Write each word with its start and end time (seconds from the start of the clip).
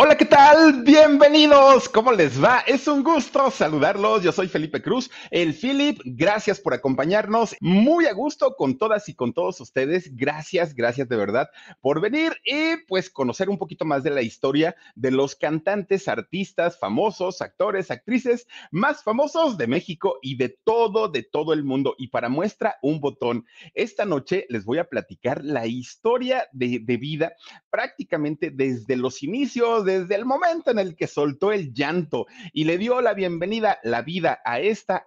Hola, 0.00 0.16
¿qué 0.16 0.26
tal? 0.26 0.84
Bienvenidos. 0.84 1.88
¿Cómo 1.88 2.12
les 2.12 2.40
va? 2.40 2.60
Es 2.68 2.86
un 2.86 3.02
gusto 3.02 3.50
saludarlos. 3.50 4.22
Yo 4.22 4.30
soy 4.30 4.46
Felipe 4.46 4.80
Cruz, 4.80 5.10
el 5.32 5.52
Philip. 5.52 5.98
Gracias 6.04 6.60
por 6.60 6.72
acompañarnos. 6.72 7.56
Muy 7.60 8.06
a 8.06 8.12
gusto 8.12 8.54
con 8.54 8.78
todas 8.78 9.08
y 9.08 9.16
con 9.16 9.32
todos 9.32 9.60
ustedes. 9.60 10.16
Gracias, 10.16 10.72
gracias 10.72 11.08
de 11.08 11.16
verdad 11.16 11.48
por 11.80 12.00
venir 12.00 12.32
y 12.44 12.76
pues 12.86 13.10
conocer 13.10 13.50
un 13.50 13.58
poquito 13.58 13.84
más 13.84 14.04
de 14.04 14.10
la 14.10 14.22
historia 14.22 14.76
de 14.94 15.10
los 15.10 15.34
cantantes, 15.34 16.06
artistas, 16.06 16.78
famosos, 16.78 17.42
actores, 17.42 17.90
actrices 17.90 18.46
más 18.70 19.02
famosos 19.02 19.58
de 19.58 19.66
México 19.66 20.20
y 20.22 20.36
de 20.36 20.50
todo, 20.62 21.08
de 21.08 21.24
todo 21.24 21.52
el 21.52 21.64
mundo. 21.64 21.96
Y 21.98 22.06
para 22.06 22.28
muestra, 22.28 22.76
un 22.82 23.00
botón. 23.00 23.46
Esta 23.74 24.04
noche 24.04 24.46
les 24.48 24.64
voy 24.64 24.78
a 24.78 24.88
platicar 24.88 25.44
la 25.44 25.66
historia 25.66 26.46
de, 26.52 26.78
de 26.84 26.96
vida 26.98 27.32
prácticamente 27.68 28.52
desde 28.52 28.94
los 28.94 29.24
inicios 29.24 29.87
desde 29.88 30.14
el 30.14 30.26
momento 30.26 30.70
en 30.70 30.78
el 30.78 30.94
que 30.94 31.06
soltó 31.06 31.50
el 31.50 31.72
llanto 31.72 32.26
y 32.52 32.64
le 32.64 32.76
dio 32.76 33.00
la 33.00 33.14
bienvenida, 33.14 33.78
la 33.82 34.02
vida 34.02 34.40
a 34.44 34.60
esta 34.60 35.06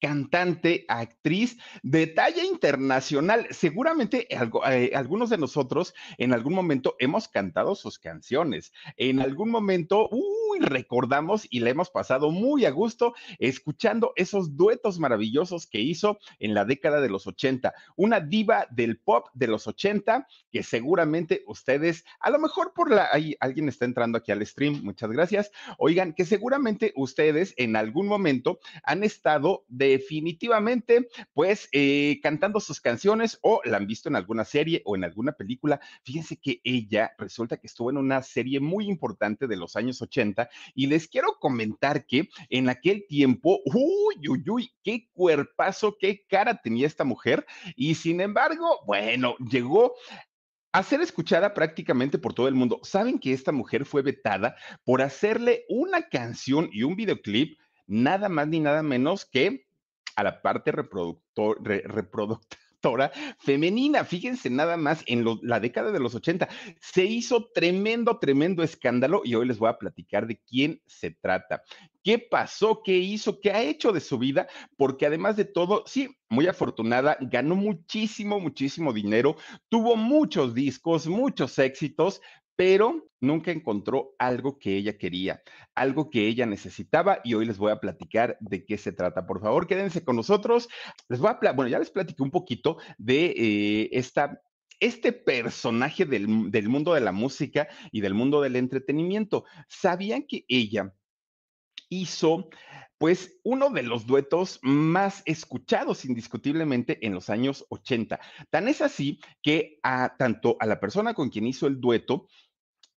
cantante, 0.00 0.84
actriz 0.88 1.58
de 1.82 2.06
talla 2.06 2.44
internacional. 2.44 3.46
Seguramente 3.50 4.26
eh, 4.30 4.92
algunos 4.94 5.30
de 5.30 5.38
nosotros 5.38 5.94
en 6.18 6.32
algún 6.32 6.54
momento 6.54 6.96
hemos 6.98 7.28
cantado 7.28 7.74
sus 7.74 7.98
canciones. 7.98 8.72
En 8.96 9.20
algún 9.20 9.50
momento, 9.50 10.08
uy, 10.10 10.60
recordamos 10.60 11.46
y 11.50 11.60
le 11.60 11.70
hemos 11.70 11.90
pasado 11.90 12.30
muy 12.30 12.64
a 12.64 12.70
gusto 12.70 13.14
escuchando 13.38 14.12
esos 14.16 14.56
duetos 14.56 14.98
maravillosos 14.98 15.66
que 15.66 15.80
hizo 15.80 16.18
en 16.38 16.54
la 16.54 16.64
década 16.64 17.00
de 17.00 17.10
los 17.10 17.26
80. 17.26 17.74
Una 17.96 18.20
diva 18.20 18.66
del 18.70 18.98
pop 18.98 19.28
de 19.34 19.46
los 19.46 19.66
80 19.66 20.26
que 20.50 20.62
seguramente 20.62 21.44
ustedes, 21.46 22.04
a 22.20 22.30
lo 22.30 22.38
mejor 22.38 22.72
por 22.74 22.90
la, 22.90 23.08
ahí 23.12 23.36
alguien 23.40 23.68
está 23.68 23.84
entrando 23.84 24.18
aquí 24.18 24.32
al 24.32 24.44
stream, 24.46 24.82
muchas 24.82 25.10
gracias. 25.10 25.50
Oigan, 25.78 26.14
que 26.14 26.24
seguramente 26.24 26.92
ustedes 26.96 27.54
en 27.56 27.76
algún 27.76 28.06
momento 28.06 28.60
han 28.84 29.04
estado 29.04 29.64
de 29.68 29.89
definitivamente, 29.90 31.08
pues, 31.32 31.68
eh, 31.72 32.20
cantando 32.22 32.60
sus 32.60 32.80
canciones 32.80 33.38
o 33.42 33.60
la 33.64 33.76
han 33.76 33.86
visto 33.86 34.08
en 34.08 34.16
alguna 34.16 34.44
serie 34.44 34.82
o 34.84 34.96
en 34.96 35.04
alguna 35.04 35.32
película. 35.32 35.80
Fíjense 36.04 36.36
que 36.36 36.60
ella 36.64 37.12
resulta 37.18 37.56
que 37.56 37.66
estuvo 37.66 37.90
en 37.90 37.96
una 37.96 38.22
serie 38.22 38.60
muy 38.60 38.88
importante 38.88 39.46
de 39.46 39.56
los 39.56 39.76
años 39.76 40.00
80 40.02 40.48
y 40.74 40.86
les 40.86 41.08
quiero 41.08 41.38
comentar 41.38 42.06
que 42.06 42.28
en 42.48 42.68
aquel 42.68 43.06
tiempo, 43.08 43.60
uy, 43.64 44.28
uy, 44.28 44.44
uy, 44.48 44.72
qué 44.82 45.08
cuerpazo, 45.12 45.96
qué 45.98 46.24
cara 46.28 46.60
tenía 46.60 46.86
esta 46.86 47.04
mujer 47.04 47.46
y 47.76 47.94
sin 47.94 48.20
embargo, 48.20 48.80
bueno, 48.86 49.36
llegó 49.38 49.94
a 50.72 50.82
ser 50.82 51.00
escuchada 51.00 51.52
prácticamente 51.52 52.18
por 52.18 52.32
todo 52.32 52.48
el 52.48 52.54
mundo. 52.54 52.80
¿Saben 52.82 53.18
que 53.18 53.32
esta 53.32 53.52
mujer 53.52 53.84
fue 53.84 54.02
vetada 54.02 54.56
por 54.84 55.02
hacerle 55.02 55.64
una 55.68 56.08
canción 56.08 56.68
y 56.72 56.84
un 56.84 56.94
videoclip 56.94 57.58
nada 57.86 58.28
más 58.28 58.46
ni 58.46 58.60
nada 58.60 58.82
menos 58.82 59.24
que 59.24 59.66
a 60.20 60.24
la 60.24 60.42
parte 60.42 60.70
reproductor, 60.70 61.62
reproductora 61.64 62.60
femenina. 63.38 64.04
Fíjense 64.04 64.48
nada 64.50 64.76
más, 64.76 65.02
en 65.06 65.24
la 65.42 65.60
década 65.60 65.92
de 65.92 66.00
los 66.00 66.14
80 66.14 66.48
se 66.80 67.04
hizo 67.04 67.50
tremendo, 67.54 68.18
tremendo 68.18 68.62
escándalo 68.62 69.22
y 69.24 69.34
hoy 69.34 69.46
les 69.46 69.58
voy 69.58 69.68
a 69.68 69.78
platicar 69.78 70.26
de 70.26 70.40
quién 70.46 70.80
se 70.86 71.10
trata. 71.10 71.62
¿Qué 72.02 72.18
pasó? 72.18 72.82
¿Qué 72.82 72.96
hizo? 72.96 73.40
¿Qué 73.40 73.50
ha 73.50 73.62
hecho 73.62 73.92
de 73.92 74.00
su 74.00 74.18
vida? 74.18 74.46
Porque 74.76 75.06
además 75.06 75.36
de 75.36 75.44
todo, 75.44 75.84
sí, 75.86 76.16
muy 76.30 76.46
afortunada, 76.46 77.18
ganó 77.20 77.54
muchísimo, 77.54 78.40
muchísimo 78.40 78.92
dinero, 78.92 79.36
tuvo 79.68 79.96
muchos 79.96 80.54
discos, 80.54 81.06
muchos 81.06 81.58
éxitos, 81.58 82.22
pero 82.60 83.08
nunca 83.22 83.52
encontró 83.52 84.14
algo 84.18 84.58
que 84.58 84.76
ella 84.76 84.98
quería, 84.98 85.42
algo 85.74 86.10
que 86.10 86.26
ella 86.26 86.44
necesitaba 86.44 87.20
y 87.24 87.32
hoy 87.32 87.46
les 87.46 87.56
voy 87.56 87.72
a 87.72 87.80
platicar 87.80 88.36
de 88.38 88.66
qué 88.66 88.76
se 88.76 88.92
trata. 88.92 89.26
Por 89.26 89.40
favor, 89.40 89.66
quédense 89.66 90.04
con 90.04 90.16
nosotros. 90.16 90.68
Les 91.08 91.20
voy 91.20 91.30
a, 91.30 91.52
bueno, 91.52 91.70
ya 91.70 91.78
les 91.78 91.90
platiqué 91.90 92.22
un 92.22 92.30
poquito 92.30 92.76
de 92.98 93.34
eh, 93.34 93.88
esta 93.92 94.42
este 94.78 95.14
personaje 95.14 96.04
del, 96.04 96.50
del, 96.50 96.68
mundo 96.68 96.92
de 96.92 97.00
la 97.00 97.12
música 97.12 97.66
y 97.92 98.02
del 98.02 98.12
mundo 98.12 98.42
del 98.42 98.56
entretenimiento. 98.56 99.46
¿Sabían 99.66 100.24
que 100.24 100.44
ella 100.46 100.92
hizo, 101.88 102.50
pues, 102.98 103.40
uno 103.42 103.70
de 103.70 103.84
los 103.84 104.06
duetos 104.06 104.58
más 104.60 105.22
escuchados 105.24 106.04
indiscutiblemente 106.04 107.06
en 107.06 107.14
los 107.14 107.30
años 107.30 107.64
80? 107.70 108.20
Tan 108.50 108.68
es 108.68 108.82
así 108.82 109.18
que 109.42 109.78
a 109.82 110.14
tanto 110.18 110.56
a 110.60 110.66
la 110.66 110.78
persona 110.78 111.14
con 111.14 111.30
quien 111.30 111.46
hizo 111.46 111.66
el 111.66 111.78
dueto, 111.78 112.26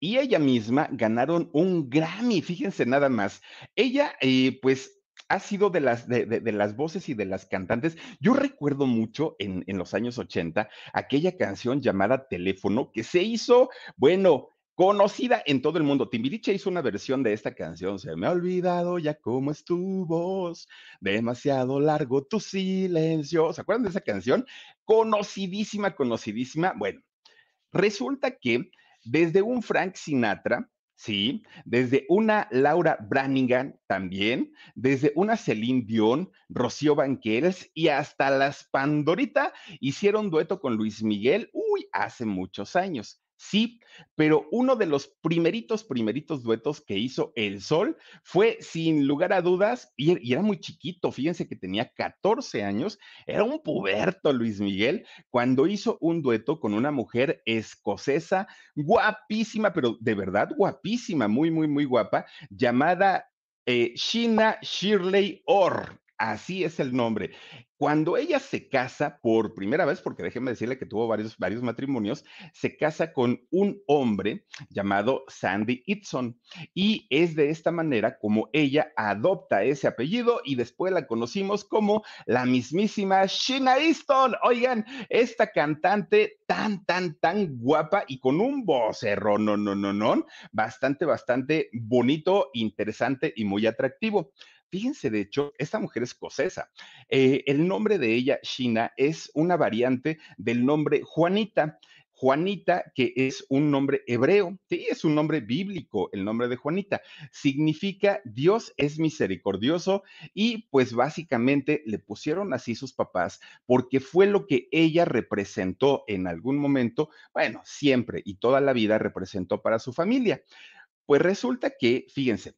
y 0.03 0.18
ella 0.18 0.38
misma 0.38 0.90
ganaron 0.91 1.50
un 1.53 1.90
Grammy, 1.90 2.41
fíjense 2.41 2.86
nada 2.86 3.08
más. 3.08 3.41
Ella, 3.74 4.12
eh, 4.19 4.59
pues, 4.62 5.02
ha 5.30 5.40
sido 5.40 5.69
de 5.69 5.80
las, 5.80 6.09
de, 6.09 6.41
las 6.52 6.75
voces 6.75 7.08
y 7.08 7.14
de 7.14 7.24
las 7.24 7.46
cantantes. 7.46 7.97
Yo 8.19 8.34
recuerdo 8.34 8.86
mucho 8.86 9.38
en, 9.40 9.64
en 9.66 9.78
los 9.78 9.94
años 9.94 10.18
80 10.18 10.68
aquella 10.91 11.38
canción 11.38 11.81
llamada 11.81 12.28
Teléfono 12.28 12.91
que 12.91 13.06
se 13.06 13.24
hizo, 13.24 13.69
bueno, 13.96 14.50
conocida 14.75 15.41
en 15.46 15.62
todo 15.62 15.78
el 15.78 15.86
mundo. 15.86 16.09
Timbiriche 16.09 16.53
hizo 16.53 16.70
una 16.70 16.81
versión 16.81 17.24
de 17.24 17.31
esta 17.31 17.56
canción. 17.56 17.97
Se 17.97 18.14
me 18.18 18.28
ha 18.28 18.31
olvidado 18.31 19.00
ya 19.00 19.14
cómo 19.16 19.52
es 19.52 19.64
tu 19.64 20.06
voz, 20.06 20.68
demasiado 21.00 21.80
largo 21.80 22.25
tu 22.25 22.41
silencio. 22.41 23.53
¿Se 23.53 23.62
acuerdan 23.62 23.84
de 23.84 23.90
esa 23.91 24.02
canción? 24.02 24.46
Conocidísima, 24.84 25.96
conocidísima. 25.96 26.74
Bueno, 26.78 27.00
resulta 27.72 28.31
que 28.31 28.70
desde 29.06 29.41
un 29.41 29.62
Frank 29.62 29.96
Sinatra, 29.96 30.69
sí, 30.96 31.44
desde 31.66 32.06
una 32.09 32.47
Laura 32.52 32.97
Branigan 33.02 33.80
también, 33.88 34.53
desde 34.75 35.12
una 35.16 35.38
Celine 35.38 35.84
Dion, 35.86 36.31
Rocío 36.50 36.96
Banquels 36.96 37.69
y 37.74 37.88
hasta 37.88 38.30
las 38.30 38.68
Pandorita 38.72 39.53
hicieron 39.80 40.30
dueto 40.30 40.59
con 40.59 40.75
Luis 40.75 41.03
Miguel, 41.03 41.50
uy, 41.53 41.88
hace 41.91 42.25
muchos 42.25 42.75
años. 42.75 43.22
Sí, 43.36 43.80
pero 44.16 44.48
uno 44.52 44.76
de 44.76 44.86
los 44.86 45.08
primeritos, 45.22 45.84
primeritos 45.84 46.44
duetos 46.44 46.82
que 46.82 46.97
hizo 46.97 47.34
El 47.35 47.62
Sol 47.62 47.97
fue 48.24 48.58
sin 48.62 49.08
lugar 49.08 49.34
a 49.34 49.41
dudas, 49.41 49.91
y, 49.97 50.32
era 50.32 50.41
muy 50.41 50.59
chiquito, 50.59 51.12
fíjense 51.12 51.47
que 51.47 51.56
tenía 51.56 51.91
14 51.94 52.64
años, 52.64 53.00
era 53.26 53.44
un 53.44 53.62
puberto 53.62 54.32
Luis 54.34 54.59
Miguel, 54.59 55.06
cuando 55.30 55.68
hizo 55.68 55.97
un 56.00 56.22
dueto 56.22 56.59
con 56.59 56.74
una 56.74 56.91
mujer 56.91 57.41
escocesa, 57.46 58.47
guapísima, 58.76 59.74
pero 59.74 59.97
de 60.00 60.16
verdad 60.16 60.50
guapísima, 60.56 61.28
muy, 61.28 61.52
muy, 61.52 61.68
muy 61.68 61.86
guapa, 61.86 62.26
llamada 62.50 63.29
eh, 63.66 63.94
Sheena 63.96 64.59
Shirley 64.62 65.41
Orr. 65.46 66.03
Así 66.31 66.64
es 66.64 66.79
el 66.79 66.96
nombre. 66.96 67.31
Cuando 67.75 68.16
ella 68.16 68.40
se 68.40 68.70
casa 68.70 69.20
por 69.22 69.53
primera 69.53 69.84
vez, 69.84 69.99
porque 69.99 70.23
déjeme 70.23 70.52
decirle 70.52 70.78
que 70.78 70.85
tuvo 70.85 71.05
varios, 71.05 71.37
varios 71.37 71.61
matrimonios, 71.61 72.23
se 72.53 72.78
casa 72.78 73.11
con 73.11 73.41
un 73.52 73.81
hombre 73.87 74.46
llamado 74.70 75.25
Sandy 75.28 75.84
Itson. 75.85 76.40
Y 76.73 77.08
es 77.09 77.35
de 77.35 77.49
esta 77.49 77.72
manera 77.72 78.17
como 78.20 78.49
ella 78.53 78.93
adopta 78.96 79.64
ese 79.64 79.87
apellido 79.87 80.40
y 80.46 80.55
después 80.55 80.93
la 80.93 81.08
conocimos 81.08 81.66
como 81.66 82.03
la 82.26 82.46
mismísima 82.46 83.26
Sheena 83.26 83.78
Easton. 83.78 84.35
Oigan, 84.43 84.85
esta 85.09 85.52
cantante 85.52 86.37
tan, 86.47 86.85
tan, 86.85 87.19
tan 87.19 87.58
guapa 87.58 88.05
y 88.08 88.19
con 88.19 88.40
un 88.40 88.64
vocerro, 88.64 89.37
no, 89.37 89.58
no, 89.58 89.76
no, 89.76 89.91
no, 89.91 90.26
bastante, 90.53 91.03
bastante 91.03 91.69
bonito, 91.73 92.49
interesante 92.53 93.34
y 93.35 93.43
muy 93.43 93.66
atractivo. 93.66 94.31
Fíjense, 94.73 95.11
de 95.11 95.22
hecho, 95.22 95.53
esta 95.59 95.78
mujer 95.78 96.02
escocesa. 96.02 96.72
Eh, 97.08 97.43
el 97.46 97.67
nombre 97.67 97.99
de 97.99 98.16
ella, 98.16 98.40
Shina, 98.41 98.91
es 98.97 99.29
una 99.35 99.55
variante 99.55 100.17
del 100.35 100.66
nombre 100.66 101.03
Juanita. 101.03 101.78
Juanita, 102.11 102.91
que 102.96 103.14
es 103.16 103.46
un 103.49 103.70
nombre 103.70 104.02
hebreo, 104.08 104.58
sí, 104.70 104.87
es 104.90 105.05
un 105.05 105.14
nombre 105.14 105.41
bíblico, 105.41 106.09
el 106.11 106.25
nombre 106.25 106.47
de 106.47 106.55
Juanita, 106.55 107.03
significa 107.31 108.20
Dios 108.25 108.73
es 108.78 108.97
misericordioso 108.97 110.02
y 110.34 110.70
pues 110.72 110.93
básicamente 110.93 111.84
le 111.85 111.99
pusieron 111.99 112.52
así 112.53 112.73
sus 112.73 112.93
papás 112.93 113.41
porque 113.67 113.99
fue 113.99 114.26
lo 114.26 114.47
que 114.47 114.69
ella 114.72 115.05
representó 115.05 116.03
en 116.08 116.26
algún 116.26 116.58
momento, 116.58 117.09
bueno, 117.31 117.61
siempre 117.64 118.23
y 118.26 118.35
toda 118.35 118.59
la 118.59 118.73
vida 118.73 118.97
representó 118.97 119.61
para 119.61 119.78
su 119.78 119.93
familia. 119.93 120.41
Pues 121.05 121.22
resulta 121.22 121.73
que, 121.78 122.08
fíjense, 122.09 122.55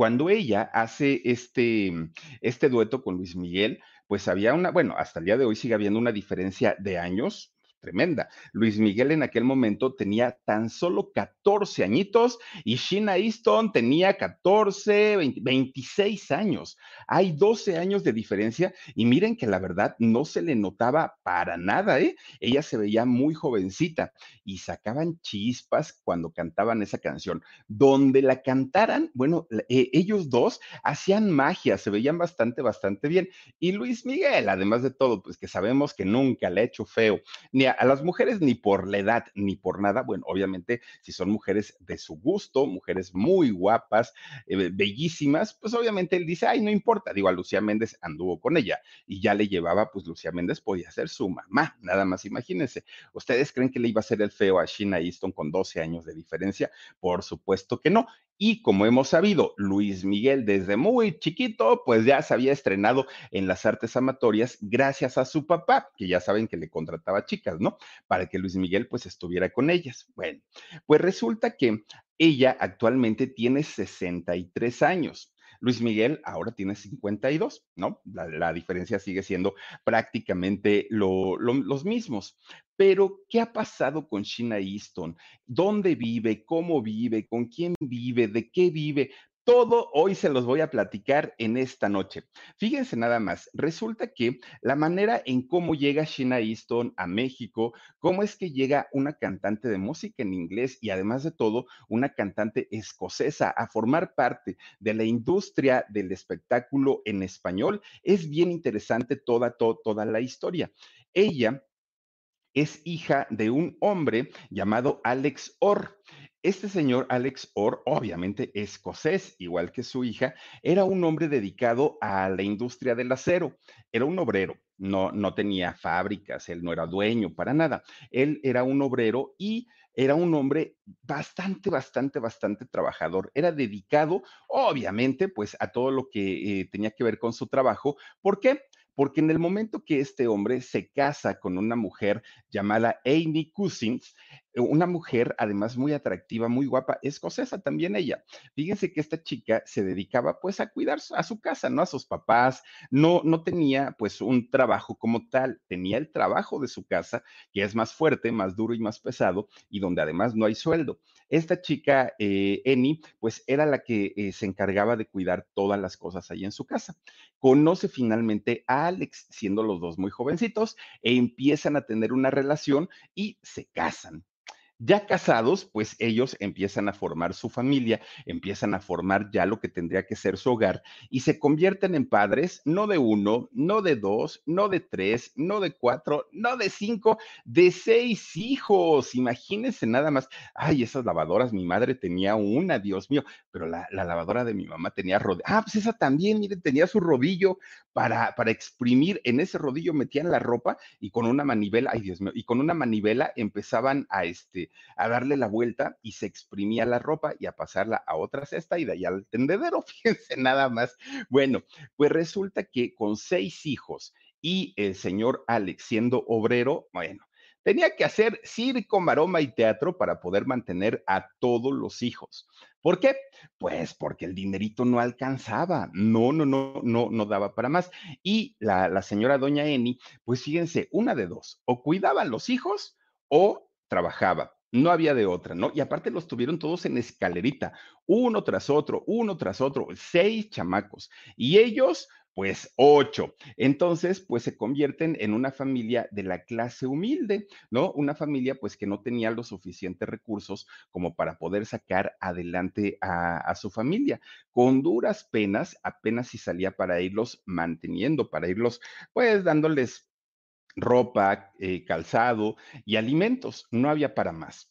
cuando 0.00 0.30
ella 0.30 0.62
hace 0.72 1.20
este, 1.26 1.92
este 2.40 2.70
dueto 2.70 3.02
con 3.02 3.16
Luis 3.18 3.36
Miguel, 3.36 3.82
pues 4.06 4.28
había 4.28 4.54
una, 4.54 4.70
bueno, 4.70 4.94
hasta 4.96 5.18
el 5.18 5.26
día 5.26 5.36
de 5.36 5.44
hoy 5.44 5.54
sigue 5.56 5.74
habiendo 5.74 5.98
una 5.98 6.10
diferencia 6.10 6.74
de 6.78 6.96
años, 6.96 7.54
tremenda. 7.80 8.28
Luis 8.52 8.78
Miguel 8.78 9.10
en 9.10 9.22
aquel 9.22 9.44
momento 9.44 9.94
tenía 9.94 10.38
tan 10.44 10.70
solo 10.70 11.10
14 11.12 11.82
añitos 11.82 12.38
y 12.64 12.76
Sheena 12.76 13.16
Easton 13.16 13.72
tenía 13.72 14.16
14, 14.16 15.16
26 15.40 16.30
años. 16.30 16.76
Hay 17.08 17.32
12 17.32 17.78
años 17.78 18.04
de 18.04 18.12
diferencia 18.12 18.72
y 18.94 19.06
miren 19.06 19.36
que 19.36 19.46
la 19.46 19.58
verdad 19.58 19.96
no 19.98 20.24
se 20.24 20.42
le 20.42 20.54
notaba 20.54 21.16
para 21.22 21.56
nada, 21.56 22.00
¿eh? 22.00 22.16
Ella 22.38 22.62
se 22.62 22.76
veía 22.76 23.04
muy 23.04 23.34
jovencita 23.34 24.12
y 24.44 24.58
sacaban 24.58 25.18
chispas 25.20 26.00
cuando 26.04 26.32
cantaban 26.32 26.82
esa 26.82 26.98
canción. 26.98 27.42
Donde 27.66 28.22
la 28.22 28.42
cantaran, 28.42 29.10
bueno, 29.14 29.46
eh, 29.68 29.90
ellos 29.92 30.30
dos 30.30 30.60
hacían 30.82 31.30
magia, 31.30 31.78
se 31.78 31.90
veían 31.90 32.18
bastante, 32.18 32.62
bastante 32.62 33.08
bien. 33.08 33.28
Y 33.58 33.72
Luis 33.72 34.04
Miguel, 34.04 34.48
además 34.48 34.82
de 34.82 34.90
todo, 34.90 35.22
pues 35.22 35.36
que 35.36 35.48
sabemos 35.48 35.94
que 35.94 36.04
nunca 36.04 36.50
le 36.50 36.60
ha 36.60 36.64
hecho 36.64 36.84
feo 36.84 37.20
ni 37.52 37.66
a, 37.70 37.84
las 37.84 38.02
mujeres 38.02 38.40
ni 38.40 38.54
por 38.54 38.86
la 38.88 38.98
edad 38.98 39.24
ni 39.34 39.56
por 39.56 39.80
nada. 39.80 40.02
Bueno, 40.02 40.24
obviamente, 40.26 40.80
si 41.00 41.12
son 41.12 41.30
mujeres 41.30 41.76
de 41.80 41.98
su 41.98 42.16
gusto, 42.16 42.66
mujeres 42.66 43.14
muy 43.14 43.50
guapas, 43.50 44.12
eh, 44.46 44.70
bellísimas, 44.72 45.54
pues 45.54 45.74
obviamente 45.74 46.16
él 46.16 46.26
dice, 46.26 46.46
ay, 46.46 46.60
no 46.60 46.70
importa. 46.70 47.12
Digo, 47.12 47.28
a 47.28 47.32
Lucía 47.32 47.60
Méndez 47.60 47.96
anduvo 48.00 48.40
con 48.40 48.56
ella 48.56 48.80
y 49.06 49.20
ya 49.20 49.34
le 49.34 49.48
llevaba, 49.48 49.90
pues 49.90 50.06
Lucía 50.06 50.32
Méndez 50.32 50.60
podía 50.60 50.90
ser 50.90 51.08
su 51.08 51.28
mamá, 51.28 51.76
nada 51.80 52.04
más 52.04 52.24
imagínense. 52.24 52.84
¿Ustedes 53.12 53.52
creen 53.52 53.70
que 53.70 53.80
le 53.80 53.88
iba 53.88 54.00
a 54.00 54.04
ser 54.04 54.22
el 54.22 54.30
feo 54.30 54.58
a 54.58 54.64
Sheena 54.64 55.00
Easton 55.00 55.32
con 55.32 55.50
12 55.50 55.80
años 55.80 56.04
de 56.04 56.14
diferencia? 56.14 56.70
Por 57.00 57.22
supuesto 57.22 57.80
que 57.80 57.90
no. 57.90 58.06
Y 58.42 58.62
como 58.62 58.86
hemos 58.86 59.10
sabido, 59.10 59.52
Luis 59.58 60.02
Miguel 60.06 60.46
desde 60.46 60.78
muy 60.78 61.18
chiquito, 61.18 61.82
pues 61.84 62.06
ya 62.06 62.22
se 62.22 62.32
había 62.32 62.52
estrenado 62.52 63.06
en 63.32 63.46
las 63.46 63.66
artes 63.66 63.94
amatorias 63.96 64.56
gracias 64.62 65.18
a 65.18 65.26
su 65.26 65.46
papá, 65.46 65.90
que 65.94 66.08
ya 66.08 66.20
saben 66.20 66.48
que 66.48 66.56
le 66.56 66.70
contrataba 66.70 67.26
chicas, 67.26 67.60
¿no? 67.60 67.76
Para 68.06 68.30
que 68.30 68.38
Luis 68.38 68.56
Miguel 68.56 68.88
pues 68.88 69.04
estuviera 69.04 69.50
con 69.50 69.68
ellas. 69.68 70.10
Bueno, 70.14 70.40
pues 70.86 71.02
resulta 71.02 71.54
que 71.58 71.84
ella 72.16 72.56
actualmente 72.58 73.26
tiene 73.26 73.62
63 73.62 74.82
años. 74.84 75.34
Luis 75.60 75.80
Miguel 75.80 76.20
ahora 76.24 76.52
tiene 76.52 76.74
52, 76.74 77.64
¿no? 77.76 78.00
La, 78.04 78.52
diferencia 78.52 78.98
sigue 78.98 79.22
siendo 79.22 79.54
prácticamente 79.84 80.86
los 80.90 81.84
mismos. 81.84 82.38
Pero, 82.76 83.20
¿qué 83.28 83.40
ha 83.40 83.52
pasado 83.52 84.08
con 84.08 84.22
Sheena 84.22 84.58
Easton? 84.58 85.16
¿Dónde 85.46 85.94
vive? 85.94 86.44
¿Cómo 86.46 86.80
vive? 86.80 87.26
¿Con 87.26 87.46
quién 87.46 87.74
vive? 87.78 88.26
¿De 88.28 88.50
qué 88.50 88.70
vive? 88.70 89.10
Todo 89.44 89.88
hoy 89.94 90.14
se 90.14 90.28
los 90.28 90.44
voy 90.44 90.60
a 90.60 90.70
platicar 90.70 91.34
en 91.38 91.56
esta 91.56 91.88
noche. 91.88 92.24
Fíjense 92.58 92.94
nada 92.96 93.18
más, 93.20 93.48
resulta 93.54 94.12
que 94.12 94.38
la 94.60 94.76
manera 94.76 95.22
en 95.24 95.48
cómo 95.48 95.74
llega 95.74 96.04
Sheena 96.04 96.40
Easton 96.40 96.92
a 96.98 97.06
México, 97.06 97.72
cómo 97.98 98.22
es 98.22 98.36
que 98.36 98.50
llega 98.50 98.88
una 98.92 99.14
cantante 99.14 99.68
de 99.68 99.78
música 99.78 100.22
en 100.22 100.34
inglés 100.34 100.78
y 100.82 100.90
además 100.90 101.24
de 101.24 101.30
todo, 101.30 101.66
una 101.88 102.14
cantante 102.14 102.68
escocesa 102.70 103.48
a 103.48 103.66
formar 103.66 104.14
parte 104.14 104.58
de 104.78 104.94
la 104.94 105.04
industria 105.04 105.86
del 105.88 106.12
espectáculo 106.12 107.00
en 107.06 107.22
español, 107.22 107.80
es 108.02 108.28
bien 108.28 108.52
interesante 108.52 109.16
toda, 109.16 109.56
toda, 109.56 109.78
toda 109.82 110.04
la 110.04 110.20
historia. 110.20 110.70
Ella 111.14 111.64
es 112.54 112.82
hija 112.84 113.26
de 113.30 113.50
un 113.50 113.76
hombre 113.80 114.30
llamado 114.50 115.00
Alex 115.04 115.56
Orr. 115.60 115.96
Este 116.42 116.70
señor 116.70 117.06
Alex 117.10 117.50
Orr, 117.52 117.82
obviamente 117.84 118.50
escocés, 118.54 119.36
igual 119.38 119.72
que 119.72 119.82
su 119.82 120.04
hija, 120.04 120.34
era 120.62 120.84
un 120.84 121.04
hombre 121.04 121.28
dedicado 121.28 121.98
a 122.00 122.30
la 122.30 122.42
industria 122.42 122.94
del 122.94 123.12
acero, 123.12 123.58
era 123.92 124.06
un 124.06 124.18
obrero, 124.18 124.56
no, 124.78 125.12
no 125.12 125.34
tenía 125.34 125.74
fábricas, 125.74 126.48
él 126.48 126.62
no 126.62 126.72
era 126.72 126.86
dueño 126.86 127.34
para 127.34 127.52
nada, 127.52 127.82
él 128.10 128.40
era 128.42 128.62
un 128.62 128.80
obrero 128.80 129.34
y 129.36 129.66
era 129.92 130.14
un 130.14 130.32
hombre 130.34 130.76
bastante, 131.02 131.68
bastante, 131.68 132.20
bastante 132.20 132.64
trabajador. 132.64 133.30
Era 133.34 133.52
dedicado, 133.52 134.22
obviamente, 134.48 135.28
pues 135.28 135.54
a 135.60 135.70
todo 135.70 135.90
lo 135.90 136.08
que 136.08 136.60
eh, 136.60 136.68
tenía 136.70 136.92
que 136.92 137.04
ver 137.04 137.18
con 137.18 137.34
su 137.34 137.48
trabajo. 137.48 137.96
¿Por 138.22 138.40
qué? 138.40 138.62
Porque 138.94 139.20
en 139.20 139.30
el 139.30 139.38
momento 139.38 139.84
que 139.84 140.00
este 140.00 140.26
hombre 140.26 140.60
se 140.62 140.90
casa 140.90 141.38
con 141.38 141.58
una 141.58 141.76
mujer 141.76 142.22
llamada 142.50 143.00
Amy 143.04 143.50
Cousins, 143.50 144.14
una 144.56 144.86
mujer 144.86 145.34
además 145.38 145.76
muy 145.76 145.92
atractiva, 145.92 146.48
muy 146.48 146.66
guapa, 146.66 146.98
escocesa 147.02 147.60
también 147.60 147.96
ella. 147.96 148.24
Fíjense 148.54 148.92
que 148.92 149.00
esta 149.00 149.22
chica 149.22 149.62
se 149.66 149.84
dedicaba 149.84 150.40
pues 150.40 150.60
a 150.60 150.68
cuidar 150.70 150.98
a 151.14 151.22
su 151.22 151.40
casa, 151.40 151.70
¿no? 151.70 151.82
A 151.82 151.86
sus 151.86 152.06
papás, 152.06 152.62
no, 152.90 153.22
no 153.24 153.42
tenía 153.42 153.94
pues 153.98 154.20
un 154.20 154.50
trabajo 154.50 154.96
como 154.96 155.28
tal, 155.28 155.60
tenía 155.68 155.98
el 155.98 156.10
trabajo 156.10 156.60
de 156.60 156.68
su 156.68 156.84
casa, 156.86 157.22
que 157.52 157.62
es 157.62 157.74
más 157.74 157.94
fuerte, 157.94 158.32
más 158.32 158.56
duro 158.56 158.74
y 158.74 158.80
más 158.80 158.98
pesado, 159.00 159.48
y 159.68 159.80
donde 159.80 160.02
además 160.02 160.34
no 160.34 160.46
hay 160.46 160.54
sueldo. 160.54 161.00
Esta 161.28 161.60
chica, 161.60 162.12
eh, 162.18 162.60
Eni, 162.64 163.00
pues 163.20 163.44
era 163.46 163.66
la 163.66 163.84
que 163.84 164.12
eh, 164.16 164.32
se 164.32 164.46
encargaba 164.46 164.96
de 164.96 165.06
cuidar 165.06 165.46
todas 165.54 165.80
las 165.80 165.96
cosas 165.96 166.30
ahí 166.30 166.44
en 166.44 166.52
su 166.52 166.66
casa. 166.66 166.96
Conoce 167.38 167.88
finalmente 167.88 168.64
a 168.66 168.86
Alex, 168.88 169.28
siendo 169.30 169.62
los 169.62 169.80
dos 169.80 169.98
muy 169.98 170.10
jovencitos, 170.10 170.76
e 171.02 171.14
empiezan 171.16 171.76
a 171.76 171.86
tener 171.86 172.12
una 172.12 172.30
relación 172.30 172.88
y 173.14 173.38
se 173.42 173.66
casan. 173.66 174.24
Ya 174.82 175.06
casados, 175.06 175.66
pues 175.66 175.94
ellos 175.98 176.38
empiezan 176.40 176.88
a 176.88 176.94
formar 176.94 177.34
su 177.34 177.50
familia, 177.50 178.00
empiezan 178.24 178.72
a 178.72 178.80
formar 178.80 179.30
ya 179.30 179.44
lo 179.44 179.60
que 179.60 179.68
tendría 179.68 180.06
que 180.06 180.16
ser 180.16 180.38
su 180.38 180.52
hogar 180.52 180.82
y 181.10 181.20
se 181.20 181.38
convierten 181.38 181.94
en 181.94 182.08
padres 182.08 182.62
no 182.64 182.86
de 182.86 182.96
uno, 182.96 183.50
no 183.52 183.82
de 183.82 183.96
dos, 183.96 184.42
no 184.46 184.70
de 184.70 184.80
tres, 184.80 185.32
no 185.36 185.60
de 185.60 185.72
cuatro, 185.72 186.28
no 186.32 186.56
de 186.56 186.70
cinco, 186.70 187.18
de 187.44 187.70
seis 187.72 188.34
hijos. 188.38 189.14
Imagínense 189.14 189.86
nada 189.86 190.10
más. 190.10 190.30
Ay, 190.54 190.82
esas 190.82 191.04
lavadoras, 191.04 191.52
mi 191.52 191.66
madre 191.66 191.94
tenía 191.94 192.36
una, 192.36 192.78
Dios 192.78 193.10
mío, 193.10 193.22
pero 193.50 193.66
la, 193.66 193.86
lavadora 193.90 194.44
de 194.44 194.54
mi 194.54 194.64
mamá 194.66 194.92
tenía 194.92 195.18
rodillo. 195.18 195.44
Ah, 195.44 195.60
pues 195.62 195.76
esa 195.76 195.92
también, 195.92 196.40
miren, 196.40 196.62
tenía 196.62 196.86
su 196.86 197.00
rodillo 197.00 197.58
para, 197.92 198.34
para 198.34 198.50
exprimir. 198.50 199.20
En 199.24 199.40
ese 199.40 199.58
rodillo 199.58 199.92
metían 199.92 200.30
la 200.30 200.38
ropa 200.38 200.78
y 200.98 201.10
con 201.10 201.26
una 201.26 201.44
manivela, 201.44 201.90
ay 201.92 202.00
Dios 202.00 202.22
mío, 202.22 202.32
y 202.34 202.44
con 202.44 202.60
una 202.60 202.72
manivela 202.72 203.30
empezaban 203.36 204.06
a 204.08 204.24
este 204.24 204.69
a 204.96 205.08
darle 205.08 205.36
la 205.36 205.46
vuelta 205.46 205.98
y 206.02 206.12
se 206.12 206.26
exprimía 206.26 206.86
la 206.86 206.98
ropa 206.98 207.34
y 207.38 207.46
a 207.46 207.52
pasarla 207.52 208.02
a 208.06 208.16
otra 208.16 208.46
cesta 208.46 208.78
y 208.78 208.84
de 208.84 208.92
allá 208.92 209.08
al 209.08 209.26
tendedero, 209.26 209.82
fíjense 209.86 210.36
nada 210.36 210.68
más. 210.68 210.96
Bueno, 211.28 211.62
pues 211.96 212.10
resulta 212.12 212.64
que 212.64 212.94
con 212.94 213.16
seis 213.16 213.66
hijos 213.66 214.14
y 214.40 214.74
el 214.76 214.94
señor 214.94 215.44
Alex 215.46 215.84
siendo 215.84 216.24
obrero, 216.26 216.88
bueno, 216.92 217.24
tenía 217.62 217.94
que 217.96 218.04
hacer 218.04 218.40
circo, 218.44 219.00
maroma 219.00 219.40
y 219.40 219.54
teatro 219.54 219.96
para 219.96 220.20
poder 220.20 220.46
mantener 220.46 221.02
a 221.06 221.28
todos 221.38 221.72
los 221.72 222.02
hijos. 222.02 222.48
¿Por 222.80 222.98
qué? 222.98 223.16
Pues 223.58 223.94
porque 223.94 224.24
el 224.24 224.34
dinerito 224.34 224.84
no 224.84 225.00
alcanzaba, 225.00 225.90
no, 225.92 226.32
no, 226.32 226.46
no, 226.46 226.80
no, 226.82 227.08
no 227.10 227.26
daba 227.26 227.54
para 227.54 227.68
más. 227.68 227.90
Y 228.22 228.56
la, 228.58 228.88
la 228.88 229.02
señora 229.02 229.36
doña 229.38 229.66
Eni, 229.66 229.98
pues 230.24 230.42
fíjense, 230.42 230.88
una 230.90 231.14
de 231.14 231.26
dos, 231.26 231.60
o 231.66 231.82
cuidaban 231.82 232.30
los 232.30 232.48
hijos 232.48 232.96
o 233.28 233.70
trabajaba. 233.88 234.56
No 234.72 234.90
había 234.90 235.14
de 235.14 235.26
otra, 235.26 235.54
¿no? 235.54 235.72
Y 235.74 235.80
aparte 235.80 236.10
los 236.10 236.28
tuvieron 236.28 236.58
todos 236.58 236.86
en 236.86 236.96
escalerita, 236.96 237.72
uno 238.06 238.44
tras 238.44 238.70
otro, 238.70 239.02
uno 239.06 239.36
tras 239.36 239.60
otro, 239.60 239.88
seis 239.94 240.48
chamacos. 240.50 241.10
Y 241.36 241.58
ellos, 241.58 242.08
Pues 242.34 242.72
ocho. 242.76 243.34
Entonces, 243.56 244.20
pues 244.20 244.44
se 244.44 244.56
convierten 244.56 245.16
en 245.20 245.34
una 245.34 245.50
familia 245.50 246.08
de 246.12 246.22
la 246.22 246.44
clase 246.44 246.86
humilde, 246.86 247.48
¿no? 247.70 247.92
Una 247.92 248.14
familia 248.14 248.54
pues 248.54 248.76
que 248.76 248.86
no 248.86 249.02
tenía 249.02 249.30
los 249.32 249.48
suficientes 249.48 250.08
recursos 250.08 250.66
como 250.90 251.16
para 251.16 251.38
poder 251.38 251.66
sacar 251.66 252.16
adelante 252.20 252.98
a, 253.00 253.54
su 253.56 253.68
familia. 253.70 254.20
Con 254.52 254.80
duras 254.82 255.24
penas, 255.24 255.76
apenas 255.82 256.28
si 256.28 256.38
salía 256.38 256.70
para 256.76 257.00
irlos 257.00 257.42
manteniendo, 257.46 258.30
para 258.30 258.48
irlos 258.48 258.80
pues 259.12 259.44
dándoles 259.44 260.09
ropa, 260.76 261.52
eh, 261.58 261.84
calzado 261.84 262.56
y 262.84 262.96
alimentos. 262.96 263.66
No 263.70 263.90
había 263.90 264.14
para 264.14 264.32
más. 264.32 264.70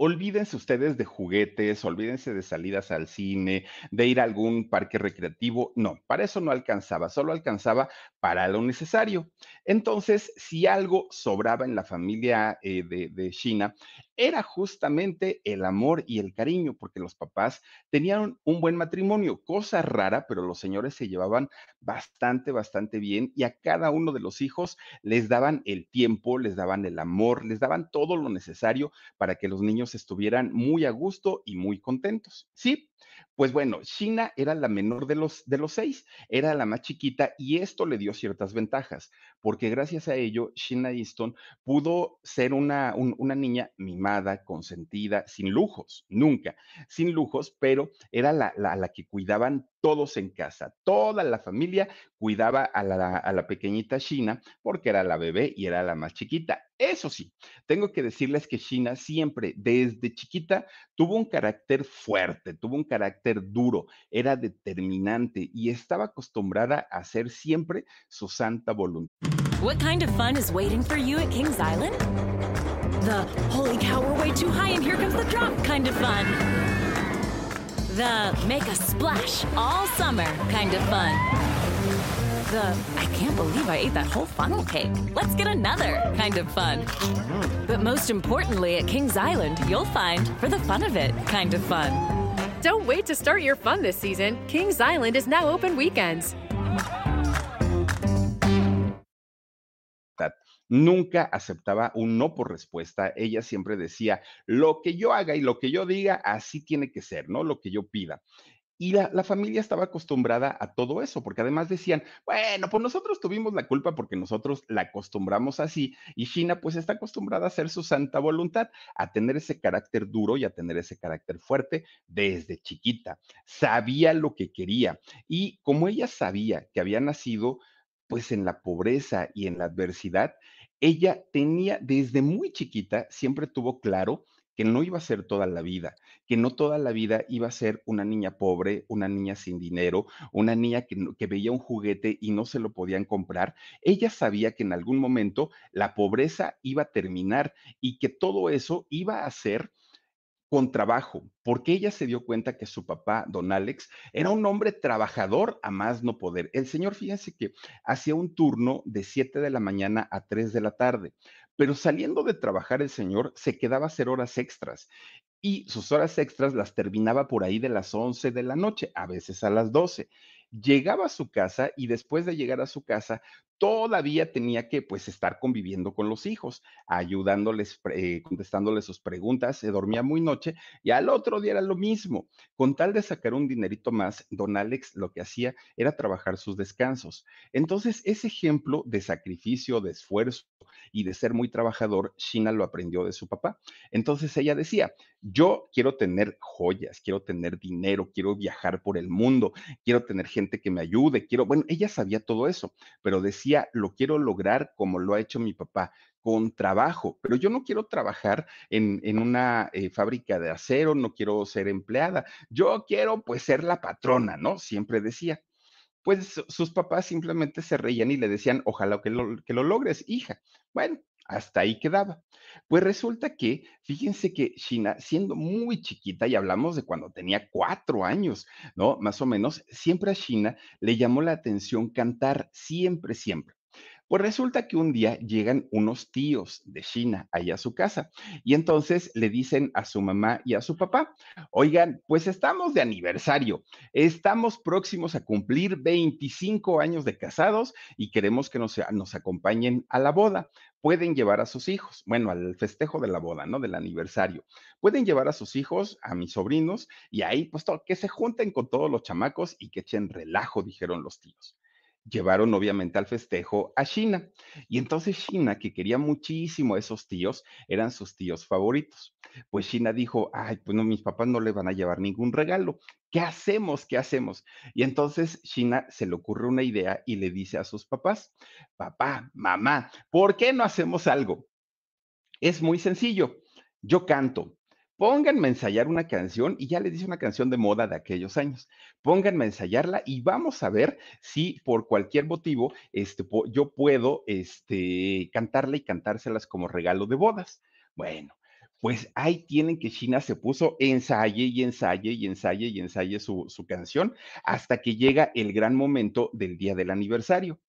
Olvídense 0.00 0.54
ustedes 0.54 0.96
de 0.96 1.04
juguetes, 1.04 1.84
olvídense 1.84 2.32
de 2.32 2.42
salidas 2.42 2.92
al 2.92 3.08
cine, 3.08 3.66
de 3.90 4.06
ir 4.06 4.20
a 4.20 4.22
algún 4.22 4.70
parque 4.70 4.96
recreativo. 4.96 5.72
No, 5.74 5.98
para 6.06 6.22
eso 6.22 6.40
no 6.40 6.52
alcanzaba, 6.52 7.08
solo 7.08 7.32
alcanzaba 7.32 7.88
para 8.20 8.46
lo 8.46 8.62
necesario. 8.62 9.28
Entonces, 9.64 10.32
si 10.36 10.66
algo 10.66 11.08
sobraba 11.10 11.64
en 11.64 11.74
la 11.74 11.82
familia 11.82 12.60
eh, 12.62 12.84
de, 12.84 13.08
de 13.08 13.30
China, 13.30 13.74
era 14.18 14.42
justamente 14.42 15.40
el 15.44 15.64
amor 15.64 16.04
y 16.06 16.18
el 16.18 16.34
cariño, 16.34 16.74
porque 16.76 17.00
los 17.00 17.14
papás 17.14 17.62
tenían 17.90 18.38
un 18.44 18.60
buen 18.60 18.76
matrimonio, 18.76 19.42
cosa 19.44 19.80
rara, 19.80 20.26
pero 20.28 20.42
los 20.42 20.58
señores 20.58 20.94
se 20.94 21.08
llevaban 21.08 21.48
bastante, 21.80 22.52
bastante 22.52 22.98
bien 22.98 23.32
y 23.34 23.44
a 23.44 23.58
cada 23.58 23.90
uno 23.90 24.12
de 24.12 24.20
los 24.20 24.40
hijos 24.42 24.76
les 25.02 25.28
daban 25.28 25.62
el 25.64 25.88
tiempo, 25.88 26.38
les 26.38 26.56
daban 26.56 26.84
el 26.84 26.98
amor, 26.98 27.44
les 27.44 27.60
daban 27.60 27.90
todo 27.90 28.16
lo 28.16 28.28
necesario 28.28 28.92
para 29.16 29.36
que 29.36 29.48
los 29.48 29.62
niños 29.62 29.94
estuvieran 29.94 30.52
muy 30.52 30.84
a 30.84 30.90
gusto 30.90 31.42
y 31.46 31.56
muy 31.56 31.80
contentos. 31.80 32.48
Sí, 32.54 32.90
pues 33.34 33.52
bueno, 33.52 33.78
China 33.82 34.32
era 34.36 34.54
la 34.54 34.68
menor 34.68 35.06
de 35.06 35.14
los, 35.14 35.44
de 35.46 35.58
los 35.58 35.72
seis, 35.72 36.04
era 36.28 36.54
la 36.54 36.66
más 36.66 36.80
chiquita 36.80 37.34
y 37.38 37.58
esto 37.58 37.86
le 37.86 37.96
dio 37.96 38.12
ciertas 38.12 38.52
ventajas, 38.52 39.12
porque 39.40 39.70
gracias 39.70 40.08
a 40.08 40.16
ello, 40.16 40.50
China 40.54 40.90
Easton 40.90 41.36
pudo 41.62 42.18
ser 42.24 42.52
una, 42.52 42.94
un, 42.96 43.14
una 43.18 43.36
niña 43.36 43.70
mimada, 43.76 44.42
consentida, 44.42 45.24
sin 45.28 45.50
lujos, 45.50 46.04
nunca, 46.08 46.56
sin 46.88 47.12
lujos, 47.12 47.56
pero 47.60 47.92
era 48.10 48.32
la, 48.32 48.52
la, 48.56 48.74
la 48.74 48.88
que 48.88 49.06
cuidaban 49.06 49.68
todos 49.80 50.16
en 50.16 50.30
casa, 50.30 50.74
toda 50.82 51.22
la 51.22 51.38
familia 51.38 51.88
cuidaba 52.18 52.64
a 52.64 52.82
la, 52.82 53.46
pequeñita 53.46 53.98
China 53.98 54.42
porque 54.62 54.90
era 54.90 55.04
la 55.04 55.16
bebé 55.16 55.52
y 55.56 55.66
era 55.66 55.82
la 55.82 55.94
más 55.94 56.12
chiquita. 56.14 56.62
Eso 56.76 57.08
sí, 57.10 57.32
tengo 57.66 57.92
que 57.92 58.02
decirles 58.02 58.46
que 58.46 58.58
China 58.58 58.96
siempre, 58.96 59.54
desde 59.56 60.14
chiquita, 60.14 60.66
tuvo 60.94 61.16
un 61.16 61.24
carácter 61.24 61.84
fuerte, 61.84 62.54
tuvo 62.54 62.76
un 62.76 62.84
carácter 62.84 63.40
duro, 63.42 63.86
era 64.10 64.36
determinante 64.36 65.50
y 65.52 65.70
estaba 65.70 66.04
acostumbrada 66.04 66.86
a 66.90 66.98
hacer 66.98 67.30
siempre 67.30 67.84
su 68.08 68.28
santa 68.28 68.72
voluntad. 68.72 69.16
What 69.62 69.78
kind 69.78 70.02
of 70.02 70.10
fun 70.16 70.36
is 70.36 70.52
waiting 70.52 70.82
for 70.82 70.96
you 70.96 71.18
at 71.18 71.30
Kings 71.30 71.58
Island? 71.58 71.96
The 73.02 73.22
holy 73.50 73.76
cow, 73.78 74.00
we're 74.00 74.20
way 74.20 74.32
too 74.32 74.50
high 74.50 74.70
and 74.70 74.84
here 74.84 74.96
comes 74.96 75.14
the 75.14 75.24
drop 75.24 75.56
kind 75.64 75.88
of 75.88 75.94
fun. 75.96 76.26
The 77.96 78.32
make 78.46 78.68
a 78.68 78.76
splash 78.76 79.44
all 79.56 79.86
summer 79.96 80.26
kind 80.50 80.72
of 80.74 80.80
fun. 80.88 81.57
The 82.50 82.64
uh, 82.64 82.76
I 82.96 83.04
can't 83.12 83.36
believe 83.36 83.68
I 83.68 83.76
ate 83.76 83.92
that 83.92 84.06
whole 84.06 84.24
funnel 84.24 84.64
cake. 84.64 84.90
Let's 85.14 85.34
get 85.34 85.46
another 85.46 86.00
kind 86.16 86.38
of 86.38 86.50
fun. 86.50 86.86
But 87.66 87.82
most 87.82 88.08
importantly, 88.08 88.78
at 88.78 88.86
Kings 88.86 89.18
Island, 89.18 89.58
you'll 89.68 89.84
find 89.84 90.26
for 90.38 90.48
the 90.48 90.58
fun 90.60 90.82
of 90.82 90.96
it 90.96 91.14
kind 91.26 91.52
of 91.52 91.62
fun. 91.64 91.92
Don't 92.62 92.86
wait 92.86 93.04
to 93.04 93.14
start 93.14 93.42
your 93.42 93.54
fun 93.54 93.82
this 93.82 93.96
season. 93.96 94.38
Kings 94.46 94.80
Island 94.80 95.14
is 95.14 95.26
now 95.26 95.46
open 95.46 95.76
weekends. 95.76 96.34
Nunca 100.70 101.22
aceptaba 101.32 101.92
un 101.94 102.18
no 102.18 102.34
por 102.34 102.50
respuesta. 102.50 103.14
Ella 103.16 103.40
siempre 103.40 103.76
decía, 103.76 104.20
lo 104.46 104.82
que 104.82 104.96
yo 104.96 105.14
haga 105.14 105.34
y 105.34 105.40
lo 105.40 105.58
que 105.58 105.70
yo 105.70 105.86
diga, 105.86 106.16
así 106.16 106.62
tiene 106.62 106.90
que 106.92 107.00
ser, 107.00 107.30
¿no? 107.30 107.42
Lo 107.42 107.58
que 107.58 107.70
yo 107.70 107.88
pida. 107.88 108.20
Y 108.80 108.92
la, 108.92 109.24
familia 109.24 109.60
estaba 109.60 109.84
acostumbrada 109.84 110.56
a 110.60 110.72
todo 110.72 111.02
eso, 111.02 111.24
porque 111.24 111.40
además 111.40 111.68
decían, 111.68 112.04
bueno, 112.24 112.70
pues 112.70 112.80
nosotros 112.80 113.18
tuvimos 113.18 113.52
la 113.52 113.66
culpa 113.66 113.96
porque 113.96 114.14
nosotros 114.14 114.62
la 114.68 114.82
acostumbramos 114.82 115.58
así, 115.58 115.96
y 116.14 116.26
China 116.26 116.60
pues 116.60 116.76
está 116.76 116.92
acostumbrada 116.92 117.46
a 117.46 117.48
hacer 117.48 117.70
su 117.70 117.82
santa 117.82 118.20
voluntad, 118.20 118.70
a 118.94 119.12
tener 119.12 119.36
ese 119.36 119.60
carácter 119.60 120.08
duro 120.08 120.36
y 120.36 120.44
a 120.44 120.50
tener 120.50 120.76
ese 120.76 120.96
carácter 120.96 121.40
fuerte 121.40 121.84
desde 122.06 122.58
chiquita. 122.58 123.18
Sabía 123.44 124.14
lo 124.14 124.36
que 124.36 124.52
quería, 124.52 125.00
y 125.26 125.58
como 125.64 125.88
ella 125.88 126.06
sabía 126.06 126.68
que 126.72 126.80
había 126.80 127.00
nacido 127.00 127.58
pues 128.06 128.30
en 128.30 128.44
la 128.44 128.62
pobreza 128.62 129.28
y 129.34 129.48
en 129.48 129.58
la 129.58 129.64
adversidad, 129.64 130.34
ella 130.80 131.24
tenía 131.32 131.78
desde 131.82 132.22
muy 132.22 132.52
chiquita, 132.52 133.06
siempre 133.10 133.48
tuvo 133.48 133.80
claro 133.80 134.24
que 134.58 134.64
no 134.64 134.82
iba 134.82 134.98
a 134.98 135.00
ser 135.00 135.22
toda 135.22 135.46
la 135.46 135.62
vida, 135.62 135.94
que 136.26 136.36
no 136.36 136.50
toda 136.50 136.78
la 136.78 136.90
vida 136.90 137.24
iba 137.28 137.46
a 137.46 137.52
ser 137.52 137.80
una 137.86 138.04
niña 138.04 138.38
pobre, 138.38 138.86
una 138.88 139.06
niña 139.06 139.36
sin 139.36 139.60
dinero, 139.60 140.06
una 140.32 140.56
niña 140.56 140.82
que, 140.82 141.26
veía 141.28 141.52
un 141.52 141.60
juguete 141.60 142.18
y 142.20 142.32
no 142.32 142.44
se 142.44 142.58
lo 142.58 142.72
podían 142.72 143.04
comprar. 143.04 143.54
Ella 143.82 144.10
sabía 144.10 144.56
que 144.56 144.64
en 144.64 144.72
algún 144.72 144.98
momento 144.98 145.50
la 145.70 145.94
pobreza 145.94 146.58
iba 146.62 146.82
a 146.82 146.90
terminar 146.90 147.54
y 147.80 148.00
que 148.00 148.08
todo 148.08 148.50
eso 148.50 148.88
iba 148.90 149.26
a 149.26 149.30
ser 149.30 149.70
con 150.48 150.72
trabajo, 150.72 151.30
porque 151.44 151.72
ella 151.72 151.90
se 151.90 152.06
dio 152.06 152.24
cuenta 152.24 152.56
que 152.56 152.66
su 152.66 152.86
papá, 152.86 153.26
don 153.28 153.52
Alex, 153.52 153.88
era 154.12 154.30
un 154.30 154.44
hombre 154.46 154.72
trabajador 154.72 155.60
a 155.62 155.70
más 155.70 156.02
no 156.02 156.18
poder. 156.18 156.50
El 156.54 156.66
señor, 156.66 156.94
fíjense 156.94 157.36
que 157.36 157.52
hacía 157.84 158.14
un 158.14 158.34
turno 158.34 158.82
de 158.86 159.04
7 159.04 159.40
de 159.40 159.50
la 159.50 159.60
mañana 159.60 160.08
a 160.10 160.26
3 160.26 160.52
de 160.52 160.60
la 160.62 160.70
tarde, 160.72 161.12
pero 161.58 161.74
saliendo 161.74 162.22
de 162.22 162.34
trabajar 162.34 162.82
el 162.82 162.88
señor 162.88 163.32
se 163.34 163.58
quedaba 163.58 163.86
a 163.86 163.88
hacer 163.88 164.08
horas 164.08 164.38
extras 164.38 164.88
y 165.40 165.68
sus 165.68 165.90
horas 165.90 166.16
extras 166.18 166.54
las 166.54 166.72
terminaba 166.72 167.26
por 167.26 167.42
ahí 167.42 167.58
de 167.58 167.68
las 167.68 167.92
11 167.92 168.30
de 168.30 168.42
la 168.44 168.54
noche, 168.54 168.92
a 168.94 169.06
veces 169.06 169.42
a 169.42 169.50
las 169.50 169.72
12 169.72 170.08
llegaba 170.52 171.06
a 171.06 171.08
su 171.08 171.30
casa 171.30 171.72
y 171.76 171.88
después 171.88 172.24
de 172.26 172.36
llegar 172.36 172.60
a 172.60 172.66
su 172.66 172.84
casa 172.84 173.20
todavía 173.58 174.30
tenía 174.30 174.68
que 174.68 174.82
pues 174.82 175.08
estar 175.08 175.40
conviviendo 175.40 175.92
con 175.92 176.08
los 176.08 176.26
hijos, 176.26 176.62
ayudándoles, 176.86 177.80
eh, 177.92 178.22
contestándoles 178.22 178.84
sus 178.84 179.00
preguntas, 179.00 179.58
se 179.58 179.72
dormía 179.72 180.04
muy 180.04 180.20
noche 180.20 180.54
y 180.84 180.92
al 180.92 181.08
otro 181.08 181.40
día 181.40 181.52
era 181.52 181.60
lo 181.60 181.74
mismo. 181.74 182.28
Con 182.54 182.76
tal 182.76 182.92
de 182.92 183.02
sacar 183.02 183.34
un 183.34 183.48
dinerito 183.48 183.90
más, 183.90 184.24
don 184.30 184.56
Alex 184.56 184.94
lo 184.94 185.10
que 185.10 185.22
hacía 185.22 185.56
era 185.76 185.96
trabajar 185.96 186.38
sus 186.38 186.56
descansos. 186.56 187.26
Entonces, 187.52 188.00
ese 188.04 188.28
ejemplo 188.28 188.84
de 188.86 189.00
sacrificio, 189.00 189.80
de 189.80 189.90
esfuerzo 189.90 190.44
y 190.92 191.04
de 191.04 191.14
ser 191.14 191.34
muy 191.34 191.48
trabajador, 191.48 192.14
Shina 192.16 192.52
lo 192.52 192.64
aprendió 192.64 193.04
de 193.04 193.12
su 193.12 193.28
papá. 193.28 193.58
Entonces 193.90 194.36
ella 194.36 194.54
decía, 194.54 194.92
yo 195.20 195.68
quiero 195.72 195.96
tener 195.96 196.36
joyas, 196.40 197.00
quiero 197.00 197.22
tener 197.22 197.58
dinero, 197.58 198.10
quiero 198.12 198.36
viajar 198.36 198.82
por 198.82 198.98
el 198.98 199.08
mundo, 199.08 199.52
quiero 199.84 200.04
tener 200.04 200.26
gente 200.26 200.60
que 200.60 200.70
me 200.70 200.80
ayude, 200.80 201.26
quiero, 201.26 201.46
bueno, 201.46 201.64
ella 201.68 201.88
sabía 201.88 202.20
todo 202.20 202.48
eso, 202.48 202.74
pero 203.02 203.20
decía, 203.20 203.68
lo 203.72 203.94
quiero 203.94 204.18
lograr 204.18 204.72
como 204.76 204.98
lo 204.98 205.14
ha 205.14 205.20
hecho 205.20 205.38
mi 205.38 205.54
papá, 205.54 205.92
con 206.20 206.54
trabajo, 206.54 207.18
pero 207.22 207.36
yo 207.36 207.48
no 207.48 207.64
quiero 207.64 207.86
trabajar 207.86 208.46
en, 208.70 209.00
en 209.02 209.18
una 209.18 209.70
eh, 209.72 209.90
fábrica 209.90 210.38
de 210.38 210.50
acero, 210.50 210.94
no 210.94 211.14
quiero 211.14 211.46
ser 211.46 211.68
empleada, 211.68 212.26
yo 212.50 212.84
quiero 212.86 213.22
pues 213.22 213.42
ser 213.42 213.64
la 213.64 213.80
patrona, 213.80 214.36
¿no? 214.36 214.58
Siempre 214.58 215.00
decía. 215.00 215.40
Pues 216.08 216.42
sus 216.48 216.70
papás 216.70 217.04
simplemente 217.04 217.60
se 217.60 217.76
reían 217.76 218.10
y 218.10 218.16
le 218.16 218.28
decían, 218.28 218.62
ojalá 218.64 219.02
que 219.02 219.10
lo, 219.10 219.36
que 219.44 219.52
lo 219.52 219.62
logres, 219.62 220.06
hija. 220.08 220.40
Bueno, 220.72 221.00
hasta 221.26 221.60
ahí 221.60 221.78
quedaba. 221.78 222.22
Pues 222.66 222.82
resulta 222.82 223.36
que, 223.36 223.64
fíjense 223.82 224.32
que 224.32 224.54
China, 224.54 224.96
siendo 225.00 225.36
muy 225.36 225.82
chiquita, 225.82 226.26
y 226.26 226.34
hablamos 226.34 226.76
de 226.76 226.84
cuando 226.86 227.10
tenía 227.10 227.50
cuatro 227.50 228.06
años, 228.06 228.46
¿no? 228.74 228.96
Más 229.02 229.20
o 229.20 229.26
menos, 229.26 229.62
siempre 229.68 230.12
a 230.12 230.14
China 230.14 230.56
le 230.80 230.96
llamó 230.96 231.20
la 231.20 231.32
atención 231.32 231.90
cantar, 231.90 232.48
siempre, 232.54 233.12
siempre. 233.12 233.57
Pues 234.08 234.22
resulta 234.22 234.66
que 234.66 234.78
un 234.78 234.94
día 234.94 235.18
llegan 235.18 235.68
unos 235.70 236.10
tíos 236.10 236.62
de 236.64 236.80
China 236.80 237.28
allá 237.30 237.54
a 237.54 237.58
su 237.58 237.74
casa 237.74 238.08
y 238.42 238.54
entonces 238.54 239.10
le 239.14 239.28
dicen 239.28 239.70
a 239.74 239.84
su 239.84 240.00
mamá 240.00 240.40
y 240.46 240.54
a 240.54 240.62
su 240.62 240.78
papá, 240.78 241.14
oigan, 241.50 242.02
pues 242.06 242.26
estamos 242.26 242.72
de 242.72 242.80
aniversario, 242.80 243.62
estamos 243.92 244.58
próximos 244.58 245.14
a 245.14 245.22
cumplir 245.22 245.76
25 245.76 246.80
años 246.80 247.04
de 247.04 247.18
casados 247.18 247.74
y 247.98 248.10
queremos 248.10 248.48
que 248.48 248.58
nos, 248.58 248.80
nos 248.92 249.14
acompañen 249.14 249.84
a 249.90 249.98
la 249.98 250.10
boda. 250.10 250.48
Pueden 250.80 251.14
llevar 251.14 251.42
a 251.42 251.46
sus 251.46 251.68
hijos, 251.68 252.02
bueno, 252.06 252.30
al 252.30 252.56
festejo 252.56 253.00
de 253.00 253.08
la 253.08 253.18
boda, 253.18 253.44
¿no? 253.44 253.60
Del 253.60 253.74
aniversario. 253.74 254.46
Pueden 254.80 255.04
llevar 255.04 255.28
a 255.28 255.32
sus 255.32 255.54
hijos, 255.54 255.98
a 256.00 256.14
mis 256.14 256.32
sobrinos 256.32 256.88
y 257.10 257.22
ahí, 257.22 257.44
pues, 257.46 257.64
todo, 257.64 257.82
que 257.84 257.96
se 257.96 258.08
junten 258.08 258.52
con 258.52 258.70
todos 258.70 258.90
los 258.90 259.02
chamacos 259.02 259.56
y 259.58 259.70
que 259.70 259.80
echen 259.80 260.08
relajo, 260.08 260.62
dijeron 260.62 261.02
los 261.02 261.20
tíos. 261.20 261.57
Llevaron 262.04 262.52
obviamente 262.54 262.98
al 262.98 263.06
festejo 263.06 263.72
a 263.76 263.84
China. 263.84 264.28
Y 264.68 264.78
entonces 264.78 265.18
China, 265.18 265.58
que 265.58 265.72
quería 265.72 265.98
muchísimo 265.98 266.74
a 266.74 266.78
esos 266.78 267.06
tíos, 267.06 267.44
eran 267.68 267.90
sus 267.90 268.16
tíos 268.16 268.46
favoritos. 268.46 269.16
Pues 269.50 269.68
China 269.68 269.92
dijo, 269.92 270.30
ay, 270.32 270.56
pues 270.56 270.74
no, 270.74 270.84
mis 270.84 271.02
papás 271.02 271.28
no 271.28 271.40
le 271.40 271.52
van 271.52 271.68
a 271.68 271.72
llevar 271.72 272.00
ningún 272.00 272.32
regalo. 272.32 272.78
¿Qué 273.10 273.20
hacemos? 273.20 273.86
¿Qué 273.86 273.96
hacemos? 273.96 274.44
Y 274.74 274.82
entonces 274.82 275.40
China 275.42 275.86
se 275.88 276.06
le 276.06 276.14
ocurre 276.14 276.48
una 276.48 276.62
idea 276.62 277.02
y 277.06 277.16
le 277.16 277.30
dice 277.30 277.58
a 277.58 277.64
sus 277.64 277.86
papás, 277.86 278.34
papá, 278.76 279.30
mamá, 279.32 279.90
¿por 280.10 280.36
qué 280.36 280.52
no 280.52 280.64
hacemos 280.64 281.06
algo? 281.06 281.46
Es 282.40 282.62
muy 282.62 282.78
sencillo. 282.78 283.36
Yo 283.80 284.06
canto, 284.06 284.57
Pónganme 284.98 285.46
a 285.46 285.50
ensayar 285.52 285.86
una 285.86 286.08
canción 286.08 286.56
y 286.58 286.66
ya 286.66 286.80
les 286.80 286.92
dice 286.92 287.06
una 287.06 287.20
canción 287.20 287.50
de 287.50 287.56
moda 287.56 287.86
de 287.86 287.94
aquellos 287.94 288.36
años. 288.36 288.68
Pónganme 289.00 289.44
a 289.44 289.46
ensayarla 289.46 290.02
y 290.04 290.22
vamos 290.22 290.64
a 290.64 290.70
ver 290.70 290.98
si 291.20 291.60
por 291.64 291.86
cualquier 291.86 292.26
motivo 292.26 292.72
este, 292.92 293.24
yo 293.52 293.72
puedo 293.72 294.24
este, 294.26 295.30
cantarla 295.32 295.76
y 295.76 295.82
cantárselas 295.84 296.48
como 296.48 296.66
regalo 296.66 297.06
de 297.06 297.14
bodas. 297.14 297.62
Bueno, 297.94 298.34
pues 298.80 299.08
ahí 299.14 299.46
tienen 299.46 299.78
que 299.78 299.92
China 299.92 300.20
se 300.20 300.34
puso 300.34 300.76
ensaye 300.80 301.44
y 301.44 301.62
ensaye 301.62 302.10
y 302.10 302.26
ensaye 302.26 302.66
y 302.66 302.80
ensaye 302.80 303.20
su, 303.20 303.44
su 303.48 303.66
canción 303.66 304.16
hasta 304.42 304.82
que 304.82 304.96
llega 304.96 305.30
el 305.36 305.52
gran 305.52 305.76
momento 305.76 306.28
del 306.32 306.58
día 306.58 306.74
del 306.74 306.90
aniversario 306.90 307.60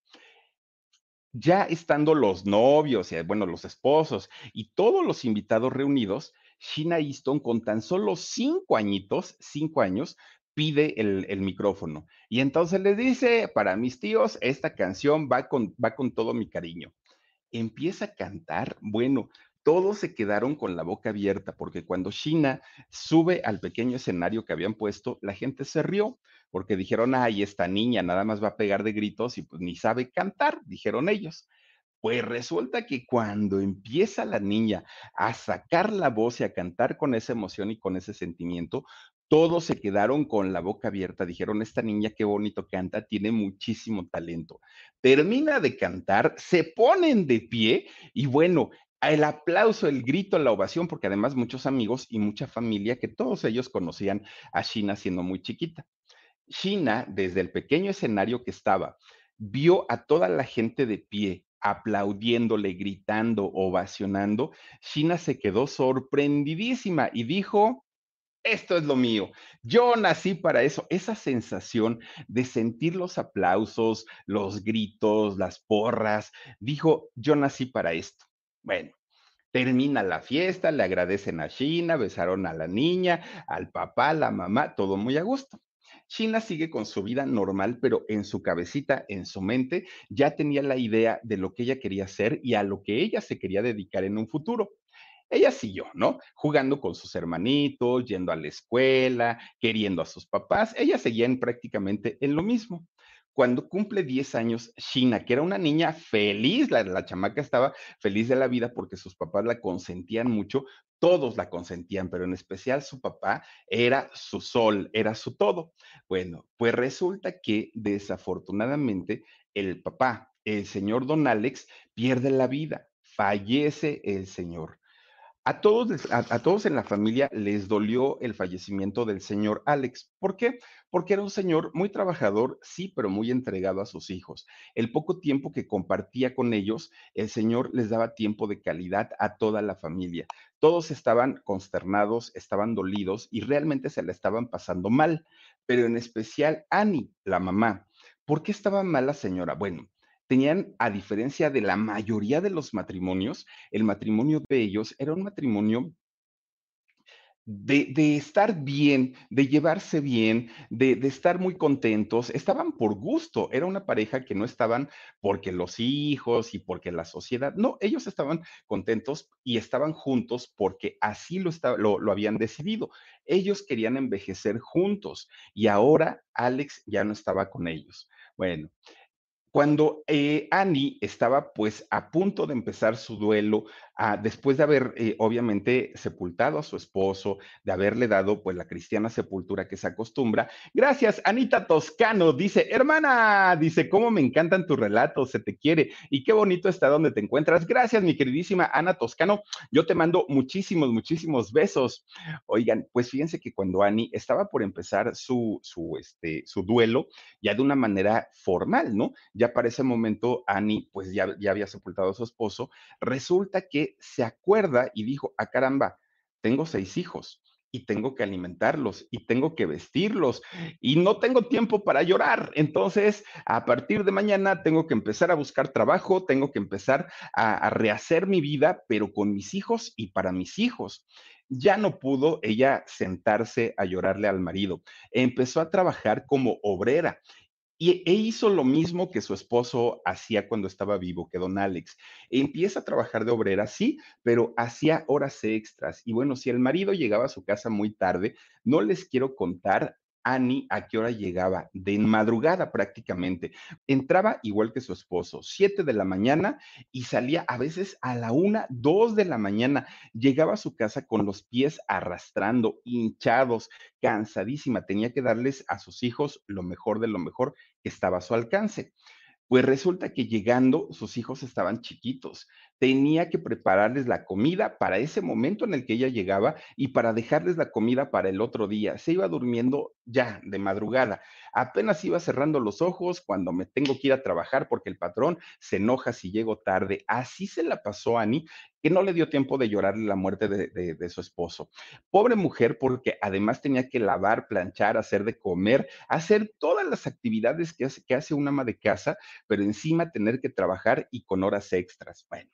ya 1.32 1.64
estando 1.64 2.16
los 2.16 2.46
novios, 2.46 3.14
bueno, 3.26 3.46
los 3.46 3.66
esposos 3.66 4.30
y 4.52 4.72
todos 4.74 5.06
los 5.06 5.26
invitados 5.26 5.72
reunidos, 5.72 6.34
Sheena 6.60 7.00
Easton 7.00 7.40
con 7.40 7.62
tan 7.62 7.82
solo 7.82 8.16
cinco 8.16 8.78
añitos, 8.78 9.36
cinco 9.40 9.82
años, 9.82 10.18
pide 10.54 11.00
el, 11.00 11.40
micrófono. 11.40 12.06
Y 12.28 12.42
entonces 12.42 12.82
les 12.82 12.98
dice, 12.98 13.48
para 13.48 13.78
mis 13.78 14.00
tíos, 14.00 14.38
esta 14.42 14.76
canción 14.76 15.30
va 15.32 15.48
con, 15.48 15.74
va 15.84 15.96
con 15.96 16.14
todo 16.14 16.34
mi 16.34 16.50
cariño. 16.50 16.92
Empieza 17.52 18.06
a 18.06 18.14
cantar, 18.14 18.78
bueno, 18.82 19.30
todos 19.64 20.00
se 20.00 20.14
quedaron 20.16 20.56
con 20.56 20.76
la 20.76 20.84
boca 20.84 21.10
abierta 21.10 21.56
porque 21.56 21.86
cuando 21.86 22.12
Sheena 22.12 22.62
sube 22.90 23.42
al 23.44 23.60
pequeño 23.60 23.96
escenario 23.96 24.44
que 24.44 24.54
habían 24.54 24.74
puesto, 24.74 25.18
la 25.22 25.34
gente 25.34 25.64
se 25.66 25.84
rió 25.84 26.20
porque 26.52 26.76
dijeron, 26.76 27.16
ay, 27.16 27.44
esta 27.44 27.68
niña 27.68 28.02
nada 28.02 28.24
más 28.24 28.44
va 28.44 28.50
a 28.50 28.58
pegar 28.58 28.84
de 28.84 28.94
gritos 28.94 29.38
y 29.38 29.44
pues 29.44 29.62
ni 29.62 29.76
sabe 29.76 30.10
cantar, 30.12 30.62
dijeron 30.66 31.10
ellos. 31.10 31.48
Pues 32.02 32.24
resulta 32.24 32.86
que 32.86 33.06
cuando 33.06 33.60
empieza 33.60 34.24
la 34.26 34.40
niña 34.40 34.86
a 35.14 35.34
sacar 35.34 35.92
la 35.92 36.10
voz 36.10 36.40
y 36.40 36.44
a 36.46 36.54
cantar 36.54 36.98
con 36.98 37.14
esa 37.14 37.34
emoción 37.34 37.72
y 37.72 37.80
con 37.80 37.98
ese 37.98 38.14
sentimiento, 38.14 38.86
todos 39.28 39.66
se 39.66 39.80
quedaron 39.80 40.26
con 40.26 40.54
la 40.54 40.60
boca 40.60 40.88
abierta. 40.88 41.26
Dijeron, 41.26 41.62
esta 41.62 41.82
niña 41.82 42.10
qué 42.10 42.24
bonito 42.24 42.68
canta, 42.68 43.06
tiene 43.06 43.32
muchísimo 43.32 44.08
talento. 44.08 44.60
Termina 45.02 45.60
de 45.60 45.78
cantar, 45.78 46.34
se 46.38 46.64
ponen 46.64 47.28
de 47.28 47.42
pie 47.42 47.88
y 48.14 48.26
bueno, 48.26 48.72
el 49.02 49.24
aplauso, 49.24 49.88
el 49.88 50.04
grito, 50.04 50.40
la 50.40 50.52
ovación, 50.52 50.88
porque 50.88 51.08
además 51.08 51.36
muchos 51.36 51.66
amigos 51.66 52.08
y 52.10 52.20
mucha 52.20 52.48
familia 52.48 52.98
que 53.00 53.08
todos 53.08 53.44
ellos 53.46 53.70
conocían 53.70 54.24
a 54.52 54.64
China 54.64 54.96
siendo 54.96 55.24
muy 55.24 55.42
chiquita. 55.42 55.86
China, 56.50 57.06
desde 57.08 57.42
el 57.42 57.52
pequeño 57.52 57.92
escenario 57.92 58.44
que 58.44 58.52
estaba, 58.52 58.98
vio 59.38 59.86
a 59.90 60.06
toda 60.06 60.28
la 60.28 60.44
gente 60.44 60.86
de 60.86 60.98
pie, 60.98 61.46
aplaudiéndole, 61.62 62.74
gritando, 62.74 63.46
ovacionando, 63.54 64.52
China 64.82 65.18
se 65.18 65.40
quedó 65.40 65.68
sorprendidísima 65.68 67.10
y 67.14 67.24
dijo, 67.24 67.86
esto 68.44 68.78
es 68.78 68.84
lo 68.84 68.96
mío. 68.96 69.32
Yo 69.64 69.96
nací 69.96 70.34
para 70.34 70.64
eso. 70.64 70.88
Esa 70.90 71.16
sensación 71.16 72.00
de 72.28 72.46
sentir 72.46 72.96
los 72.96 73.18
aplausos, 73.18 74.06
los 74.26 74.64
gritos, 74.64 75.38
las 75.38 75.60
porras, 75.60 76.32
dijo, 76.60 77.10
yo 77.16 77.36
nací 77.36 77.66
para 77.66 77.94
esto. 77.94 78.26
Bueno, 78.64 78.92
termina 79.52 80.04
la 80.04 80.22
fiesta, 80.22 80.72
le 80.72 80.84
agradecen 80.84 81.42
a 81.42 81.50
China, 81.50 81.98
besaron 81.98 82.46
a 82.46 82.54
la 82.54 82.68
niña, 82.68 83.46
al 83.48 83.72
papá, 83.72 84.14
la 84.14 84.32
mamá, 84.32 84.76
todo 84.76 84.96
muy 84.98 85.18
a 85.18 85.24
gusto. 85.24 85.60
China 86.10 86.42
sigue 86.42 86.70
con 86.70 86.86
su 86.86 87.04
vida 87.04 87.26
normal, 87.26 87.78
pero 87.80 88.04
en 88.10 88.26
su 88.26 88.42
cabecita, 88.42 89.06
en 89.08 89.26
su 89.26 89.42
mente, 89.42 89.88
ya 90.10 90.36
tenía 90.36 90.64
la 90.64 90.76
idea 90.76 91.20
de 91.24 91.38
lo 91.38 91.54
que 91.54 91.64
ella 91.64 91.80
quería 91.80 92.06
hacer 92.06 92.40
y 92.44 92.56
a 92.56 92.64
lo 92.64 92.82
que 92.84 93.02
ella 93.02 93.22
se 93.22 93.38
quería 93.40 93.62
dedicar 93.62 94.04
en 94.04 94.18
un 94.18 94.28
futuro. 94.28 94.72
Ella 95.30 95.52
siguió, 95.52 95.86
¿no? 95.94 96.20
Jugando 96.34 96.82
con 96.82 96.96
sus 96.96 97.14
hermanitos, 97.14 98.06
yendo 98.06 98.32
a 98.32 98.36
la 98.36 98.48
escuela, 98.48 99.40
queriendo 99.60 100.02
a 100.02 100.06
sus 100.06 100.26
papás. 100.26 100.74
Ella 100.76 100.98
seguía 100.98 101.28
en 101.28 101.40
prácticamente 101.40 102.18
en 102.20 102.36
lo 102.36 102.42
mismo 102.42 102.88
cuando 103.34 103.70
cumple 103.70 104.04
10 104.04 104.36
años, 104.36 104.74
Shina, 104.76 105.24
que 105.24 105.34
era 105.34 105.42
una 105.42 105.58
niña 105.58 105.94
feliz, 105.94 106.70
la, 106.72 106.84
la, 106.84 107.06
chamaca 107.06 107.42
estaba 107.42 107.74
feliz 108.00 108.28
de 108.28 108.36
la 108.36 108.48
vida 108.48 108.74
porque 108.74 108.98
sus 108.98 109.16
papás 109.16 109.46
la 109.46 109.62
consentían 109.62 110.30
mucho, 110.30 110.66
todos 111.00 111.38
la 111.38 111.50
consentían, 111.50 112.10
pero 112.10 112.26
en 112.26 112.34
especial 112.34 112.82
su 112.82 113.00
papá 113.00 113.44
era 113.68 114.10
su 114.14 114.42
sol, 114.42 114.90
era 114.94 115.16
su 115.16 115.36
todo. 115.36 115.74
Bueno, 116.08 116.46
pues 116.58 116.76
resulta 116.76 117.40
que 117.40 117.72
desafortunadamente 117.74 119.24
el 119.54 119.82
papá, 119.82 120.34
el 120.44 120.66
señor 120.66 121.06
Don 121.06 121.28
Alex, 121.28 121.68
pierde 121.94 122.32
la 122.32 122.48
vida, 122.48 122.88
fallece 123.02 124.02
el 124.04 124.28
señor. 124.28 124.79
A 125.50 125.62
todos, 125.62 126.08
a, 126.12 126.44
todos 126.44 126.68
en 126.68 126.76
la 126.76 126.84
familia 126.84 127.28
les 127.32 127.68
dolió 127.68 128.20
el 128.22 128.36
fallecimiento 128.36 129.04
del 129.04 129.20
señor 129.20 129.64
Alex. 129.66 130.14
¿Por 130.20 130.38
qué? 130.38 130.60
Porque 130.92 131.14
era 131.14 131.24
un 131.24 131.32
señor 131.32 131.72
muy 131.74 131.90
trabajador, 131.90 132.60
sí, 132.62 132.94
pero 132.96 133.10
muy 133.10 133.32
entregado 133.32 133.82
a 133.82 133.88
sus 133.88 134.12
hijos. 134.12 134.46
El 134.76 134.92
poco 134.92 135.20
tiempo 135.20 135.52
que 135.52 135.66
compartía 135.66 136.36
con 136.36 136.54
ellos, 136.54 136.92
el 137.16 137.30
señor 137.30 137.72
les 137.74 137.90
daba 137.90 138.14
tiempo 138.14 138.46
de 138.46 138.62
calidad 138.62 139.10
a 139.18 139.38
toda 139.38 139.64
la 139.64 139.74
familia. 139.74 140.28
Todos 140.60 140.92
estaban 140.92 141.42
consternados, 141.44 142.32
estaban 142.36 142.76
dolidos 142.76 143.28
y 143.32 143.42
realmente 143.42 143.90
se 143.90 144.04
la 144.04 144.12
estaban 144.12 144.50
pasando 144.50 144.92
mal, 144.92 145.26
pero 145.66 145.88
en 145.88 145.98
especial 145.98 146.66
Annie, 146.70 147.10
la 147.24 147.40
mamá. 147.40 147.88
¿Por 148.24 148.44
qué 148.44 148.52
estaba 148.52 148.84
mal 148.84 149.08
la 149.08 149.16
señora? 149.16 149.56
Bueno, 149.56 149.90
tenían, 150.30 150.76
a 150.78 150.92
diferencia 150.92 151.50
de 151.50 151.62
la 151.62 151.76
mayoría 151.76 152.40
de 152.40 152.52
los 152.52 152.74
matrimonios, 152.74 153.48
el 153.72 153.84
matrimonio 153.84 154.44
de 154.48 154.62
ellos 154.62 154.96
era 155.00 155.14
un 155.14 155.24
matrimonio 155.24 155.92
de, 157.52 158.16
estar 158.16 158.64
bien, 158.64 159.16
de 159.32 159.48
llevarse 159.48 160.02
bien, 160.02 160.52
de, 160.70 160.96
de, 160.96 161.08
estar 161.08 161.40
muy 161.40 161.58
contentos, 161.58 162.30
estaban 162.30 162.74
por 162.74 162.94
gusto, 162.94 163.50
era 163.52 163.66
una 163.66 163.88
pareja 163.88 164.24
que 164.24 164.36
no 164.36 164.46
estaban 164.46 164.88
porque 165.20 165.52
los 165.52 165.80
hijos 165.80 166.54
y 166.54 166.60
porque 166.60 166.92
la 166.92 167.06
sociedad, 167.06 167.56
no, 167.56 167.80
ellos 167.82 168.06
estaban 168.06 168.44
contentos 168.68 169.32
y 169.44 169.58
estaban 169.58 169.94
juntos 169.94 170.54
porque 170.56 171.00
así 171.02 171.40
lo, 171.40 171.50
lo, 171.78 171.98
lo 171.98 172.12
habían 172.12 172.38
decidido. 172.38 172.92
Ellos 173.26 173.66
querían 173.68 173.98
envejecer 173.98 174.60
juntos 174.60 175.28
y 175.56 175.66
ahora 175.66 176.22
Alex 176.36 176.84
ya 176.86 177.04
no 177.04 177.14
estaba 177.14 177.50
con 177.50 177.68
ellos. 177.68 178.08
Bueno, 178.38 178.70
cuando 179.52 180.04
eh, 180.08 180.48
Annie 180.52 180.98
estaba 181.02 181.54
pues 181.54 181.88
a 181.90 182.12
punto 182.12 182.46
de 182.46 182.54
empezar 182.54 182.98
su 182.98 183.16
duelo, 183.18 183.66
después 184.22 184.58
de 184.58 184.64
haber 184.64 184.94
eh, 184.96 185.16
obviamente 185.20 185.92
sepultado 185.96 186.58
a 186.58 186.64
su 186.64 186.78
esposo, 186.78 187.40
de 187.64 187.72
haberle 187.72 188.08
dado 188.08 188.42
pues 188.42 188.56
la 188.56 188.66
cristiana 188.66 189.10
sepultura 189.10 189.68
que 189.68 189.78
se 189.78 189.88
acostumbra, 189.88 190.50
gracias 190.74 191.22
Anita 191.26 191.68
Toscano, 191.68 192.32
dice, 192.32 192.68
hermana, 192.72 193.58
dice, 193.60 193.90
cómo 193.90 194.10
me 194.10 194.22
encantan 194.22 194.66
tus 194.66 194.80
relatos, 194.80 195.32
se 195.32 195.40
te 195.40 195.58
quiere 195.58 195.92
y 196.10 196.24
qué 196.24 196.32
bonito 196.32 196.70
está 196.70 196.88
donde 196.88 197.12
te 197.12 197.20
encuentras. 197.20 197.68
Gracias 197.68 198.02
mi 198.02 198.16
queridísima 198.16 198.70
Ana 198.74 198.94
Toscano, 198.94 199.42
yo 199.72 199.86
te 199.86 199.96
mando 199.96 200.26
muchísimos, 200.30 200.90
muchísimos 200.90 201.52
besos. 201.52 202.06
Oigan, 202.46 202.88
pues 202.94 203.10
fíjense 203.10 203.40
que 203.40 203.54
cuando 203.54 203.84
Annie 203.84 204.10
estaba 204.14 204.50
por 204.50 204.64
empezar 204.64 205.16
su, 205.16 205.60
su, 205.62 205.98
este, 206.00 206.44
su 206.46 206.64
duelo, 206.64 207.08
ya 207.42 207.54
de 207.54 207.62
una 207.62 207.76
manera 207.76 208.30
formal, 208.34 208.96
¿no? 208.96 209.14
ya 209.34 209.54
para 209.54 209.68
ese 209.68 209.84
momento 209.84 210.44
Annie 210.48 210.90
pues 210.92 211.14
ya, 211.14 211.36
ya 211.40 211.52
había 211.52 211.68
sepultado 211.68 212.12
a 212.12 212.14
su 212.14 212.24
esposo, 212.24 212.70
resulta 213.02 213.68
que 213.70 213.89
se 214.00 214.24
acuerda 214.24 214.92
y 214.94 215.04
dijo, 215.04 215.34
ah, 215.38 215.48
caramba, 215.48 215.98
tengo 216.42 216.66
seis 216.66 216.98
hijos 216.98 217.42
y 217.72 217.86
tengo 217.86 218.16
que 218.16 218.24
alimentarlos 218.24 219.08
y 219.12 219.26
tengo 219.26 219.56
que 219.56 219.66
vestirlos 219.66 220.42
y 220.80 220.96
no 220.96 221.18
tengo 221.20 221.44
tiempo 221.44 221.84
para 221.84 222.02
llorar. 222.04 222.52
Entonces, 222.56 223.24
a 223.46 223.66
partir 223.66 224.04
de 224.04 224.12
mañana 224.12 224.64
tengo 224.64 224.88
que 224.88 224.94
empezar 224.94 225.32
a 225.32 225.36
buscar 225.36 225.70
trabajo, 225.70 226.26
tengo 226.26 226.52
que 226.52 226.60
empezar 226.60 227.12
a, 227.36 227.56
a, 227.56 227.70
rehacer 227.70 228.28
mi 228.28 228.42
vida, 228.42 228.84
pero 228.88 229.12
con 229.14 229.34
mis 229.34 229.54
hijos 229.54 229.94
y 229.96 230.12
para 230.12 230.32
mis 230.32 230.58
hijos. 230.58 231.06
Ya 231.48 231.78
no 231.78 232.00
pudo 232.00 232.40
ella 232.44 232.84
sentarse 232.86 233.74
a 233.78 233.86
llorarle 233.86 234.28
al 234.28 234.40
marido. 234.40 234.84
Empezó 235.12 235.62
a 235.62 235.72
trabajar 235.72 236.26
como 236.28 236.60
obrera 236.62 237.20
y 237.82 238.04
e 238.06 238.14
hizo 238.14 238.50
lo 238.50 238.66
mismo 238.66 239.10
que 239.10 239.22
su 239.22 239.34
esposo 239.34 240.02
hacía 240.04 240.50
cuando 240.50 240.68
estaba 240.68 240.98
vivo, 240.98 241.30
que 241.32 241.40
don 241.40 241.58
Alex. 241.58 241.98
Empieza 242.30 242.82
a 242.82 242.86
trabajar 242.86 243.24
de 243.24 243.32
obrera, 243.32 243.68
sí, 243.68 243.98
pero 244.22 244.54
hacía 244.58 245.06
horas 245.08 245.42
extras. 245.46 246.02
Y 246.04 246.12
bueno, 246.12 246.36
si 246.36 246.50
el 246.50 246.60
marido 246.60 246.92
llegaba 246.92 247.26
a 247.26 247.30
su 247.30 247.46
casa 247.46 247.70
muy 247.70 247.92
tarde, 247.92 248.36
no 248.66 248.82
les 248.82 249.06
quiero 249.06 249.34
contar 249.34 249.96
Annie 250.34 250.68
a 250.70 250.88
qué 250.88 250.98
hora 250.98 251.12
llegaba, 251.12 251.70
de 251.74 251.98
madrugada 252.00 252.72
prácticamente. 252.72 253.52
Entraba 253.88 254.40
igual 254.44 254.72
que 254.72 254.82
su 254.82 254.94
esposo, 254.94 255.42
7 255.42 255.84
de 255.84 255.94
la 255.94 256.04
mañana 256.04 256.60
y 256.92 257.04
salía 257.04 257.46
a 257.48 257.58
veces 257.58 257.98
a 258.02 258.16
la 258.16 258.32
una, 258.32 258.68
2 258.70 259.16
de 259.16 259.26
la 259.26 259.38
mañana. 259.38 259.88
Llegaba 260.14 260.54
a 260.54 260.58
su 260.58 260.76
casa 260.76 261.08
con 261.08 261.26
los 261.26 261.44
pies 261.44 261.80
arrastrando, 261.88 262.80
hinchados, 262.84 263.70
cansadísima. 264.02 264.86
Tenía 264.86 265.14
que 265.14 265.22
darles 265.22 265.66
a 265.68 265.80
sus 265.80 266.04
hijos 266.04 266.44
lo 266.48 266.64
mejor 266.64 267.00
de 267.00 267.08
lo 267.08 267.20
mejor 267.20 267.56
que 267.82 267.90
estaba 267.90 268.20
a 268.20 268.22
su 268.22 268.34
alcance. 268.34 268.94
Pues 269.50 269.66
resulta 269.66 270.14
que 270.14 270.28
llegando, 270.28 270.90
sus 270.92 271.18
hijos 271.18 271.42
estaban 271.42 271.82
chiquitos. 271.82 272.48
Tenía 272.80 273.30
que 273.30 273.38
prepararles 273.38 274.08
la 274.08 274.26
comida 274.26 274.78
para 274.78 274.98
ese 274.98 275.22
momento 275.22 275.66
en 275.66 275.74
el 275.74 275.86
que 275.86 275.94
ella 275.94 276.08
llegaba 276.08 276.56
y 276.76 276.90
para 276.90 277.14
dejarles 277.14 277.58
la 277.58 277.72
comida 277.72 278.10
para 278.10 278.30
el 278.30 278.42
otro 278.42 278.68
día. 278.68 278.98
Se 278.98 279.12
iba 279.12 279.28
durmiendo 279.28 279.94
ya 280.06 280.42
de 280.44 280.60
madrugada. 280.60 281.22
Apenas 281.54 282.04
iba 282.06 282.20
cerrando 282.20 282.60
los 282.60 282.82
ojos 282.82 283.22
cuando 283.22 283.52
me 283.52 283.66
tengo 283.66 283.96
que 284.00 284.08
ir 284.08 284.14
a 284.14 284.24
trabajar 284.24 284.68
porque 284.70 284.90
el 284.90 284.98
patrón 284.98 285.40
se 285.60 285.78
enoja 285.78 286.14
si 286.14 286.32
llego 286.32 286.60
tarde. 286.60 287.04
Así 287.08 287.48
se 287.48 287.64
la 287.64 287.84
pasó 287.84 288.18
a 288.18 288.24
Annie, 288.24 288.46
que 288.82 288.90
no 288.90 289.02
le 289.02 289.14
dio 289.14 289.30
tiempo 289.30 289.58
de 289.58 289.68
llorarle 289.68 290.06
la 290.06 290.16
muerte 290.16 290.48
de, 290.48 291.10
su 291.10 291.22
esposo. 291.22 291.70
Pobre 292.10 292.36
mujer, 292.36 292.78
porque 292.80 293.18
además 293.22 293.62
tenía 293.62 293.90
que 293.90 294.00
lavar, 294.00 294.48
planchar, 294.48 294.98
hacer 294.98 295.24
de 295.26 295.38
comer, 295.38 295.90
hacer 296.08 296.54
todas 296.60 296.88
las 296.88 297.08
actividades 297.08 297.74
que 297.74 297.86
hace, 297.86 298.04
que 298.06 298.16
hace 298.16 298.34
una 298.34 298.50
ama 298.50 298.64
de 298.64 298.78
casa 298.78 299.18
pero 299.48 299.64
encima 299.64 300.12
tener 300.12 300.42
que 300.42 300.50
trabajar 300.50 301.08
y 301.12 301.24
con 301.24 301.44
horas 301.44 301.72
extras. 301.74 302.26
Bueno, 302.30 302.50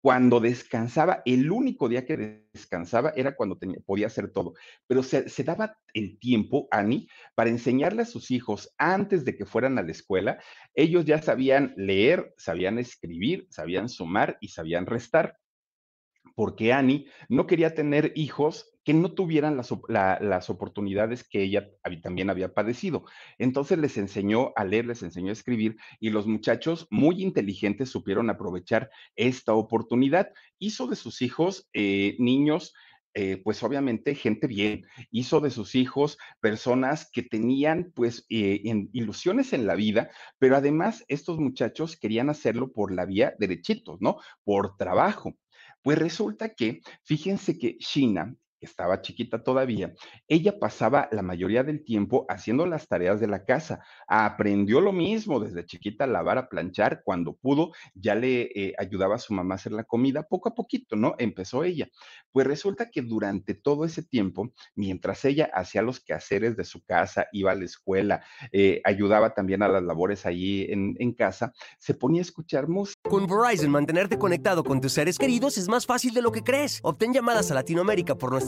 cuando 0.00 0.38
descansaba, 0.40 1.22
el 1.24 1.50
único 1.50 1.88
día 1.88 2.06
que 2.06 2.46
descansaba 2.52 3.12
era 3.16 3.34
cuando 3.34 3.58
tenía, 3.58 3.78
podía 3.84 4.06
hacer 4.06 4.30
todo, 4.30 4.54
pero 4.86 5.02
se, 5.02 5.24
daba 5.42 5.76
el 5.92 6.18
tiempo, 6.18 6.68
Ani, 6.70 7.08
para 7.34 7.50
enseñarle 7.50 8.02
a 8.02 8.06
sus 8.06 8.30
hijos 8.30 8.74
antes 8.78 9.24
de 9.24 9.36
que 9.36 9.46
fueran 9.46 9.78
a 9.78 9.82
la 9.82 9.90
escuela. 9.90 10.38
Ellos 10.74 11.04
ya 11.04 11.20
sabían 11.20 11.74
leer, 11.76 12.32
sabían 12.36 12.78
escribir, 12.78 13.48
sabían 13.50 13.88
sumar 13.88 14.38
y 14.40 14.48
sabían 14.48 14.86
restar 14.86 15.36
porque 16.34 16.72
Annie 16.72 17.08
no 17.28 17.48
quería 17.48 17.74
tener 17.74 18.12
hijos 18.14 18.77
que 18.88 18.94
no 18.94 19.12
tuvieran 19.12 19.58
las, 19.58 19.68
la, 19.86 20.18
las, 20.18 20.48
oportunidades 20.48 21.22
que 21.22 21.42
ella 21.42 21.68
también 22.02 22.30
había 22.30 22.54
padecido. 22.54 23.04
Entonces 23.36 23.76
les 23.76 23.98
enseñó 23.98 24.54
a 24.56 24.64
leer, 24.64 24.86
les 24.86 25.02
enseñó 25.02 25.28
a 25.28 25.34
escribir 25.34 25.76
y 26.00 26.08
los 26.08 26.26
muchachos 26.26 26.86
muy 26.88 27.22
inteligentes 27.22 27.90
supieron 27.90 28.30
aprovechar 28.30 28.88
esta 29.14 29.52
oportunidad. 29.52 30.32
Hizo 30.58 30.86
de 30.86 30.96
sus 30.96 31.20
hijos 31.20 31.68
eh, 31.74 32.16
niños 32.18 32.72
eh, 33.12 33.42
pues 33.44 33.62
obviamente 33.62 34.14
gente 34.14 34.46
bien, 34.46 34.86
hizo 35.10 35.40
de 35.40 35.50
sus 35.50 35.74
hijos 35.74 36.16
personas 36.40 37.10
que 37.12 37.22
tenían 37.22 37.92
pues 37.94 38.24
eh, 38.30 38.62
en, 38.64 38.88
ilusiones 38.94 39.52
en 39.52 39.66
la 39.66 39.74
vida, 39.74 40.08
pero 40.38 40.56
además 40.56 41.04
estos 41.08 41.38
muchachos 41.38 41.98
querían 41.98 42.30
hacerlo 42.30 42.72
por 42.72 42.90
la 42.90 43.04
vía 43.04 43.34
derechitos, 43.38 43.98
¿no? 44.00 44.16
Por 44.44 44.78
trabajo. 44.78 45.36
Pues 45.82 45.98
resulta 45.98 46.54
que, 46.54 46.80
fíjense 47.02 47.58
que 47.58 47.76
China, 47.76 48.34
estaba 48.60 49.00
chiquita 49.02 49.42
todavía, 49.42 49.94
ella 50.26 50.58
pasaba 50.58 51.08
la 51.12 51.22
mayoría 51.22 51.62
del 51.62 51.84
tiempo 51.84 52.26
haciendo 52.28 52.66
las 52.66 52.88
tareas 52.88 53.20
de 53.20 53.26
la 53.26 53.44
casa. 53.44 53.84
Aprendió 54.06 54.80
lo 54.80 54.92
mismo 54.92 55.40
desde 55.40 55.66
chiquita 55.66 56.04
a 56.04 56.06
lavar, 56.06 56.38
a 56.38 56.48
planchar, 56.48 57.02
cuando 57.04 57.34
pudo, 57.34 57.72
ya 57.94 58.14
le 58.14 58.50
eh, 58.54 58.74
ayudaba 58.78 59.16
a 59.16 59.18
su 59.18 59.34
mamá 59.34 59.54
a 59.54 59.56
hacer 59.56 59.72
la 59.72 59.84
comida, 59.84 60.22
poco 60.22 60.48
a 60.48 60.54
poquito, 60.54 60.96
¿no? 60.96 61.14
Empezó 61.18 61.64
ella. 61.64 61.88
Pues 62.32 62.46
resulta 62.46 62.90
que 62.90 63.02
durante 63.02 63.54
todo 63.54 63.84
ese 63.84 64.02
tiempo, 64.02 64.52
mientras 64.74 65.24
ella 65.24 65.50
hacía 65.52 65.82
los 65.82 66.00
quehaceres 66.00 66.56
de 66.56 66.64
su 66.64 66.84
casa, 66.84 67.26
iba 67.32 67.52
a 67.52 67.54
la 67.54 67.64
escuela, 67.64 68.24
eh, 68.52 68.80
ayudaba 68.84 69.34
también 69.34 69.62
a 69.62 69.68
las 69.68 69.82
labores 69.82 70.26
allí 70.26 70.66
en, 70.70 70.94
en 70.98 71.12
casa, 71.12 71.52
se 71.78 71.94
ponía 71.94 72.20
a 72.20 72.22
escuchar 72.22 72.68
música. 72.68 72.98
Con 73.08 73.26
Verizon, 73.26 73.70
mantenerte 73.70 74.18
conectado 74.18 74.64
con 74.64 74.80
tus 74.80 74.92
seres 74.92 75.18
queridos 75.18 75.58
es 75.58 75.68
más 75.68 75.86
fácil 75.86 76.14
de 76.14 76.22
lo 76.22 76.32
que 76.32 76.42
crees. 76.42 76.80
Obtén 76.82 77.12
llamadas 77.12 77.50
a 77.50 77.54
Latinoamérica 77.54 78.16
por 78.16 78.30
nuestra 78.30 78.47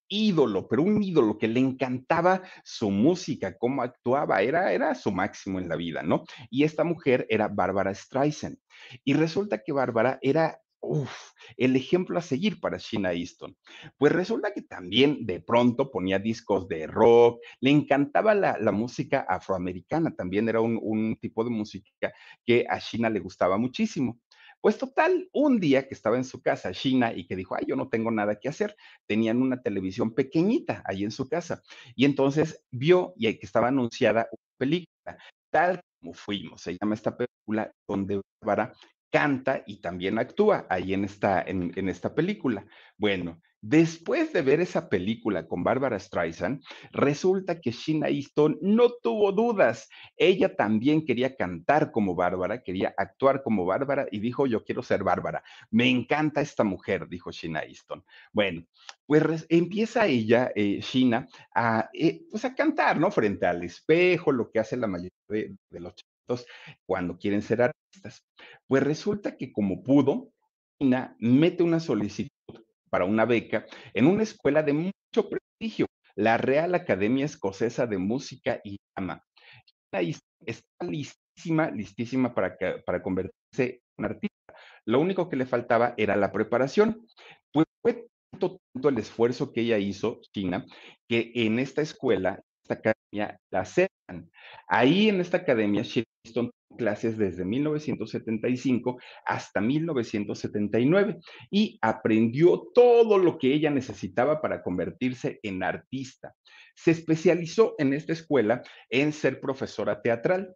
ídolo, 0.11 0.67
pero 0.67 0.83
un 0.83 1.01
ídolo 1.01 1.37
que 1.37 1.47
le 1.47 1.59
encantaba 1.59 2.43
su 2.63 2.91
música, 2.91 3.57
cómo 3.57 3.81
actuaba, 3.81 4.41
era, 4.41 4.73
era 4.73 4.93
su 4.93 5.11
máximo 5.11 5.57
en 5.59 5.69
la 5.69 5.77
vida, 5.77 6.03
¿no? 6.03 6.25
Y 6.49 6.63
esta 6.63 6.83
mujer 6.83 7.25
era 7.29 7.47
Bárbara 7.47 7.95
Streisand. 7.95 8.57
Y 9.03 9.13
resulta 9.13 9.63
que 9.63 9.71
Bárbara 9.71 10.19
era 10.21 10.59
el 11.57 11.75
ejemplo 11.75 12.17
a 12.17 12.21
seguir 12.21 12.59
para 12.59 12.77
Sheena 12.77 13.13
Easton. 13.13 13.55
Pues 13.97 14.11
resulta 14.11 14.51
que 14.53 14.63
también 14.63 15.25
de 15.25 15.39
pronto 15.39 15.91
ponía 15.91 16.19
discos 16.19 16.67
de 16.67 16.87
rock, 16.87 17.39
le 17.59 17.69
encantaba 17.69 18.33
la, 18.33 18.57
la 18.59 18.71
música 18.71 19.25
afroamericana, 19.27 20.15
también 20.15 20.49
era 20.49 20.59
un, 20.59 20.79
un, 20.81 21.17
tipo 21.17 21.43
de 21.43 21.51
música 21.51 22.11
que 22.45 22.65
a 22.67 22.79
Sheena 22.79 23.09
le 23.09 23.19
gustaba 23.19 23.57
muchísimo. 23.57 24.19
Pues 24.61 24.77
total, 24.77 25.27
un 25.33 25.59
día 25.59 25.87
que 25.87 25.95
estaba 25.95 26.17
en 26.17 26.23
su 26.23 26.41
casa, 26.41 26.71
China, 26.71 27.11
y 27.13 27.25
que 27.25 27.35
dijo, 27.35 27.55
ay, 27.55 27.65
yo 27.67 27.75
no 27.75 27.89
tengo 27.89 28.11
nada 28.11 28.39
que 28.39 28.47
hacer, 28.47 28.75
tenían 29.07 29.41
una 29.41 29.61
televisión 29.61 30.13
pequeñita 30.13 30.83
ahí 30.85 31.03
en 31.03 31.11
su 31.11 31.27
casa. 31.27 31.63
Y 31.95 32.05
entonces 32.05 32.63
vio 32.71 33.13
y 33.17 33.33
que 33.39 33.45
estaba 33.45 33.69
anunciada 33.69 34.27
una 34.31 34.57
película, 34.59 35.17
tal 35.51 35.81
como 35.99 36.13
fuimos, 36.13 36.61
se 36.61 36.77
llama 36.79 36.95
esta 36.95 37.17
película 37.17 37.71
donde 37.87 38.21
Bárbara 38.41 38.73
canta 39.11 39.63
y 39.65 39.81
también 39.81 40.17
actúa 40.17 40.65
ahí 40.69 40.93
en 40.93 41.05
esta, 41.05 41.41
en, 41.41 41.71
en 41.75 41.89
esta 41.89 42.15
película. 42.15 42.65
Bueno, 42.97 43.41
Después 43.63 44.33
de 44.33 44.41
ver 44.41 44.59
esa 44.59 44.89
película 44.89 45.47
con 45.47 45.63
Barbara 45.63 45.99
Streisand, 45.99 46.63
resulta 46.91 47.61
que 47.61 47.69
Sheena 47.71 48.09
Easton 48.09 48.57
no 48.59 48.89
tuvo 49.03 49.31
dudas. 49.31 49.87
Ella 50.17 50.55
también 50.55 51.05
quería 51.05 51.35
cantar 51.35 51.91
como 51.91 52.15
Bárbara, 52.15 52.63
quería 52.63 52.91
actuar 52.97 53.43
como 53.43 53.63
Bárbara 53.63 54.07
y 54.11 54.19
dijo, 54.19 54.47
yo 54.47 54.63
quiero 54.63 54.81
ser 54.81 55.03
Bárbara. 55.03 55.43
Me 55.69 55.87
encanta 55.87 56.41
esta 56.41 56.63
mujer, 56.63 57.07
dijo 57.07 57.29
Sheena 57.31 57.59
Easton. 57.59 58.03
Bueno, 58.33 58.65
pues 59.05 59.45
empieza 59.47 60.07
ella, 60.07 60.51
eh, 60.55 60.79
Sheena, 60.81 61.27
a, 61.53 61.87
eh, 61.93 62.23
pues 62.31 62.43
a 62.45 62.55
cantar, 62.55 62.99
¿no? 62.99 63.11
Frente 63.11 63.45
al 63.45 63.63
espejo, 63.63 64.31
lo 64.31 64.49
que 64.49 64.57
hace 64.57 64.75
la 64.75 64.87
mayoría 64.87 65.11
de, 65.29 65.55
los 65.79 65.93
chicos 65.93 66.47
cuando 66.87 67.15
quieren 67.15 67.43
ser 67.43 67.61
artistas. 67.61 68.23
Pues 68.65 68.81
resulta 68.81 69.37
que 69.37 69.51
como 69.51 69.83
pudo, 69.83 70.31
mete 71.19 71.61
una 71.61 71.79
solicitud 71.79 72.30
para 72.91 73.05
una 73.05 73.25
beca 73.25 73.65
en 73.93 74.05
una 74.05 74.23
escuela 74.23 74.61
de 74.61 74.73
mucho 74.73 75.29
prestigio, 75.29 75.87
la 76.15 76.37
Real 76.37 76.75
Academia 76.75 77.25
Escocesa 77.25 77.87
de 77.87 77.97
Música 77.97 78.59
y 78.63 78.77
Drama. 78.95 79.23
Está 79.91 80.85
listísima, 80.85 81.71
listísima 81.71 82.35
para, 82.35 82.57
para 82.85 83.01
convertirse 83.01 83.81
en 83.97 84.05
artista. 84.05 84.53
Lo 84.85 84.99
único 84.99 85.29
que 85.29 85.37
le 85.37 85.45
faltaba 85.45 85.93
era 85.97 86.15
la 86.15 86.31
preparación. 86.31 87.07
Pues 87.51 87.65
fue 87.81 88.07
tanto, 88.31 88.59
el 88.89 88.97
esfuerzo 88.97 89.51
que 89.51 89.61
ella 89.61 89.77
hizo, 89.77 90.19
China, 90.33 90.65
que 91.07 91.31
en 91.33 91.59
esta 91.59 91.81
escuela, 91.81 92.41
esta 92.63 92.75
academia, 92.75 93.39
la 93.51 93.61
aceptan. 93.61 94.31
Ahí 94.67 95.09
en 95.09 95.21
esta 95.21 95.37
academia, 95.37 95.83
Shilton 95.83 96.51
clases 96.77 97.17
desde 97.17 97.45
1975 97.45 98.97
hasta 99.25 99.61
1979 99.61 101.17
y 101.49 101.77
aprendió 101.81 102.69
todo 102.73 103.17
lo 103.17 103.37
que 103.37 103.53
ella 103.53 103.69
necesitaba 103.69 104.41
para 104.41 104.63
convertirse 104.63 105.39
en 105.43 105.63
artista. 105.63 106.35
Se 106.75 106.91
especializó 106.91 107.75
en 107.77 107.93
esta 107.93 108.13
escuela 108.13 108.63
en 108.89 109.13
ser 109.13 109.39
profesora 109.39 110.01
teatral. 110.01 110.55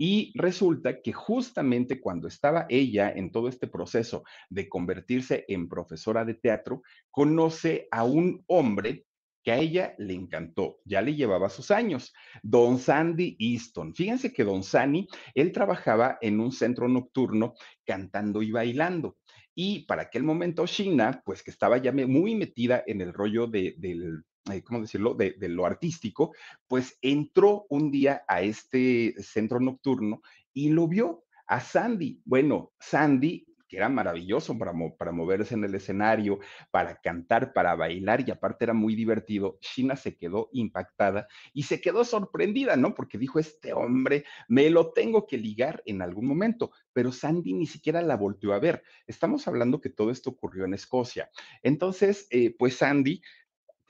Y 0.00 0.32
resulta 0.36 1.02
que 1.02 1.12
justamente 1.12 2.00
cuando 2.00 2.28
estaba 2.28 2.66
ella 2.68 3.10
en 3.10 3.32
todo 3.32 3.48
este 3.48 3.66
proceso 3.66 4.22
de 4.48 4.68
convertirse 4.68 5.44
en 5.48 5.68
profesora 5.68 6.24
de 6.24 6.34
teatro, 6.34 6.82
conoce 7.10 7.88
a 7.90 8.04
un 8.04 8.44
hombre 8.46 9.07
a 9.50 9.58
ella 9.58 9.94
le 9.98 10.14
encantó, 10.14 10.80
ya 10.84 11.02
le 11.02 11.14
llevaba 11.14 11.48
sus 11.48 11.70
años, 11.70 12.14
don 12.42 12.78
Sandy 12.78 13.36
Easton. 13.38 13.94
Fíjense 13.94 14.32
que 14.32 14.44
don 14.44 14.62
Sandy, 14.62 15.08
él 15.34 15.52
trabajaba 15.52 16.18
en 16.20 16.40
un 16.40 16.52
centro 16.52 16.88
nocturno 16.88 17.54
cantando 17.84 18.42
y 18.42 18.50
bailando. 18.50 19.16
Y 19.54 19.86
para 19.86 20.02
aquel 20.02 20.22
momento, 20.22 20.66
Sheena, 20.66 21.22
pues 21.24 21.42
que 21.42 21.50
estaba 21.50 21.78
ya 21.78 21.92
muy 21.92 22.36
metida 22.36 22.84
en 22.86 23.00
el 23.00 23.12
rollo 23.12 23.48
de, 23.48 23.74
eh, 23.82 24.62
¿cómo 24.62 24.82
decirlo?, 24.82 25.14
de, 25.14 25.32
de 25.32 25.48
lo 25.48 25.66
artístico, 25.66 26.32
pues 26.68 26.96
entró 27.02 27.66
un 27.68 27.90
día 27.90 28.22
a 28.28 28.42
este 28.42 29.14
centro 29.20 29.58
nocturno 29.58 30.22
y 30.52 30.70
lo 30.70 30.86
vio 30.86 31.24
a 31.48 31.60
Sandy. 31.60 32.20
Bueno, 32.24 32.72
Sandy 32.78 33.47
que 33.68 33.76
era 33.76 33.88
maravilloso 33.88 34.58
para, 34.58 34.72
para 34.98 35.12
moverse 35.12 35.54
en 35.54 35.64
el 35.64 35.74
escenario, 35.74 36.38
para 36.70 36.96
cantar, 37.00 37.52
para 37.52 37.74
bailar 37.74 38.26
y 38.26 38.30
aparte 38.30 38.64
era 38.64 38.74
muy 38.74 38.94
divertido, 38.94 39.58
Sheena 39.60 39.96
se 39.96 40.16
quedó 40.16 40.48
impactada 40.52 41.28
y 41.52 41.64
se 41.64 41.80
quedó 41.80 42.04
sorprendida, 42.04 42.76
¿no? 42.76 42.94
Porque 42.94 43.18
dijo, 43.18 43.38
este 43.38 43.72
hombre 43.72 44.24
me 44.48 44.70
lo 44.70 44.92
tengo 44.92 45.26
que 45.26 45.38
ligar 45.38 45.82
en 45.86 46.02
algún 46.02 46.26
momento, 46.26 46.72
pero 46.92 47.12
Sandy 47.12 47.52
ni 47.54 47.66
siquiera 47.66 48.02
la 48.02 48.16
volteó 48.16 48.52
a 48.54 48.58
ver. 48.58 48.82
Estamos 49.06 49.46
hablando 49.46 49.80
que 49.80 49.90
todo 49.90 50.10
esto 50.10 50.30
ocurrió 50.30 50.64
en 50.64 50.74
Escocia. 50.74 51.30
Entonces, 51.62 52.26
eh, 52.30 52.54
pues 52.58 52.76
Sandy 52.76 53.20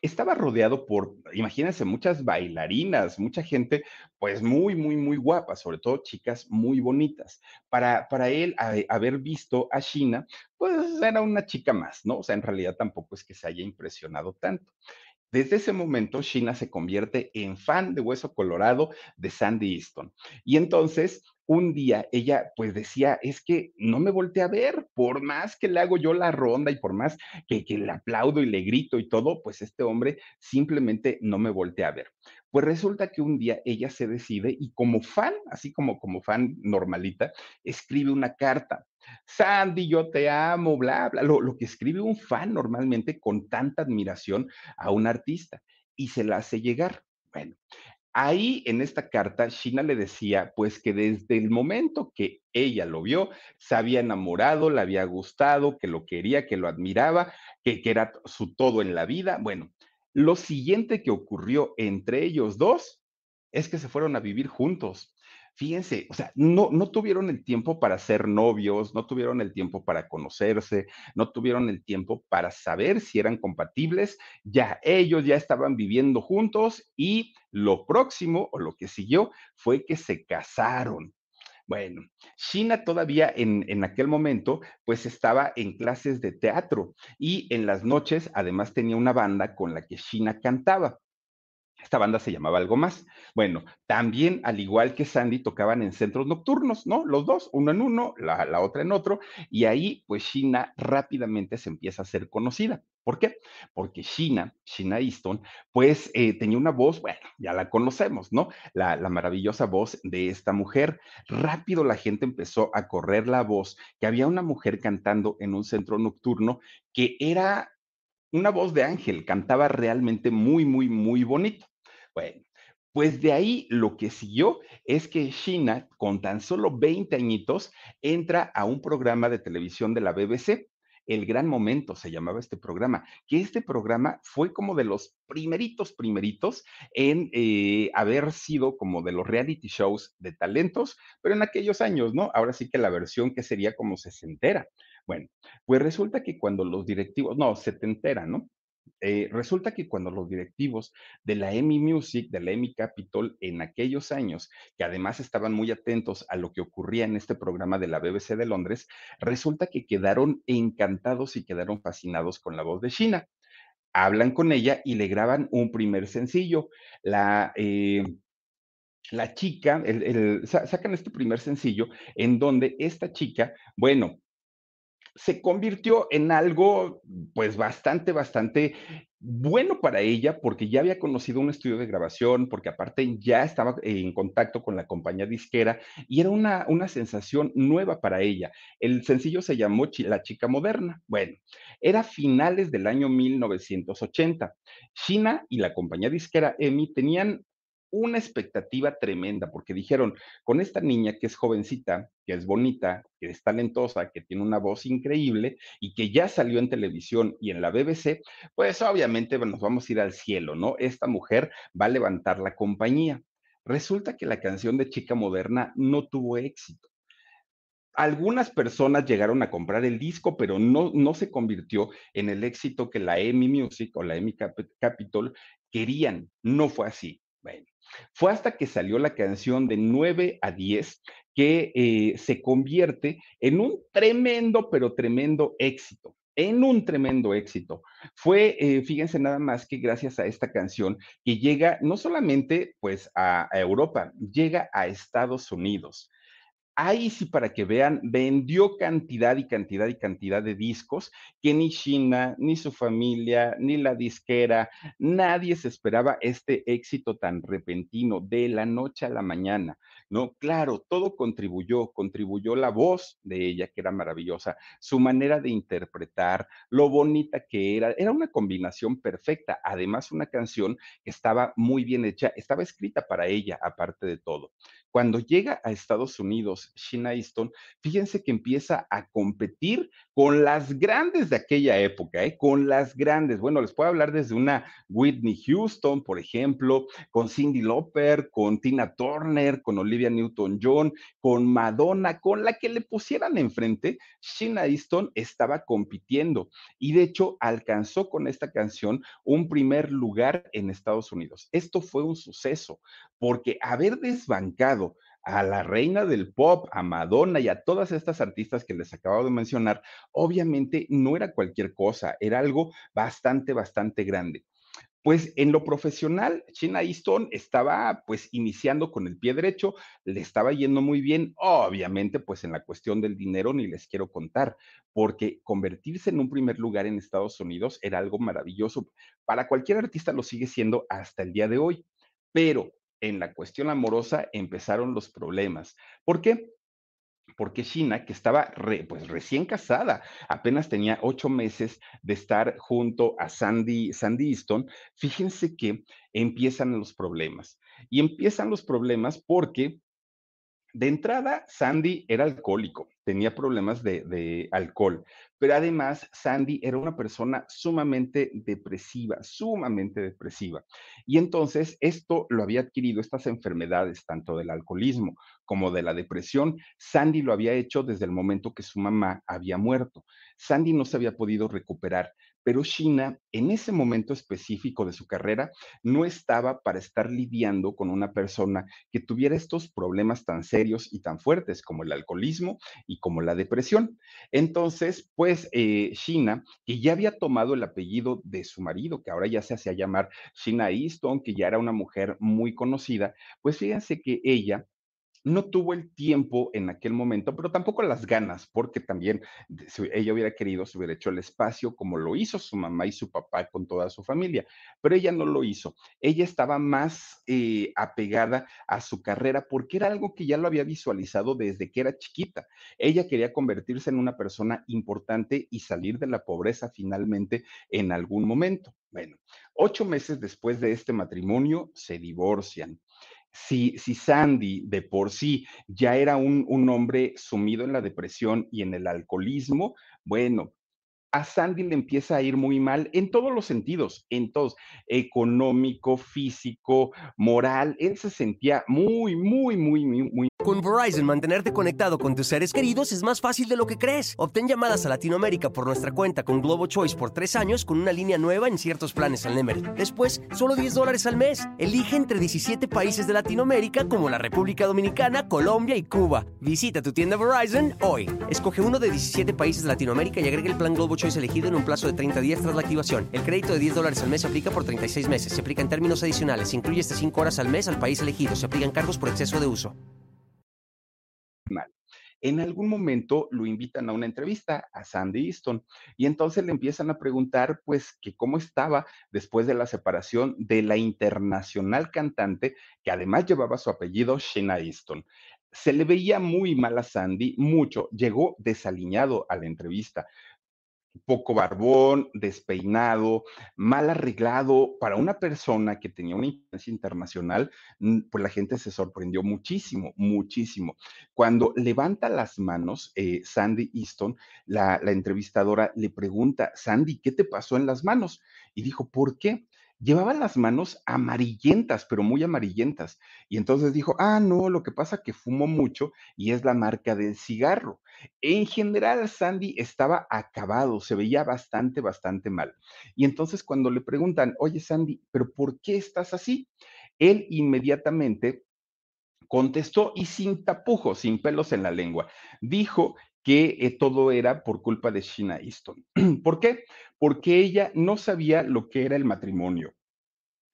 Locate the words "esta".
48.81-49.11, 91.83-91.99, 110.29-110.53, 172.79-173.12, 200.61-200.81, 210.79-211.07, 240.27-240.53, 298.26-298.50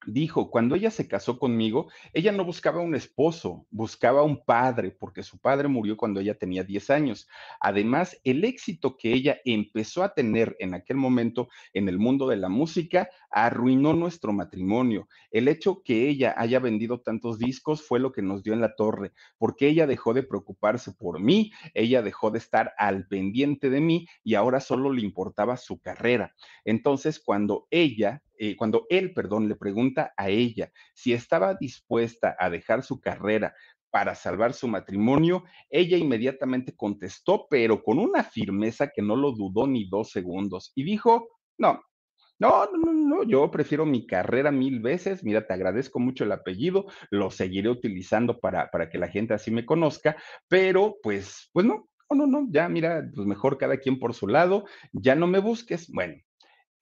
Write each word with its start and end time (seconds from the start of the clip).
Dijo, 0.06 0.50
cuando 0.50 0.74
ella 0.74 0.90
se 0.90 1.08
casó 1.08 1.38
conmigo, 1.38 1.90
ella 2.12 2.32
no 2.32 2.44
buscaba 2.44 2.80
un 2.80 2.94
esposo, 2.94 3.66
buscaba 3.70 4.22
un 4.22 4.44
padre, 4.44 4.90
porque 4.90 5.22
su 5.22 5.38
padre 5.38 5.68
murió 5.68 5.96
cuando 5.96 6.20
ella 6.20 6.34
tenía 6.34 6.62
10 6.62 6.90
años. 6.90 7.28
Además, 7.60 8.20
el 8.24 8.44
éxito 8.44 8.96
que 8.96 9.12
ella 9.12 9.38
empezó 9.44 10.02
a 10.02 10.12
tener 10.12 10.56
en 10.58 10.74
aquel 10.74 10.96
momento 10.96 11.48
en 11.72 11.88
el 11.88 11.98
mundo 11.98 12.28
de 12.28 12.36
la 12.36 12.48
música 12.48 13.08
arruinó 13.30 13.94
nuestro 13.94 14.32
matrimonio. 14.32 15.08
El 15.30 15.48
hecho 15.48 15.82
que 15.82 16.08
ella 16.08 16.34
haya 16.36 16.60
vendido 16.60 17.00
tantos 17.00 17.38
discos 17.38 17.82
fue 17.82 17.98
lo 17.98 18.12
que 18.12 18.22
nos 18.22 18.42
dio 18.42 18.52
en 18.52 18.60
la 18.60 18.74
torre, 18.76 19.12
porque 19.38 19.68
ella 19.68 19.86
dejó 19.86 20.14
de 20.14 20.22
preocuparse 20.22 20.92
por 20.92 21.20
mí, 21.20 21.50
ella 21.72 22.02
dejó 22.02 22.30
de 22.30 22.38
estar 22.38 22.74
al 22.78 23.06
pendiente 23.06 23.70
de 23.70 23.80
mí 23.80 24.06
y 24.22 24.34
ahora 24.34 24.60
solo 24.60 24.92
le 24.92 25.02
importaba 25.02 25.56
su 25.56 25.80
carrera. 25.80 26.34
Entonces, 26.64 27.18
cuando 27.18 27.66
ella 27.70 28.22
eh, 28.38 28.56
cuando 28.56 28.86
él, 28.88 29.12
perdón, 29.12 29.48
le 29.48 29.56
pregunta 29.56 30.12
a 30.16 30.28
ella 30.28 30.70
si 30.94 31.12
estaba 31.12 31.54
dispuesta 31.54 32.36
a 32.38 32.50
dejar 32.50 32.82
su 32.82 33.00
carrera 33.00 33.54
para 33.90 34.14
salvar 34.14 34.54
su 34.54 34.66
matrimonio, 34.66 35.44
ella 35.70 35.96
inmediatamente 35.96 36.74
contestó, 36.74 37.46
pero 37.48 37.82
con 37.82 37.98
una 37.98 38.24
firmeza 38.24 38.88
que 38.88 39.02
no 39.02 39.14
lo 39.14 39.32
dudó 39.32 39.68
ni 39.68 39.88
dos 39.88 40.10
segundos, 40.10 40.72
y 40.74 40.82
dijo, 40.82 41.28
no, 41.58 41.80
no, 42.40 42.66
no, 42.72 42.92
no, 42.92 43.22
yo 43.22 43.48
prefiero 43.50 43.86
mi 43.86 44.06
carrera 44.06 44.50
mil 44.50 44.80
veces. 44.80 45.22
Mira, 45.22 45.46
te 45.46 45.54
agradezco 45.54 46.00
mucho 46.00 46.24
el 46.24 46.32
apellido, 46.32 46.86
lo 47.10 47.30
seguiré 47.30 47.70
utilizando 47.70 48.40
para, 48.40 48.70
para 48.70 48.90
que 48.90 48.98
la 48.98 49.08
gente 49.08 49.34
así 49.34 49.52
me 49.52 49.64
conozca, 49.64 50.16
pero 50.48 50.96
pues, 51.00 51.48
pues 51.52 51.64
no, 51.64 51.88
no, 52.10 52.26
no, 52.26 52.26
no, 52.26 52.48
ya 52.50 52.68
mira, 52.68 53.08
pues 53.14 53.26
mejor 53.26 53.58
cada 53.58 53.76
quien 53.78 53.98
por 53.98 54.14
su 54.14 54.26
lado, 54.26 54.64
ya 54.92 55.14
no 55.14 55.26
me 55.26 55.38
busques. 55.38 55.88
Bueno, 55.92 56.14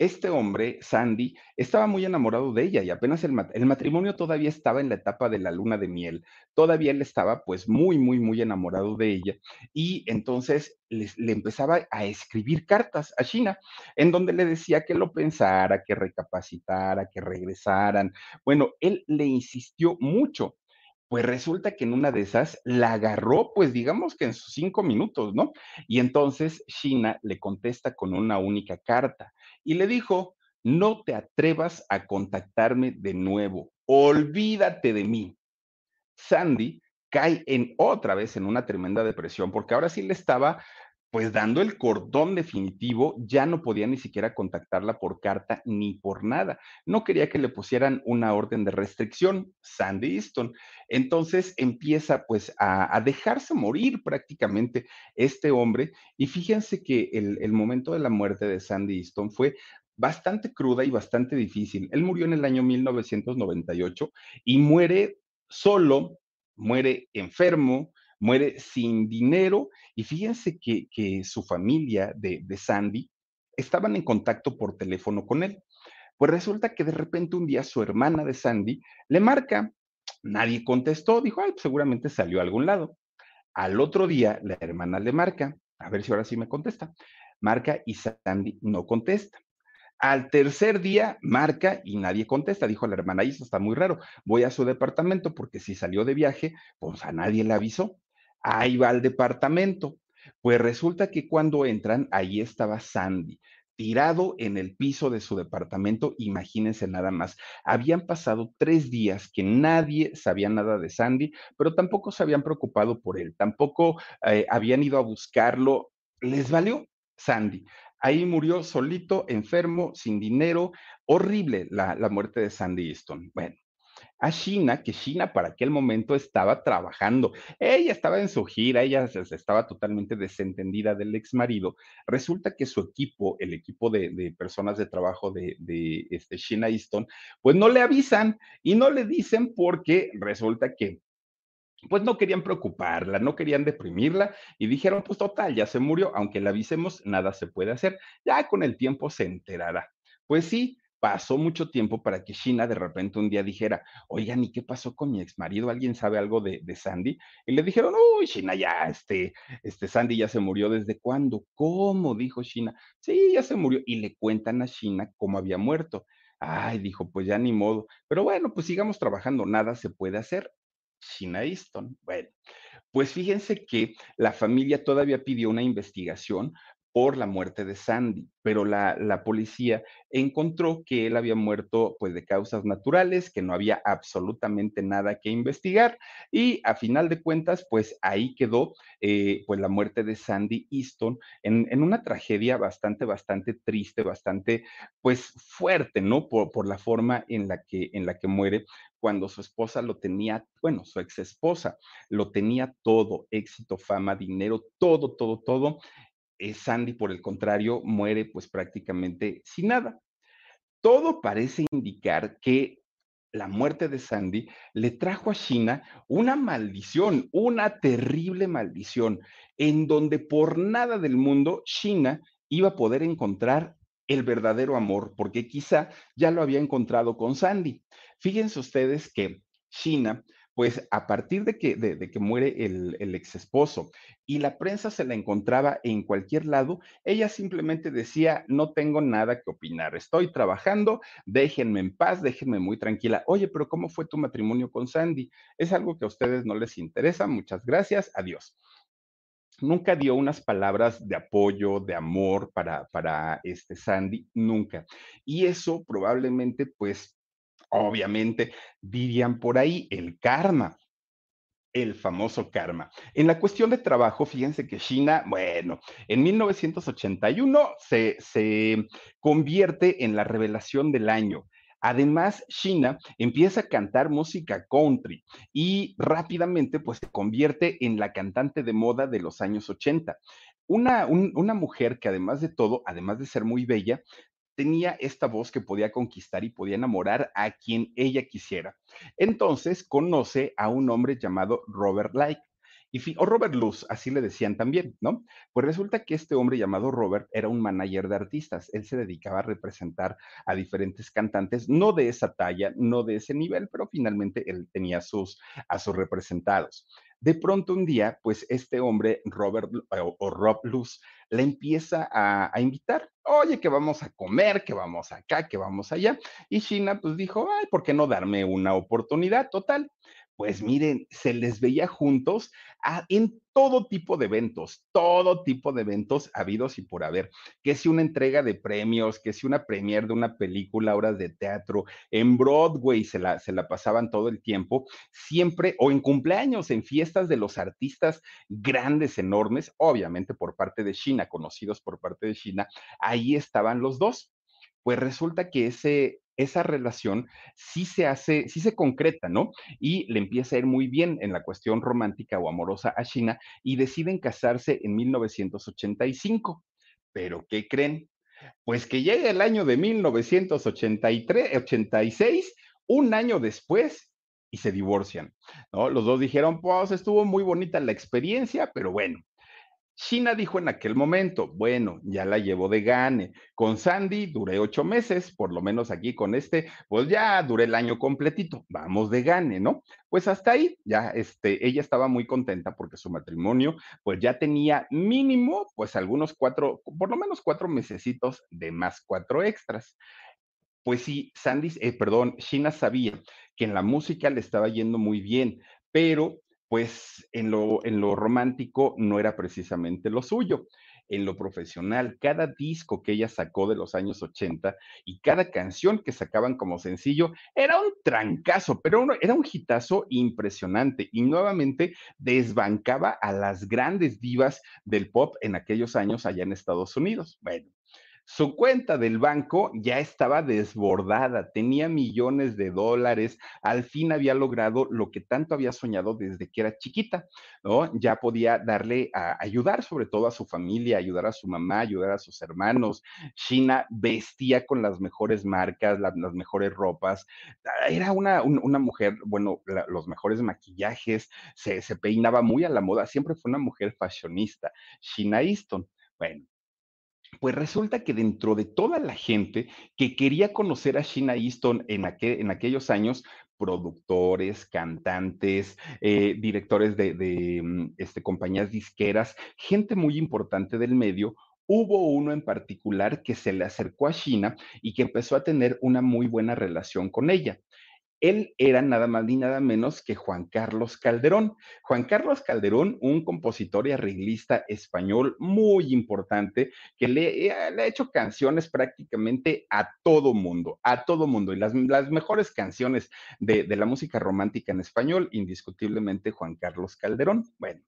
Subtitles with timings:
[0.04, 4.80] este hombre, Sandy, estaba muy enamorado de ella y apenas el, el, matrimonio todavía estaba
[4.80, 6.24] en la etapa de la luna de miel.
[6.54, 9.34] Todavía él estaba pues muy, muy, muy enamorado de ella
[9.72, 13.58] y entonces le, le empezaba a escribir cartas a China
[13.94, 18.12] en donde le decía que lo pensara, que recapacitara, que regresaran.
[18.44, 20.56] Bueno, él le insistió mucho
[21.12, 24.82] pues resulta que en una de esas la agarró, pues digamos que en sus cinco
[24.82, 25.52] minutos, ¿no?
[25.86, 31.84] Y entonces China le contesta con una única carta y le dijo, no te atrevas
[31.90, 35.36] a contactarme de nuevo, olvídate de mí.
[36.16, 40.64] Sandy cae en otra vez en una tremenda depresión porque ahora sí le estaba
[41.12, 46.24] pues dando el cordón definitivo, ya no podía ni siquiera contactarla por carta ni por
[46.24, 46.58] nada.
[46.86, 50.54] No quería que le pusieran una orden de restricción, Sandy Easton.
[50.88, 55.92] Entonces empieza pues a, dejarse morir prácticamente este hombre.
[56.16, 59.54] Y fíjense que el, el momento de la muerte de Sandy Easton fue
[59.94, 61.90] bastante cruda y bastante difícil.
[61.92, 64.10] Él murió en el año 1998
[64.46, 66.20] y muere solo,
[66.56, 67.92] muere enfermo,
[68.22, 73.10] muere sin dinero y fíjense que, que su familia de, de Sandy
[73.56, 75.60] estaban en contacto por teléfono con él.
[76.16, 79.72] Pues resulta que de repente un día su hermana de Sandy le marca,
[80.22, 82.96] nadie contestó, dijo, ay, pues seguramente salió a algún lado.
[83.54, 86.94] Al otro día la hermana le marca, a ver si ahora sí me contesta,
[87.40, 89.36] marca y Sandy no contesta.
[89.98, 92.68] Al tercer día marca y nadie contesta.
[92.68, 93.98] Dijo la hermana, y eso está muy raro.
[94.24, 97.98] Voy a su departamento porque si salió de viaje, pues a nadie le avisó.
[98.42, 99.98] Ahí va al departamento.
[100.40, 103.40] Pues resulta que cuando entran, ahí estaba Sandy,
[103.76, 106.14] tirado en el piso de su departamento.
[106.18, 107.36] Imagínense nada más.
[107.64, 113.00] Habían pasado tres días que nadie sabía nada de Sandy, pero tampoco se habían preocupado
[113.00, 115.90] por él, tampoco eh, habían ido a buscarlo.
[116.20, 116.86] Les valió
[117.16, 117.64] Sandy.
[117.98, 120.72] Ahí murió solito, enfermo, sin dinero.
[121.06, 123.30] Horrible la, la muerte de Sandy Easton.
[123.32, 123.54] Bueno,
[124.22, 127.32] a China, que China para aquel momento estaba trabajando.
[127.58, 131.74] Ella estaba en su gira, ella estaba totalmente desentendida del ex marido.
[132.06, 137.04] Resulta que su equipo, el equipo de, personas de trabajo de, de este China Easton,
[137.40, 141.00] pues no le avisan y no le dicen porque resulta que
[141.88, 146.40] pues no querían preocuparla, no querían deprimirla y dijeron, pues total, ya se murió, aunque
[146.40, 149.90] la avisemos, nada se puede hacer, ya con el tiempo se enterará.
[150.28, 154.52] Pues sí, pasó mucho tiempo para que Sheena de repente un día dijera, oigan, ¿y
[154.52, 155.68] qué pasó con mi ex marido?
[155.68, 157.18] ¿Alguien sabe algo de, de Sandy?
[157.44, 159.32] Y le dijeron, uy, Sheena, ya, este,
[159.64, 161.44] este Sandy ya se murió, ¿desde cuándo?
[161.56, 162.14] ¿Cómo?
[162.14, 163.80] Dijo Sheena, sí, ya se murió.
[163.84, 166.06] Y le cuentan a Sheena cómo había muerto.
[166.38, 167.88] Ay, dijo, pues ya ni modo.
[168.06, 170.52] Pero bueno, pues sigamos trabajando, nada se puede hacer.
[171.00, 171.98] Sheena Easton.
[172.02, 172.28] Bueno,
[172.92, 176.52] pues fíjense que la familia todavía pidió una investigación
[176.92, 182.12] por la muerte de Sandy, pero la, la, policía encontró que él había muerto pues
[182.12, 185.98] de causas naturales, que no había absolutamente nada que investigar
[186.30, 191.18] y a final de cuentas pues ahí quedó eh, pues la muerte de Sandy Easton
[191.42, 194.64] en, en, una tragedia bastante, bastante triste, bastante
[195.00, 196.28] pues fuerte, ¿no?
[196.28, 198.66] Por, por la forma en la, que, en la que muere
[199.02, 201.76] cuando su esposa lo tenía, bueno, su ex esposa
[202.08, 205.80] lo tenía todo, éxito, fama, dinero, todo, todo, todo,
[206.54, 210.00] Sandy, por el contrario, muere pues prácticamente sin nada.
[210.80, 212.82] Todo parece indicar que
[213.32, 219.20] la muerte de Sandy le trajo a China una maldición, una terrible maldición,
[219.56, 223.76] en donde por nada del mundo China iba a poder encontrar
[224.06, 227.82] el verdadero amor, porque quizá ya lo había encontrado con Sandy.
[228.18, 230.24] Fíjense ustedes que China
[230.54, 233.90] Pues a partir de que, de, que muere el, el ex esposo
[234.26, 239.36] y la prensa se la encontraba en cualquier lado, ella simplemente decía, no tengo nada
[239.36, 243.24] que opinar, estoy trabajando, déjenme en paz, déjenme muy tranquila.
[243.26, 245.30] Oye, pero ¿cómo fue tu matrimonio con Sandy?
[245.56, 248.54] Es algo que a ustedes no les interesa, muchas gracias, adiós
[249.62, 254.84] nunca dio unas palabras de apoyo, de amor para, para este Sandy, nunca.
[255.24, 257.16] Y eso probablemente, pues,
[257.72, 260.78] obviamente, dirían por ahí el karma
[261.72, 262.90] el famoso karma.
[263.14, 268.86] En la cuestión de trabajo, fíjense que China, bueno, en 1981 se, se
[269.20, 271.46] convierte en la revelación del año.
[271.80, 278.62] Además, China empieza a cantar música country y rápidamente pues se convierte en la cantante
[278.62, 280.16] de moda de los años 80.
[280.68, 284.00] Una, un, una mujer que además de todo, además de ser muy bella,
[284.54, 288.76] tenía esta voz que podía conquistar y podía enamorar a quien ella quisiera.
[289.16, 292.42] Entonces conoce a un hombre llamado Robert Like.
[292.94, 295.24] Y o Robert Luz, así le decían también, ¿no?
[295.54, 298.68] Pues resulta que este hombre llamado Robert era un manager de artistas.
[298.74, 303.32] Él se dedicaba a representar a diferentes cantantes, no de esa talla, no de ese
[303.32, 306.86] nivel, pero finalmente él tenía sus, a sus representados.
[307.22, 311.00] De pronto un día, pues este hombre, Robert o, o Rob Luz,
[311.30, 313.08] le empieza a, a, invitar.
[313.22, 316.18] Oye, que vamos a comer, que vamos acá, que vamos allá.
[316.48, 319.50] Y China pues dijo, ay, ¿por qué no darme una oportunidad?
[319.50, 319.88] Total.
[320.36, 322.50] Pues miren, se les veía juntos
[322.82, 327.30] a, en todo tipo de eventos, todo tipo de eventos habidos y por haber.
[327.62, 331.28] Que si una entrega de premios, que si una premier de una película, obras de
[331.28, 336.70] teatro, en Broadway se la, se la pasaban todo el tiempo, siempre, o en cumpleaños,
[336.70, 342.26] en fiestas de los artistas grandes, enormes, obviamente por parte de China, conocidos por parte
[342.26, 342.68] de China,
[342.98, 344.32] ahí estaban los dos.
[344.82, 349.52] Pues resulta que ese, esa relación sí se hace, sí se concreta, ¿no?
[349.78, 353.38] Y le empieza a ir muy bien en la cuestión romántica o amorosa a China
[353.62, 356.64] y deciden casarse en 1985.
[357.12, 358.08] Pero, ¿qué creen?
[358.64, 362.54] Pues que llega el año de 1983, 86,
[362.88, 364.12] un año después,
[364.52, 365.32] y se divorcian,
[365.72, 365.88] ¿no?
[365.88, 369.18] Los dos dijeron, pues estuvo muy bonita la experiencia, pero bueno,
[369.94, 373.32] China dijo en aquel momento, bueno, ya la llevo de gane.
[373.54, 377.74] Con Sandy duré ocho meses, por lo menos aquí con este, pues ya duré el
[377.74, 378.64] año completito.
[378.68, 379.82] Vamos de gane, ¿no?
[380.08, 384.86] Pues hasta ahí, ya, este, ella estaba muy contenta porque su matrimonio, pues ya tenía
[384.90, 389.96] mínimo, pues algunos cuatro, por lo menos cuatro mesecitos de más cuatro extras.
[390.82, 393.22] Pues sí, Sandy, eh, perdón, China sabía
[393.56, 395.62] que en la música le estaba yendo muy bien,
[395.92, 396.40] pero
[396.72, 400.68] pues en lo, en lo romántico no era precisamente lo suyo.
[401.06, 405.98] En lo profesional, cada disco que ella sacó de los años 80 y cada canción
[406.02, 413.10] que sacaban como sencillo era un trancazo, pero era un hitazo impresionante y nuevamente desbancaba
[413.20, 417.38] a las grandes divas del pop en aquellos años allá en Estados Unidos.
[417.42, 417.68] Bueno,
[418.34, 424.86] su cuenta del banco ya estaba desbordada, tenía millones de dólares, al fin había logrado
[424.90, 427.28] lo que tanto había soñado desde que era chiquita,
[427.62, 427.92] ¿no?
[428.00, 432.12] Ya podía darle a ayudar sobre todo a su familia, ayudar a su mamá, ayudar
[432.12, 433.02] a sus hermanos.
[433.34, 437.26] China vestía con las mejores marcas, la, las mejores ropas.
[437.86, 442.80] Era una, un, una mujer, bueno, los mejores maquillajes, se, se peinaba muy a la
[442.80, 444.72] moda, siempre fue una mujer fashionista.
[445.02, 445.86] China Easton.
[446.18, 446.46] Bueno,
[447.40, 452.04] pues resulta que dentro de toda la gente que quería conocer a Sheena Easton en,
[452.20, 453.24] en aquellos años,
[453.58, 461.36] productores, cantantes, eh, directores de, de mm, este, compañías disqueras, gente muy importante del medio,
[461.66, 465.78] hubo uno en particular que se le acercó a China y que empezó a tener
[465.80, 467.60] una muy buena relación con ella.
[468.22, 471.56] Él era nada más ni nada menos que Juan Carlos Calderón.
[471.82, 478.12] Juan Carlos Calderón, un compositor y arreglista español muy importante que le, eh, ha hecho
[478.12, 481.52] canciones prácticamente a todo mundo, a todo mundo.
[481.52, 483.10] Y las, las mejores canciones
[483.40, 487.44] de, de la música romántica en español, indiscutiblemente Juan Carlos Calderón.
[487.58, 487.82] Bueno,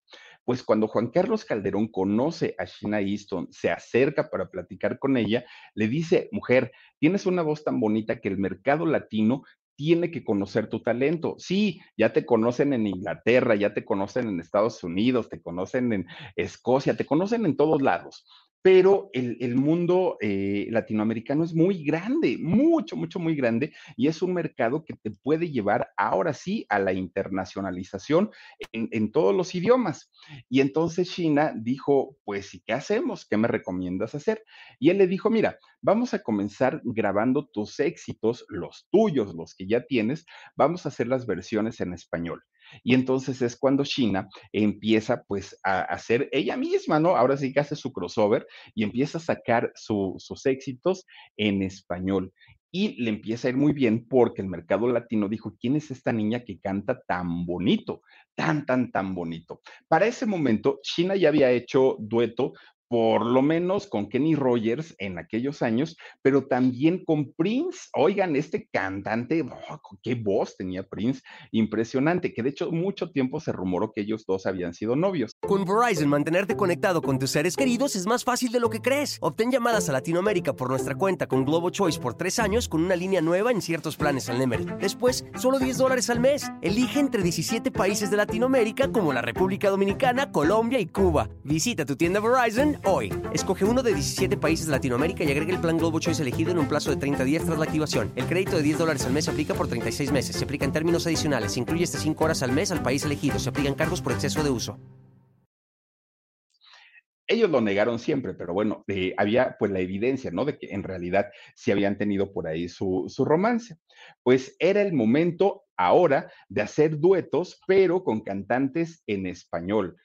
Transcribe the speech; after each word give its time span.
pues 0.45 0.65
cuando 0.65 0.89
Juan 0.89 1.11
Carlos 1.11 1.45
Calderón 1.45 1.87
conoce 1.87 2.57
a 2.59 2.65
Sheena 2.65 3.01
Easton, 3.01 3.47
se 3.53 3.71
acerca 3.71 4.29
para 4.31 4.51
platicar 4.51 4.99
con 4.99 5.17
ella, 5.17 5.45
le 5.75 5.87
dice, 5.87 6.29
mujer, 6.33 6.73
tienes 6.99 7.25
una 7.25 7.43
voz 7.43 7.63
tan 7.63 7.79
bonita 7.79 8.21
que 8.21 8.29
el 8.29 8.39
mercado 8.39 8.85
latino 8.85 9.45
tiene 9.77 10.11
que 10.11 10.25
conocer 10.25 10.69
tu 10.69 10.83
talento. 10.83 11.37
Sí, 11.39 11.81
ya 11.97 12.13
te 12.13 12.25
conocen 12.25 12.73
en 12.73 12.87
Inglaterra, 12.87 13.55
ya 13.55 13.75
te 13.75 13.85
conocen 13.85 14.29
en 14.29 14.41
Estados 14.41 14.83
Unidos, 14.85 15.29
te 15.29 15.43
conocen 15.43 15.93
en 15.93 16.07
Escocia, 16.37 16.97
te 16.97 17.07
conocen 17.07 17.45
en 17.47 17.57
todos 17.57 17.83
lados, 17.83 18.27
pero 18.65 19.11
el, 19.13 19.37
el 19.41 19.57
mundo 19.57 20.17
eh, 20.23 20.69
latinoamericano 20.71 21.45
es 21.45 21.53
muy 21.53 21.85
grande, 21.85 22.39
mucho, 22.41 22.97
mucho, 22.97 23.19
muy 23.19 23.35
grande, 23.37 23.75
y 23.95 24.09
es 24.09 24.23
un 24.23 24.33
mercado 24.33 24.87
que 24.87 24.95
te 24.95 25.11
puede 25.11 25.51
llevar 25.51 25.91
ahora 25.99 26.33
sí 26.33 26.65
a 26.71 26.79
la 26.79 26.95
internacionalización 26.95 28.31
en, 28.73 28.89
en 28.91 29.13
todos 29.13 29.35
los 29.35 29.55
idiomas. 29.55 30.11
Y 30.49 30.63
entonces 30.63 31.11
China 31.11 31.53
dijo, 31.55 32.17
pues, 32.25 32.55
¿y 32.55 32.61
qué 32.61 32.73
hacemos? 32.73 33.27
¿Qué 33.29 33.37
me 33.37 33.49
recomiendas 33.49 34.15
hacer? 34.15 34.43
Y 34.79 34.89
él 34.89 34.97
le 34.97 35.09
dijo, 35.09 35.29
mira, 35.29 35.59
vamos 35.83 36.15
a 36.15 36.23
comenzar 36.23 36.81
grabando 36.85 37.47
tus 37.47 37.79
éxitos, 37.81 38.47
los 38.49 38.89
tuyos, 38.91 39.35
los 39.35 39.55
que 39.55 39.67
ya 39.67 39.85
tienes, 39.85 40.25
vamos 40.57 40.87
a 40.87 40.89
hacer 40.89 41.07
las 41.07 41.27
versiones 41.27 41.83
en 41.83 41.93
español. 41.93 42.43
Y 42.83 42.95
entonces 42.95 43.41
es 43.43 43.57
cuando 43.57 43.85
China 43.85 44.29
empieza 44.53 45.23
pues 45.27 45.59
a 45.63 45.83
hacer 45.83 46.29
ella 46.33 46.57
misma, 46.57 47.01
¿no? 47.01 47.17
Ahora 47.17 47.37
sí 47.37 47.53
que 47.53 47.61
hace 47.61 47.77
su 47.77 47.93
crossover 47.93 48.47
y 48.75 48.83
empieza 48.83 49.19
a 49.19 49.21
sacar 49.21 49.73
sus 49.75 50.47
éxitos 50.47 51.07
en 51.37 51.63
español 51.63 52.33
y 52.75 53.01
le 53.01 53.09
empieza 53.09 53.47
a 53.47 53.53
ir 53.53 53.57
muy 53.57 53.73
bien 53.73 54.05
porque 54.09 54.43
el 54.43 54.49
mercado 54.49 54.89
latino 54.89 55.29
dijo, 55.29 55.55
¿quién 55.61 55.77
es 55.77 55.93
esta 55.93 56.13
niña 56.13 56.41
que 56.41 56.59
canta 56.59 57.01
tan 57.07 57.47
bonito? 57.47 58.03
Tan, 58.35 58.67
tan, 58.67 58.91
tan 58.91 59.15
bonito. 59.15 59.61
Para 59.87 60.07
ese 60.07 60.27
momento, 60.27 60.81
China 60.83 61.15
ya 61.15 61.29
había 61.29 61.53
hecho 61.53 61.95
dueto 62.01 62.53
por 62.89 63.25
lo 63.25 63.43
menos 63.43 63.87
con 63.87 64.09
Kenny 64.09 64.35
Rogers 64.35 64.95
en 64.99 65.19
aquellos 65.19 65.63
años, 65.63 65.97
pero 66.23 66.47
también 66.47 67.05
con 67.05 67.33
Prince. 67.33 67.89
Oigan, 67.95 68.37
este 68.37 68.69
cantante, 68.71 69.43
oh, 69.43 69.81
qué 70.03 70.15
voz 70.15 70.57
tenía 70.57 70.83
Prince, 70.83 71.23
impresionante, 71.51 72.33
que 72.33 72.43
de 72.43 72.51
hecho 72.51 72.71
mucho 72.71 73.11
tiempo 73.11 73.41
se 73.41 73.53
rumoró 73.53 73.93
que 73.93 74.03
ellos 74.03 74.25
dos 74.27 74.47
habían 74.47 74.75
sido 74.75 74.97
novios. 74.97 75.37
Con 75.41 75.65
Verizon, 75.65 76.09
mantenerte 76.09 76.57
conectado 76.57 77.03
con 77.03 77.19
tus 77.19 77.31
seres 77.31 77.57
queridos 77.57 77.97
es 77.97 78.07
más 78.07 78.25
fácil 78.25 78.53
de 78.53 78.61
lo 78.61 78.71
que 78.71 78.81
crees. 78.81 79.19
Obtén 79.21 79.51
llamadas 79.51 79.89
a 79.89 79.93
Latinoamérica 79.93 80.55
por 80.55 80.69
nuestra 80.69 80.95
cuenta 80.95 81.27
con 81.27 81.45
Globo 81.45 81.71
Choice 81.71 82.01
por 82.01 82.15
tres 82.15 82.39
años 82.39 82.69
con 82.69 82.85
una 82.85 82.97
línea 82.97 83.21
nueva 83.21 83.51
en 83.51 83.63
ciertos 83.63 83.97
planes 83.97 84.29
al 84.29 84.39
Nemer. 84.39 84.79
Después, 84.79 85.25
solo 85.37 85.59
10 85.59 85.79
dólares 85.79 86.11
al 86.11 86.21
mes. 86.21 86.51
Elige 86.63 87.01
entre 87.01 87.23
17 87.23 87.71
países 87.71 88.11
de 88.11 88.17
Latinoamérica 88.17 88.91
como 88.93 89.13
la 89.13 89.23
República 89.23 89.71
Dominicana, 89.71 90.31
Colombia 90.31 90.79
y 90.79 90.87
Cuba. 90.87 91.29
Visita 91.43 91.85
tu 91.85 91.97
tienda 91.97 92.21
Verizon 92.21 92.74
hoy. 92.85 93.13
Escoge 93.33 93.65
uno 93.65 93.83
de 93.83 93.95
17 93.95 94.37
países 94.37 94.67
de 94.67 94.73
Latinoamérica 94.73 95.25
y 95.25 95.31
agrega 95.31 95.53
el 95.53 95.61
plan 95.61 95.79
Globo 95.79 96.01
Choice 96.01 96.23
elegido 96.23 96.51
en 96.51 96.59
un 96.59 96.69
plazo 96.69 96.91
de 96.91 96.97
30 96.97 97.25
días 97.25 97.45
tras 97.45 97.59
la 97.59 97.65
activación. 97.65 98.13
El 98.17 98.27
crédito 98.27 98.57
de 98.57 98.63
10 98.63 98.79
dólares 98.79 99.07
al 99.07 99.13
mes 99.13 99.25
se 99.27 99.31
aplica 99.31 99.55
por 99.55 99.69
36 99.69 100.13
meses. 100.13 100.37
Se 100.37 100.45
aplica 100.45 100.65
en 100.65 100.73
términos 100.73 101.07
adicionales. 101.07 101.53
Se 101.53 101.61
incluye 101.61 101.85
hasta 101.85 101.99
5 101.99 102.25
horas 102.25 102.43
al 102.43 102.53
mes 102.53 102.71
al 102.71 102.83
país 102.83 103.05
elegido. 103.05 103.39
Se 103.39 103.49
aplican 103.49 103.75
cargos 103.75 104.03
por 104.03 104.13
exceso 104.13 104.43
de 104.43 104.51
uso. 104.51 104.79
Ellos 107.27 107.49
lo 107.51 107.61
negaron 107.63 107.99
siempre, 107.99 108.35
pero 108.35 108.53
bueno, 108.53 108.85
eh, 108.87 109.15
había 109.17 109.57
pues 109.59 109.71
la 109.71 109.81
evidencia, 109.81 110.31
¿no? 110.31 110.45
De 110.45 110.59
que 110.59 110.75
en 110.75 110.83
realidad 110.83 111.31
sí 111.55 111.73
habían 111.73 111.97
tenido 111.97 112.33
por 112.33 112.47
ahí 112.47 112.69
su, 112.69 113.07
su 113.09 113.25
romance. 113.25 113.77
Pues 114.23 114.57
era 114.59 114.83
el 114.83 114.93
momento 114.93 115.63
ahora 115.77 116.31
de 116.49 116.63
hacer 116.63 116.99
duetos, 116.99 117.61
pero 117.67 118.05
con 118.05 118.21
cantantes 118.21 119.03
en 119.07 119.27
español 119.27 119.97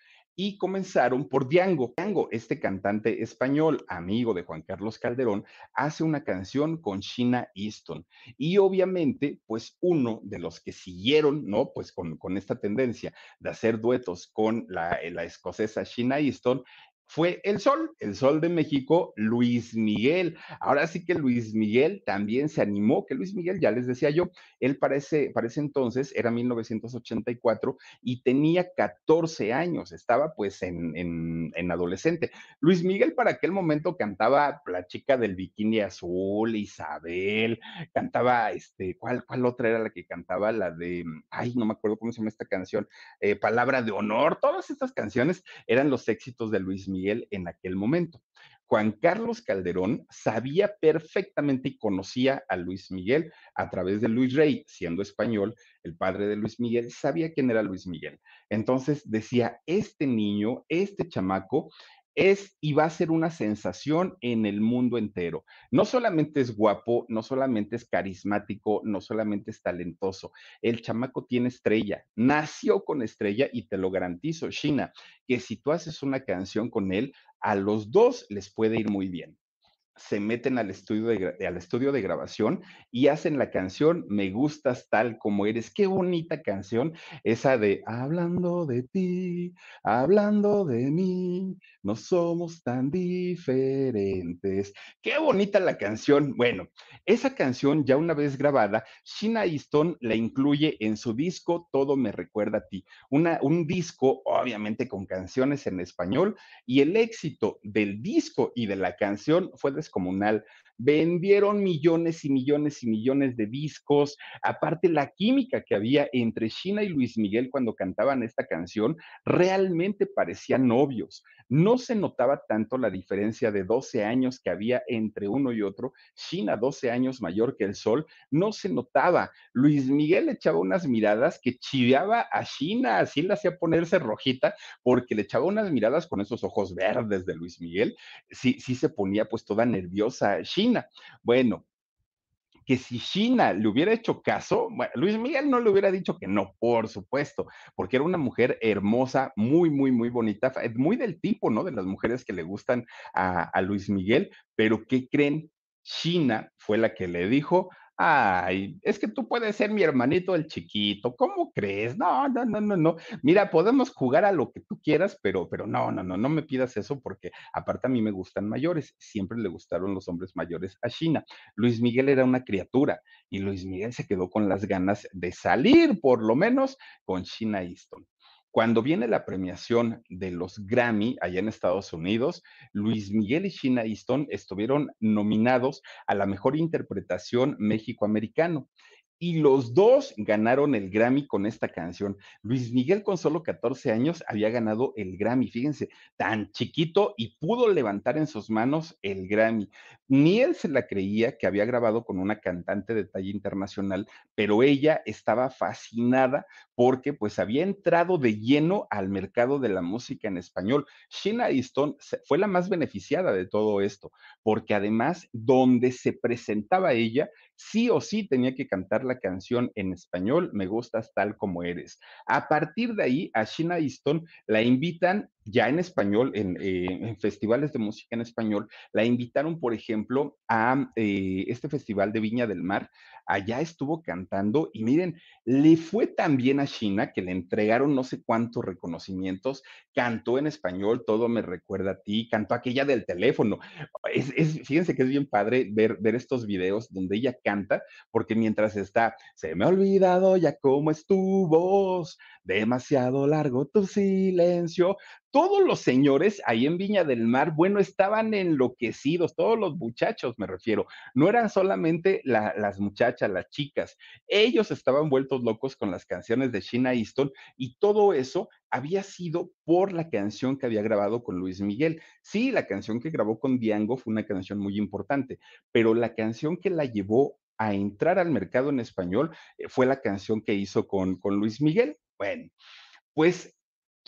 y 0.41 0.57
comenzaron 0.57 1.27
por 1.27 1.49
Diango. 1.49 1.93
Diango, 1.97 2.29
este 2.31 2.61
cantante 2.61 3.21
español, 3.21 3.83
amigo 3.89 4.33
de 4.33 4.43
Juan 4.43 4.61
Carlos 4.61 4.97
Calderón, 4.97 5.43
hace 5.73 6.05
una 6.05 6.23
canción 6.23 6.77
con 6.77 7.01
Sheena 7.01 7.49
Easton. 7.55 8.05
Y 8.37 8.57
obviamente, 8.57 9.41
pues 9.45 9.77
uno 9.81 10.21
de 10.23 10.39
los 10.39 10.61
que 10.61 10.71
siguieron, 10.71 11.45
¿no? 11.45 11.73
Pues 11.73 11.91
con, 11.91 12.15
con 12.15 12.37
esta 12.37 12.57
tendencia 12.57 13.13
de 13.41 13.49
hacer 13.49 13.81
duetos 13.81 14.27
con 14.27 14.65
la, 14.69 14.97
la 15.11 15.25
escocesa 15.25 15.83
Sheena 15.83 16.19
Easton 16.19 16.63
fue 17.09 17.41
el 17.43 17.59
sol, 17.59 17.95
el 17.99 18.15
sol 18.15 18.39
de 18.39 18.49
México, 18.49 19.13
Luis 19.15 19.75
Miguel. 19.75 20.37
Ahora 20.59 20.85
sí 20.85 21.03
que 21.03 21.15
Luis 21.15 21.55
Miguel 21.55 22.03
también 22.05 22.49
se 22.49 22.61
animó, 22.61 23.03
que 23.07 23.15
Luis 23.15 23.33
Miguel, 23.33 23.59
ya 23.59 23.71
les 23.71 23.87
decía 23.87 24.11
yo, 24.11 24.29
él 24.59 24.77
parece, 24.77 25.31
parece 25.33 25.59
entonces, 25.59 26.13
era 26.15 26.29
1984 26.29 27.77
y 28.03 28.21
tenía 28.21 28.67
14 28.75 29.53
años, 29.53 29.91
estaba 29.91 30.35
pues 30.35 30.61
en, 30.61 30.95
en, 30.95 31.51
en, 31.55 31.71
adolescente. 31.71 32.29
Luis 32.59 32.83
Miguel 32.83 33.15
para 33.15 33.31
aquel 33.31 33.53
momento 33.53 33.97
cantaba 33.97 34.61
La 34.67 34.85
chica 34.85 35.17
del 35.17 35.35
bikini 35.35 35.79
azul, 35.79 36.55
Isabel, 36.55 37.59
cantaba, 37.91 38.51
este, 38.51 38.97
¿cuál, 38.99 39.25
cuál 39.25 39.47
otra 39.47 39.69
era 39.69 39.79
la 39.79 39.89
que 39.89 40.05
cantaba? 40.05 40.51
La 40.51 40.69
de, 40.69 41.05
ay, 41.31 41.55
no 41.55 41.65
me 41.65 41.73
acuerdo 41.73 41.97
cómo 41.97 42.11
se 42.11 42.19
llama 42.19 42.29
esta 42.29 42.45
canción, 42.45 42.87
eh, 43.19 43.35
Palabra 43.35 43.81
de 43.81 43.89
Honor, 43.89 44.37
todas 44.39 44.69
estas 44.69 44.93
canciones 44.93 45.43
eran 45.65 45.89
los 45.89 46.07
éxitos 46.07 46.51
de 46.51 46.59
Luis 46.59 46.87
Miguel 46.87 46.98
En 47.07 47.47
aquel 47.47 47.75
momento. 47.75 48.21
Juan 48.65 48.91
Carlos 48.91 49.41
Calderón 49.41 50.05
sabía 50.11 50.75
perfectamente 50.79 51.69
y 51.69 51.77
conocía 51.79 52.43
a 52.47 52.55
Luis 52.55 52.91
Miguel 52.91 53.33
a 53.55 53.67
través 53.69 53.99
de 53.99 54.09
Luis 54.09 54.35
Rey, 54.35 54.63
siendo 54.67 55.01
español, 55.01 55.55
el 55.81 55.95
padre 55.95 56.27
de 56.27 56.35
Luis 56.35 56.59
Miguel, 56.59 56.91
sabía 56.91 57.33
quién 57.33 57.49
era 57.49 57.63
Luis 57.63 57.87
Miguel. 57.87 58.19
Entonces 58.47 59.09
decía, 59.09 59.59
este 59.65 60.05
niño, 60.05 60.65
este 60.69 61.09
chamaco, 61.09 61.71
es 62.19 62.57
y 62.59 62.73
va 62.73 62.83
a 62.83 62.89
ser 62.89 63.11
una 63.11 63.31
sensación 63.31 64.17
en 64.19 64.45
el 64.45 64.59
mundo 64.59 64.97
entero. 64.97 65.45
No 65.71 65.85
solamente 65.85 66.41
es 66.41 66.55
guapo, 66.55 67.05
no 67.07 67.23
solamente 67.23 67.77
es 67.77 67.87
carismático, 67.87 68.81
no 68.83 68.99
solamente 68.99 69.51
es 69.51 69.61
talentoso. 69.61 70.33
El 70.61 70.81
chamaco 70.81 71.25
tiene 71.25 71.47
estrella, 71.47 72.03
nació 72.17 72.83
con 72.83 73.01
estrella 73.01 73.47
y 73.53 73.69
te 73.69 73.77
lo 73.77 73.89
garantizo, 73.89 74.49
China, 74.49 74.91
que 75.25 75.39
si 75.39 75.55
tú 75.55 75.71
haces 75.71 76.03
una 76.03 76.25
canción 76.25 76.69
con 76.69 76.91
él, 76.91 77.13
a 77.39 77.55
los 77.55 77.89
dos 77.89 78.25
les 78.29 78.53
puede 78.53 78.77
ir 78.77 78.89
muy 78.89 79.07
bien 79.07 79.38
se 79.99 80.19
meten 80.19 80.57
al 80.57 80.69
estudio, 80.69 81.07
de, 81.07 81.47
al 81.47 81.57
estudio 81.57 81.91
de 81.91 82.01
grabación 82.01 82.61
y 82.91 83.07
hacen 83.07 83.37
la 83.37 83.51
canción 83.51 84.05
Me 84.09 84.29
gustas 84.31 84.87
tal 84.89 85.17
como 85.17 85.45
eres. 85.45 85.71
Qué 85.71 85.87
bonita 85.87 86.41
canción, 86.41 86.93
esa 87.23 87.57
de 87.57 87.83
Hablando 87.85 88.65
de 88.65 88.83
ti, 88.83 89.53
hablando 89.83 90.65
de 90.65 90.89
mí, 90.89 91.57
no 91.83 91.95
somos 91.95 92.63
tan 92.63 92.89
diferentes. 92.89 94.73
Qué 95.01 95.17
bonita 95.17 95.59
la 95.59 95.77
canción. 95.77 96.35
Bueno, 96.37 96.69
esa 97.05 97.35
canción 97.35 97.85
ya 97.85 97.97
una 97.97 98.13
vez 98.13 98.37
grabada, 98.37 98.85
Sheena 99.03 99.45
Easton 99.45 99.97
la 99.99 100.15
incluye 100.15 100.77
en 100.79 100.97
su 100.97 101.13
disco 101.13 101.67
Todo 101.71 101.97
me 101.97 102.11
recuerda 102.11 102.59
a 102.59 102.67
ti. 102.67 102.85
Una, 103.09 103.39
un 103.41 103.67
disco 103.67 104.21
obviamente 104.25 104.87
con 104.87 105.05
canciones 105.05 105.67
en 105.67 105.79
español 105.79 106.37
y 106.65 106.81
el 106.81 106.95
éxito 106.95 107.59
del 107.63 108.01
disco 108.01 108.51
y 108.55 108.65
de 108.65 108.75
la 108.75 108.95
canción 108.95 109.51
fue 109.55 109.71
de 109.71 109.79
comunal, 109.89 110.43
vendieron 110.79 111.61
millones 111.61 112.25
y 112.25 112.31
millones 112.31 112.81
y 112.81 112.89
millones 112.89 113.35
de 113.35 113.45
discos, 113.45 114.17
aparte 114.41 114.89
la 114.89 115.11
química 115.11 115.61
que 115.61 115.75
había 115.75 116.07
entre 116.13 116.49
China 116.49 116.81
y 116.81 116.89
Luis 116.89 117.17
Miguel 117.17 117.49
cuando 117.51 117.75
cantaban 117.75 118.23
esta 118.23 118.47
canción, 118.47 118.97
realmente 119.25 120.07
parecían 120.07 120.67
novios. 120.67 121.23
No 121.49 121.79
se 121.79 121.95
notaba 121.95 122.43
tanto 122.47 122.77
la 122.77 122.91
diferencia 122.91 123.51
de 123.51 123.63
12 123.63 124.05
años 124.05 124.39
que 124.39 124.51
había 124.51 124.83
entre 124.87 125.27
uno 125.27 125.51
y 125.51 125.63
otro, 125.63 125.93
China 126.15 126.55
12 126.55 126.91
años 126.91 127.21
mayor 127.21 127.57
que 127.57 127.65
el 127.65 127.75
sol, 127.75 128.05
no 128.29 128.51
se 128.51 128.69
notaba. 128.69 129.31
Luis 129.51 129.87
Miguel 129.87 130.29
echaba 130.29 130.59
unas 130.59 130.87
miradas 130.87 131.39
que 131.41 131.57
chiveaba 131.57 132.27
a 132.31 132.45
China, 132.45 132.99
así 132.99 133.23
la 133.23 133.33
hacía 133.33 133.57
ponerse 133.57 133.97
rojita, 133.99 134.53
porque 134.83 135.15
le 135.15 135.23
echaba 135.23 135.45
unas 135.45 135.71
miradas 135.71 136.07
con 136.07 136.21
esos 136.21 136.43
ojos 136.43 136.73
verdes 136.73 137.25
de 137.25 137.35
Luis 137.35 137.59
Miguel, 137.59 137.95
sí, 138.29 138.59
sí 138.59 138.75
se 138.75 138.89
ponía 138.89 139.25
pues 139.25 139.43
toda 139.43 139.65
nerviosa 139.65 140.43
China. 140.43 140.68
Bueno, 141.23 141.65
que 142.65 142.77
si 142.77 142.99
China 142.99 143.51
le 143.51 143.67
hubiera 143.67 143.91
hecho 143.91 144.21
caso, 144.21 144.69
Luis 144.93 145.17
Miguel 145.17 145.49
no 145.49 145.59
le 145.59 145.71
hubiera 145.71 145.89
dicho 145.89 146.19
que 146.19 146.27
no, 146.27 146.55
por 146.59 146.87
supuesto, 146.87 147.47
porque 147.75 147.95
era 147.95 148.05
una 148.05 148.19
mujer 148.19 148.59
hermosa, 148.61 149.33
muy, 149.35 149.71
muy, 149.71 149.91
muy 149.91 150.09
bonita, 150.09 150.53
muy 150.75 150.95
del 150.95 151.19
tipo, 151.19 151.49
¿no? 151.49 151.63
De 151.63 151.71
las 151.71 151.85
mujeres 151.85 152.23
que 152.23 152.33
le 152.33 152.43
gustan 152.43 152.85
a, 153.15 153.41
a 153.41 153.61
Luis 153.61 153.89
Miguel, 153.89 154.29
pero 154.55 154.85
¿qué 154.85 155.07
creen? 155.09 155.49
China 155.81 156.51
fue 156.57 156.77
la 156.77 156.93
que 156.93 157.07
le 157.07 157.27
dijo, 157.27 157.71
Ay, 158.01 158.79
es 158.81 158.97
que 158.97 159.09
tú 159.09 159.27
puedes 159.27 159.57
ser 159.57 159.71
mi 159.71 159.83
hermanito 159.83 160.33
el 160.33 160.47
chiquito. 160.47 161.17
¿Cómo 161.17 161.51
crees? 161.51 161.97
No, 161.97 162.29
no, 162.29 162.45
no, 162.45 162.61
no, 162.61 162.77
no. 162.77 162.95
Mira, 163.23 163.49
podemos 163.49 163.89
jugar 163.93 164.23
a 164.23 164.31
lo 164.31 164.53
que 164.53 164.61
tú 164.61 164.79
quieras, 164.81 165.19
pero, 165.21 165.49
pero 165.49 165.67
no, 165.67 165.91
no, 165.91 166.01
no, 166.01 166.15
no 166.15 166.29
me 166.29 166.43
pidas 166.43 166.77
eso 166.77 167.01
porque 167.01 167.31
aparte 167.51 167.87
a 167.87 167.89
mí 167.89 168.01
me 168.01 168.11
gustan 168.11 168.47
mayores. 168.47 168.95
Siempre 168.99 169.37
le 169.37 169.49
gustaron 169.49 169.93
los 169.93 170.07
hombres 170.07 170.31
mayores 170.35 170.77
a 170.81 170.87
China. 170.89 171.25
Luis 171.55 171.81
Miguel 171.81 172.07
era 172.07 172.23
una 172.23 172.45
criatura 172.45 173.01
y 173.29 173.39
Luis 173.39 173.65
Miguel 173.65 173.91
se 173.91 174.07
quedó 174.07 174.29
con 174.29 174.47
las 174.47 174.65
ganas 174.65 175.05
de 175.11 175.33
salir, 175.33 175.99
por 175.99 176.23
lo 176.23 176.37
menos, 176.37 176.77
con 177.03 177.23
China 177.23 177.63
Easton. 177.63 178.07
Cuando 178.51 178.81
viene 178.81 179.07
la 179.07 179.25
premiación 179.25 180.03
de 180.09 180.31
los 180.31 180.65
Grammy 180.65 181.17
allá 181.21 181.39
en 181.39 181.47
Estados 181.47 181.93
Unidos, 181.93 182.43
Luis 182.73 183.11
Miguel 183.11 183.45
y 183.45 183.49
Sheena 183.49 183.83
Easton 183.83 184.25
estuvieron 184.31 184.89
nominados 184.99 185.83
a 186.07 186.15
la 186.15 186.25
mejor 186.25 186.57
interpretación 186.57 187.55
México-americano 187.59 188.67
y 189.19 189.39
los 189.39 189.73
dos 189.73 190.13
ganaron 190.15 190.73
el 190.75 190.89
Grammy 190.89 191.27
con 191.27 191.45
esta 191.45 191.67
canción. 191.67 192.17
Luis 192.41 192.71
Miguel 192.71 193.03
con 193.03 193.17
solo 193.17 193.43
14 193.43 193.91
años 193.91 194.23
había 194.27 194.49
ganado 194.49 194.93
el 194.95 195.17
Grammy, 195.17 195.49
fíjense, 195.49 195.89
tan 196.15 196.51
chiquito 196.51 197.13
y 197.17 197.37
pudo 197.37 197.67
levantar 197.67 198.17
en 198.17 198.27
sus 198.27 198.49
manos 198.49 198.97
el 199.01 199.27
Grammy. 199.27 199.69
Ni 200.07 200.39
él 200.39 200.55
se 200.55 200.69
la 200.69 200.87
creía 200.87 201.37
que 201.37 201.45
había 201.45 201.65
grabado 201.65 202.03
con 202.05 202.17
una 202.17 202.39
cantante 202.39 202.95
de 202.95 203.03
talla 203.05 203.29
internacional, 203.29 204.07
pero 204.33 204.63
ella 204.63 205.01
estaba 205.05 205.49
fascinada 205.49 206.47
porque 206.73 207.13
pues 207.13 207.39
había 207.39 207.63
entrado 207.63 208.17
de 208.17 208.39
lleno 208.39 208.87
al 208.89 209.09
mercado 209.09 209.59
de 209.59 209.69
la 209.69 209.81
música 209.81 210.29
en 210.29 210.37
español. 210.37 210.85
Sheena 211.09 211.49
Easton 211.49 211.97
fue 212.25 212.37
la 212.37 212.47
más 212.47 212.69
beneficiada 212.69 213.33
de 213.33 213.45
todo 213.45 213.81
esto, 213.81 214.11
porque 214.43 214.73
además 214.73 215.27
donde 215.33 215.91
se 215.91 216.13
presentaba 216.13 216.93
ella, 216.93 217.29
sí 217.59 217.89
o 217.89 217.99
sí 217.99 218.27
tenía 218.27 218.55
que 218.55 218.67
cantar 218.67 219.03
la 219.03 219.19
canción 219.19 219.69
en 219.75 219.91
español, 219.91 220.49
Me 220.53 220.65
gustas 220.65 221.11
tal 221.13 221.35
como 221.35 221.63
eres. 221.63 221.99
A 222.25 222.47
partir 222.47 222.95
de 222.95 223.03
ahí, 223.03 223.31
a 223.33 223.43
Sheena 223.43 223.79
Easton 223.79 224.25
la 224.47 224.61
invitan 224.61 225.29
ya 225.49 225.69
en 225.69 225.79
español, 225.79 226.31
en, 226.35 226.57
eh, 226.59 226.85
en, 226.89 227.17
festivales 227.17 227.73
de 227.73 227.79
música 227.79 228.15
en 228.15 228.21
español, 228.21 228.67
la 228.93 229.03
invitaron, 229.03 229.59
por 229.59 229.73
ejemplo, 229.73 230.37
a 230.47 230.91
eh, 230.95 231.45
este 231.47 231.69
festival 231.69 232.11
de 232.11 232.19
Viña 232.19 232.47
del 232.47 232.63
Mar. 232.63 232.89
Allá 233.25 233.61
estuvo 233.61 234.01
cantando 234.01 234.71
y 234.73 234.83
miren, 234.83 235.19
le 235.45 235.77
fue 235.77 236.07
tan 236.07 236.35
bien 236.35 236.59
a 236.59 236.65
China 236.65 237.11
que 237.13 237.21
le 237.21 237.31
entregaron 237.31 237.93
no 237.93 238.03
sé 238.03 238.23
cuántos 238.23 238.65
reconocimientos. 238.65 239.61
Cantó 239.93 240.39
en 240.39 240.47
español, 240.47 241.03
todo 241.05 241.27
me 241.27 241.43
recuerda 241.43 241.91
a 241.91 242.01
ti, 242.01 242.27
cantó 242.27 242.55
aquella 242.55 242.85
del 242.85 243.05
teléfono. 243.05 243.59
Es, 244.13 244.33
fíjense 244.67 244.95
que 244.95 245.03
es 245.03 245.09
bien 245.09 245.27
padre 245.27 245.67
ver, 245.71 245.97
ver 245.99 246.15
estos 246.15 246.47
videos 246.47 246.91
donde 246.91 247.17
ella 247.17 247.37
canta, 247.43 247.83
porque 248.09 248.33
mientras 248.33 248.75
está, 248.75 249.15
se 249.35 249.53
me 249.53 249.65
ha 249.65 249.67
olvidado 249.67 250.35
ya 250.37 250.57
cómo 250.57 250.89
es 250.89 251.05
tu 251.05 251.47
voz, 251.47 252.17
demasiado 252.43 253.27
largo 253.27 253.67
tu 253.67 253.85
silencio, 253.85 254.97
todos 255.31 255.65
los 255.65 255.79
señores 255.81 256.41
ahí 256.45 256.65
en 256.65 256.77
Viña 256.77 257.03
del 257.03 257.25
Mar, 257.27 257.53
bueno, 257.55 257.79
estaban 257.79 258.33
enloquecidos, 258.33 259.35
todos 259.35 259.57
los 259.59 259.77
muchachos 259.77 260.35
me 260.37 260.47
refiero, 260.47 260.87
no 261.13 261.29
eran 261.29 261.49
solamente 261.49 262.21
la, 262.23 262.53
las 262.57 262.79
muchachas, 262.79 263.29
las 263.29 263.49
chicas, 263.49 263.97
ellos 264.27 264.71
estaban 264.71 265.09
vueltos 265.09 265.43
locos 265.43 265.75
con 265.75 265.91
las 265.91 266.05
canciones 266.05 266.51
de 266.51 266.61
Sheena 266.61 266.93
Easton 266.93 267.31
y 267.57 267.75
todo 267.75 268.13
eso 268.13 268.49
había 268.71 269.03
sido 269.03 269.51
por 269.65 269.93
la 269.93 270.09
canción 270.09 270.57
que 270.57 270.65
había 270.65 270.81
grabado 270.81 271.23
con 271.23 271.37
Luis 271.37 271.61
Miguel. 271.61 272.01
Sí, 272.21 272.51
la 272.51 272.67
canción 272.67 272.99
que 272.99 273.09
grabó 273.09 273.39
con 273.39 273.59
Diango 273.59 273.97
fue 273.97 274.11
una 274.11 274.25
canción 274.25 274.59
muy 274.59 274.77
importante, 274.77 275.39
pero 275.71 275.93
la 275.93 276.15
canción 276.15 276.57
que 276.57 276.69
la 276.69 276.85
llevó 276.85 277.39
a 277.57 277.73
entrar 277.73 278.19
al 278.19 278.31
mercado 278.31 278.69
en 278.69 278.79
español 278.79 279.31
eh, 279.57 279.67
fue 279.67 279.85
la 279.85 280.01
canción 280.01 280.41
que 280.41 280.53
hizo 280.53 280.87
con 280.87 281.19
Luis 281.23 281.61
Miguel. 281.61 281.97
Bueno, 282.17 282.49
pues 283.13 283.58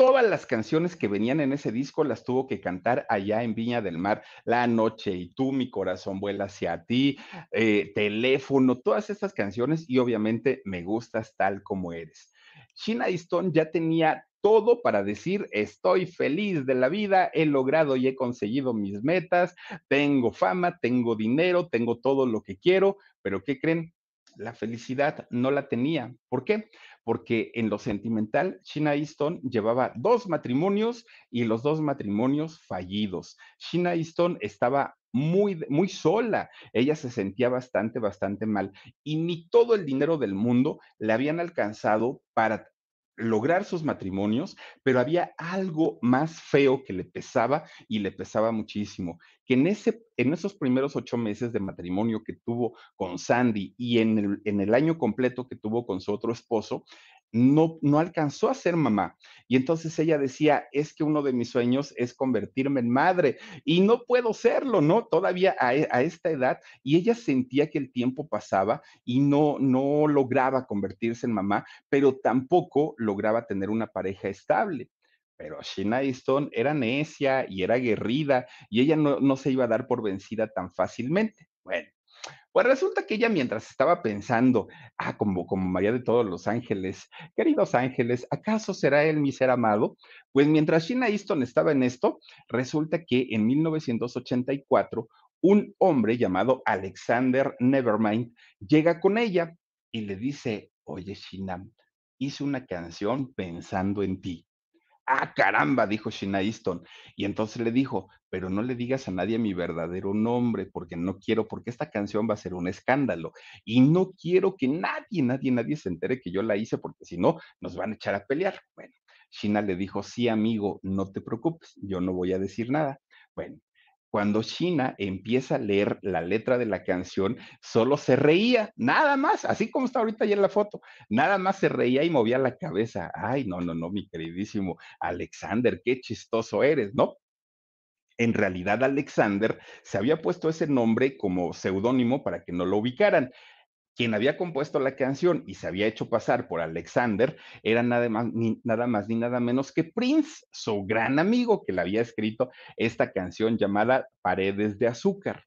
todas 0.02 0.28
las 0.28 0.48
canciones 0.48 0.96
que 0.96 1.08
venían 1.08 1.42
en 1.42 1.54
ese 1.54 1.72
disco 1.72 2.04
las 2.04 2.24
tuvo 2.24 2.48
que 2.48 2.60
cantar 2.60 3.06
allá 3.08 3.44
en 3.44 3.54
Viña 3.54 3.84
del 3.84 4.00
Mar, 4.00 4.24
La 4.46 4.66
Noche 4.66 5.12
y 5.12 5.32
tú, 5.36 5.52
Mi 5.52 5.70
Corazón 5.70 6.20
Vuela 6.20 6.46
hacia 6.46 6.86
ti, 6.86 7.20
eh, 7.52 7.92
Teléfono, 7.94 8.80
todas 8.80 9.12
estas 9.12 9.32
canciones 9.32 9.88
y 9.88 10.00
obviamente 10.00 10.64
Me 10.66 10.82
Gustas 10.82 11.36
tal 11.38 11.62
como 11.62 11.94
eres. 11.94 12.34
Sheena 12.76 13.10
Easton 13.10 13.54
ya 13.54 13.70
tenía 13.70 14.26
todo 14.42 14.82
para 14.82 15.04
decir, 15.04 15.48
estoy 15.52 16.08
feliz 16.08 16.66
de 16.66 16.74
la 16.74 16.90
vida, 16.90 17.30
he 17.32 17.46
logrado 17.46 17.96
y 17.96 18.08
he 18.08 18.16
conseguido 18.16 18.74
mis 18.74 19.04
metas, 19.04 19.54
tengo 19.88 20.34
fama, 20.34 20.80
tengo 20.82 21.16
dinero, 21.16 21.68
tengo 21.68 22.00
todo 22.00 22.26
lo 22.26 22.42
que 22.42 22.58
quiero, 22.58 22.98
pero 23.22 23.44
¿qué 23.44 23.60
creen? 23.60 23.94
La 24.36 24.54
felicidad 24.54 25.28
no 25.30 25.52
la 25.52 25.68
tenía. 25.68 26.16
¿Por 26.28 26.44
qué? 26.44 26.72
Porque 27.04 27.52
en 27.56 27.70
lo 27.70 27.78
sentimental, 27.78 28.60
Sheena 28.64 28.96
Easton 28.96 29.42
llevaba 29.42 29.94
dos 29.96 30.28
matrimonios 30.28 31.06
y 31.30 31.44
los 31.46 31.64
dos 31.64 31.82
matrimonios 31.82 32.62
fallidos. 32.66 33.38
Sheena 33.60 33.96
Easton 33.96 34.38
estaba 34.42 34.96
muy, 35.14 35.64
muy 35.70 35.90
sola. 35.90 36.50
Ella 36.74 36.96
se 36.96 37.10
sentía 37.10 37.50
bastante, 37.50 38.00
bastante 38.00 38.46
mal 38.46 38.72
y 39.04 39.18
ni 39.18 39.50
todo 39.50 39.76
el 39.76 39.86
dinero 39.86 40.18
del 40.18 40.34
mundo 40.34 40.80
le 41.00 41.14
habían 41.14 41.40
alcanzado 41.40 42.22
para 42.34 42.68
lograr 43.22 43.64
sus 43.64 43.84
matrimonios, 43.84 44.58
pero 44.84 45.00
había 45.00 45.34
algo 45.38 46.00
más 46.02 46.42
feo 46.42 46.84
que 46.84 46.94
le 46.94 47.06
pesaba 47.06 47.64
y 47.88 48.00
le 48.00 48.12
pesaba 48.12 48.52
muchísimo, 48.52 49.20
que 49.46 49.54
en, 49.54 49.68
ese, 49.68 50.04
en 50.18 50.34
esos 50.34 50.54
primeros 50.56 50.96
ocho 50.96 51.18
meses 51.18 51.54
de 51.54 51.60
matrimonio 51.60 52.24
que 52.24 52.34
tuvo 52.34 52.78
con 52.96 53.18
Sandy 53.18 53.76
y 53.78 54.00
en 54.00 54.18
el, 54.18 54.42
en 54.46 54.62
el 54.62 54.74
año 54.74 54.98
completo 54.98 55.48
que 55.48 55.56
tuvo 55.56 55.86
con 55.86 56.02
su 56.02 56.12
otro 56.12 56.34
esposo, 56.34 56.86
no, 57.32 57.80
alcanzó 57.98 58.50
a 58.50 58.54
ser 58.54 58.76
mamá. 58.76 59.18
Y 59.48 59.56
entonces 59.56 59.98
ella 60.00 60.18
decía, 60.18 60.68
es 60.72 60.94
que 60.94 61.04
uno 61.04 61.22
de 61.22 61.34
mis 61.34 61.50
sueños 61.50 61.94
es 61.98 62.14
convertirme 62.14 62.80
en 62.80 62.90
madre 62.90 63.38
y 63.64 63.82
no 63.82 64.04
puedo 64.06 64.34
serlo, 64.34 64.82
¿no? 64.82 65.06
Todavía 65.06 65.56
a, 65.60 65.76
e, 65.76 65.88
esta 66.04 66.30
edad. 66.30 66.60
Y 66.84 66.98
ella 66.98 67.16
sentía 67.16 67.70
que 67.70 67.78
el 67.78 67.92
tiempo 67.92 68.28
pasaba 68.28 68.82
y 69.04 69.20
no, 69.20 69.58
no 69.60 70.08
lograba 70.08 70.66
convertirse 70.66 71.26
en 71.26 71.34
mamá, 71.34 71.66
pero 71.90 72.18
tampoco 72.18 72.96
lograba 72.98 73.46
tener 73.46 73.70
una 73.70 73.88
pareja 73.88 74.28
estable. 74.28 74.90
Pero 75.38 75.60
Sheena 75.62 76.04
Easton 76.04 76.50
era 76.52 76.74
necia 76.74 77.46
y 77.50 77.64
era 77.64 77.76
aguerrida 77.76 78.48
y 78.70 78.82
ella 78.82 78.96
no, 78.96 79.20
no 79.20 79.36
se 79.36 79.52
iba 79.52 79.64
a 79.64 79.68
dar 79.68 79.88
por 79.88 80.04
vencida 80.04 80.48
tan 80.48 80.72
fácilmente. 80.72 81.48
Bueno, 81.64 81.90
pues 82.52 82.66
resulta 82.66 83.06
que 83.06 83.16
ella 83.16 83.30
mientras 83.30 83.70
estaba 83.70 84.02
pensando, 84.02 84.68
ah, 84.98 85.18
como, 85.18 85.46
como 85.46 85.70
María 85.70 85.92
de 85.92 86.02
todos 86.02 86.26
los 86.26 86.48
ángeles, 86.48 87.08
queridos 87.36 87.76
ángeles, 87.76 88.28
¿acaso 88.30 88.74
será 88.74 89.04
él 89.06 89.20
mi 89.20 89.32
ser 89.32 89.50
amado? 89.50 89.98
Pues 90.32 90.48
mientras 90.48 90.86
Sheena 90.86 91.08
Easton 91.08 91.44
estaba 91.44 91.72
en 91.72 91.84
esto, 91.84 92.20
resulta 92.50 93.04
que 93.06 93.28
en 93.32 93.46
1984 93.46 95.08
un 95.42 95.74
hombre 95.80 96.18
llamado 96.18 96.62
Alexander 96.66 97.56
Nevermind 97.60 98.36
llega 98.60 99.00
con 99.00 99.18
ella 99.18 99.56
y 99.92 100.02
le 100.02 100.16
dice, 100.16 100.72
oye 100.84 101.14
Sheena, 101.14 101.66
hice 102.18 102.44
una 102.44 102.66
canción 102.66 103.34
pensando 103.34 104.04
en 104.04 104.22
ti. 104.22 104.46
Ah, 105.06 105.34
caramba, 105.34 105.88
dijo 105.88 106.10
Sheena 106.10 106.42
Easton. 106.42 106.84
Y 107.16 107.26
entonces 107.26 107.62
le 107.62 107.72
dijo, 107.72 108.10
pero 108.30 108.50
no 108.50 108.62
le 108.62 108.76
digas 108.76 109.08
a 109.08 109.12
nadie 109.12 109.38
mi 109.40 109.54
verdadero 109.54 110.14
nombre, 110.14 110.68
porque 110.68 110.96
no 110.96 111.20
quiero, 111.20 111.48
porque 111.48 111.70
esta 111.70 111.90
canción 111.90 112.28
va 112.30 112.36
a 112.36 112.38
ser 112.38 112.54
un 112.54 112.68
escándalo. 112.68 113.34
Y 113.66 113.82
no 113.82 114.12
quiero 114.12 114.56
que 114.56 114.68
nadie, 114.68 115.22
nadie, 115.24 115.52
nadie 115.52 115.76
se 115.76 115.90
entere 115.90 116.22
que 116.22 116.32
yo 116.32 116.42
la 116.44 116.56
hice, 116.56 116.78
porque 116.78 117.04
si 117.06 117.18
no, 117.18 117.40
nos 117.60 117.76
van 117.76 117.92
a 117.92 117.96
echar 117.96 118.16
a 118.16 118.26
pelear. 118.26 118.60
Bueno, 118.76 118.94
Sheena 119.32 119.62
le 119.62 119.76
dijo, 119.76 120.04
sí, 120.04 120.28
amigo, 120.30 120.80
no 120.84 121.12
te 121.12 121.22
preocupes, 121.22 121.74
yo 121.82 122.00
no 122.00 122.14
voy 122.14 122.34
a 122.34 122.40
decir 122.40 122.70
nada. 122.72 123.00
Bueno, 123.36 123.58
cuando 124.12 124.44
China 124.44 124.94
empieza 124.98 125.56
a 125.56 125.60
leer 125.60 125.98
la 126.02 126.22
letra 126.22 126.58
de 126.58 126.66
la 126.66 126.84
canción, 126.84 127.38
solo 127.62 127.96
se 127.96 128.18
reía, 128.18 128.74
nada 128.76 129.16
más, 129.16 129.46
así 129.46 129.72
como 129.72 129.86
está 129.86 130.00
ahorita 130.00 130.26
ya 130.26 130.36
en 130.36 130.42
la 130.42 130.50
foto, 130.50 130.82
nada 131.10 131.38
más 131.38 131.58
se 131.58 131.70
reía 131.70 132.04
y 132.04 132.10
movía 132.10 132.38
la 132.38 132.58
cabeza. 132.58 133.10
Ay, 133.16 133.46
no, 133.46 133.62
no, 133.62 133.74
no, 133.74 133.90
mi 133.90 134.08
queridísimo 134.10 134.78
Alexander, 135.00 135.82
qué 135.84 136.02
chistoso 136.02 136.62
eres, 136.62 136.94
¿no? 136.94 137.16
En 138.18 138.34
realidad, 138.34 138.84
Alexander 138.84 139.60
se 139.82 139.98
había 139.98 140.22
puesto 140.22 140.50
ese 140.50 140.68
nombre 140.68 141.18
como 141.18 141.54
seudónimo 141.54 142.22
para 142.22 142.44
que 142.44 142.52
no 142.52 142.66
lo 142.66 142.78
ubicaran 142.78 143.32
quien 144.02 144.16
había 144.16 144.36
compuesto 144.36 144.80
la 144.80 144.96
canción 144.96 145.44
y 145.46 145.54
se 145.54 145.68
había 145.68 145.86
hecho 145.86 146.10
pasar 146.10 146.48
por 146.48 146.60
Alexander 146.60 147.38
era 147.62 147.84
nada 147.84 148.10
más, 148.10 148.34
ni, 148.34 148.60
nada 148.64 148.88
más 148.88 149.08
ni 149.08 149.14
nada 149.14 149.40
menos 149.40 149.72
que 149.72 149.84
Prince, 149.84 150.44
su 150.52 150.86
gran 150.88 151.20
amigo 151.20 151.64
que 151.64 151.72
le 151.72 151.82
había 151.82 152.02
escrito 152.02 152.50
esta 152.78 153.12
canción 153.12 153.60
llamada 153.60 154.08
Paredes 154.24 154.80
de 154.80 154.88
Azúcar. 154.88 155.44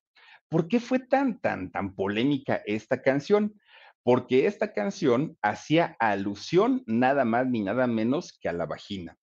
¿Por 0.49 0.69
qué 0.69 0.79
fue 0.79 1.01
tan, 1.01 1.41
tan, 1.41 1.73
tan 1.73 1.97
polémica 1.97 2.63
esta 2.65 3.03
canción? 3.03 3.61
Porque 4.05 4.47
esta 4.47 4.73
canción 4.73 5.37
hacía 5.43 5.97
alusión 5.99 6.85
nada 6.87 7.25
más 7.25 7.49
ni 7.49 7.61
nada 7.61 7.89
menos 7.89 8.39
que 8.41 8.49
a 8.49 8.53
la 8.53 8.67
vagina. 8.67 9.19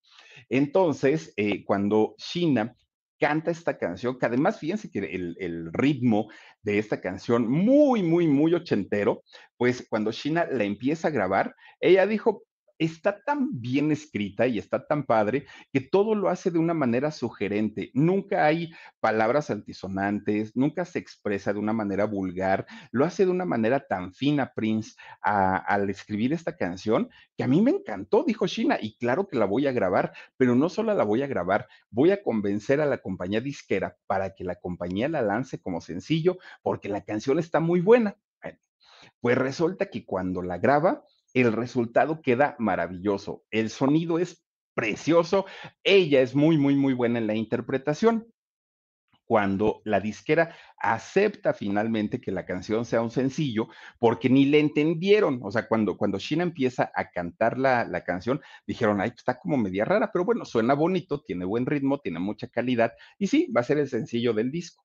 Entonces, 0.49 1.33
eh, 1.37 1.63
cuando 1.63 2.15
Sheena 2.17 2.75
canta 3.21 3.51
esta 3.51 3.77
canción, 3.77 4.17
que 4.17 4.25
además 4.25 4.57
fíjense 4.57 4.89
que 4.89 4.97
el, 4.97 5.37
el, 5.39 5.71
ritmo 5.71 6.31
de 6.63 6.79
esta 6.79 6.99
canción, 6.99 7.47
muy, 7.47 8.01
muy, 8.01 8.25
muy 8.27 8.55
ochentero, 8.55 9.21
pues 9.57 9.85
cuando 9.87 10.11
Sheena 10.11 10.47
la 10.47 10.63
empieza 10.63 11.09
a 11.09 11.11
grabar, 11.11 11.55
ella 11.79 12.07
dijo, 12.07 12.43
está 12.81 13.23
tan 13.23 13.61
bien 13.61 13.91
escrita 13.91 14.47
y 14.47 14.57
está 14.57 14.87
tan 14.87 15.03
padre 15.03 15.45
que 15.71 15.81
todo 15.81 16.15
lo 16.15 16.29
hace 16.29 16.49
de 16.49 16.57
una 16.57 16.73
manera 16.73 17.11
sugerente. 17.11 17.91
Nunca 17.93 18.43
hay 18.45 18.71
palabras 18.99 19.51
altisonantes, 19.51 20.55
nunca 20.55 20.83
se 20.83 20.97
expresa 20.97 21.53
de 21.53 21.59
una 21.59 21.73
manera 21.73 22.05
vulgar, 22.05 22.65
lo 22.91 23.05
hace 23.05 23.25
de 23.25 23.31
una 23.31 23.45
manera 23.45 23.85
tan 23.87 24.13
fina, 24.15 24.51
Prince, 24.55 24.95
al 25.21 25.91
escribir 25.91 26.33
esta 26.33 26.57
canción, 26.57 27.09
que 27.37 27.43
a 27.43 27.47
mí 27.47 27.61
me 27.61 27.69
encantó, 27.69 28.23
dijo 28.25 28.47
Sheena, 28.47 28.79
y 28.81 28.97
claro 28.97 29.27
que 29.27 29.37
la 29.37 29.45
voy 29.45 29.67
a 29.67 29.71
grabar, 29.71 30.13
pero 30.35 30.55
no 30.55 30.67
solo 30.67 30.95
la 30.95 31.03
voy 31.03 31.21
a 31.21 31.27
grabar, 31.27 31.67
voy 31.91 32.09
a 32.09 32.23
convencer 32.23 32.81
a 32.81 32.87
la 32.87 32.97
compañía 32.97 33.41
disquera 33.41 33.95
para 34.07 34.33
que 34.33 34.43
la 34.43 34.55
compañía 34.55 35.07
la 35.07 35.21
lance 35.21 35.61
como 35.61 35.81
sencillo, 35.81 36.39
porque 36.63 36.89
la 36.89 37.03
canción 37.03 37.37
está 37.37 37.59
muy 37.59 37.79
buena. 37.79 38.17
Pues 39.19 39.37
resulta 39.37 39.87
que 39.87 40.05
cuando 40.05 40.41
la 40.41 40.57
graba, 40.57 41.05
el 41.33 41.53
resultado 41.53 42.21
queda 42.21 42.55
maravilloso. 42.59 43.43
El 43.51 43.69
sonido 43.69 44.19
es 44.19 44.43
precioso. 44.73 45.45
Ella 45.83 46.21
es 46.21 46.35
muy, 46.35 46.57
muy, 46.57 46.75
muy 46.75 46.93
buena 46.93 47.19
en 47.19 47.27
la 47.27 47.35
interpretación. 47.35 48.27
Cuando 49.25 49.81
la 49.85 50.01
disquera 50.01 50.53
acepta 50.77 51.53
finalmente 51.53 52.19
que 52.19 52.33
la 52.33 52.45
canción 52.45 52.83
sea 52.83 53.01
un 53.01 53.11
sencillo, 53.11 53.69
porque 53.97 54.29
ni 54.29 54.45
le 54.45 54.59
entendieron. 54.59 55.39
O 55.43 55.51
sea, 55.51 55.69
cuando, 55.69 55.95
cuando 55.95 56.17
empieza 56.29 56.91
a 56.93 57.09
cantar 57.11 57.57
la, 57.57 57.85
la 57.85 58.03
canción, 58.03 58.41
dijeron, 58.67 58.99
ay, 58.99 59.13
está 59.15 59.39
como 59.39 59.55
media 59.55 59.85
rara, 59.85 60.11
pero 60.11 60.25
bueno, 60.25 60.43
suena 60.43 60.73
bonito, 60.73 61.21
tiene 61.21 61.45
buen 61.45 61.65
ritmo, 61.65 61.99
tiene 61.99 62.19
mucha 62.19 62.49
calidad, 62.49 62.91
y 63.17 63.27
sí, 63.27 63.49
va 63.55 63.61
a 63.61 63.63
ser 63.63 63.77
el 63.77 63.87
sencillo 63.87 64.33
del 64.33 64.51
disco. 64.51 64.83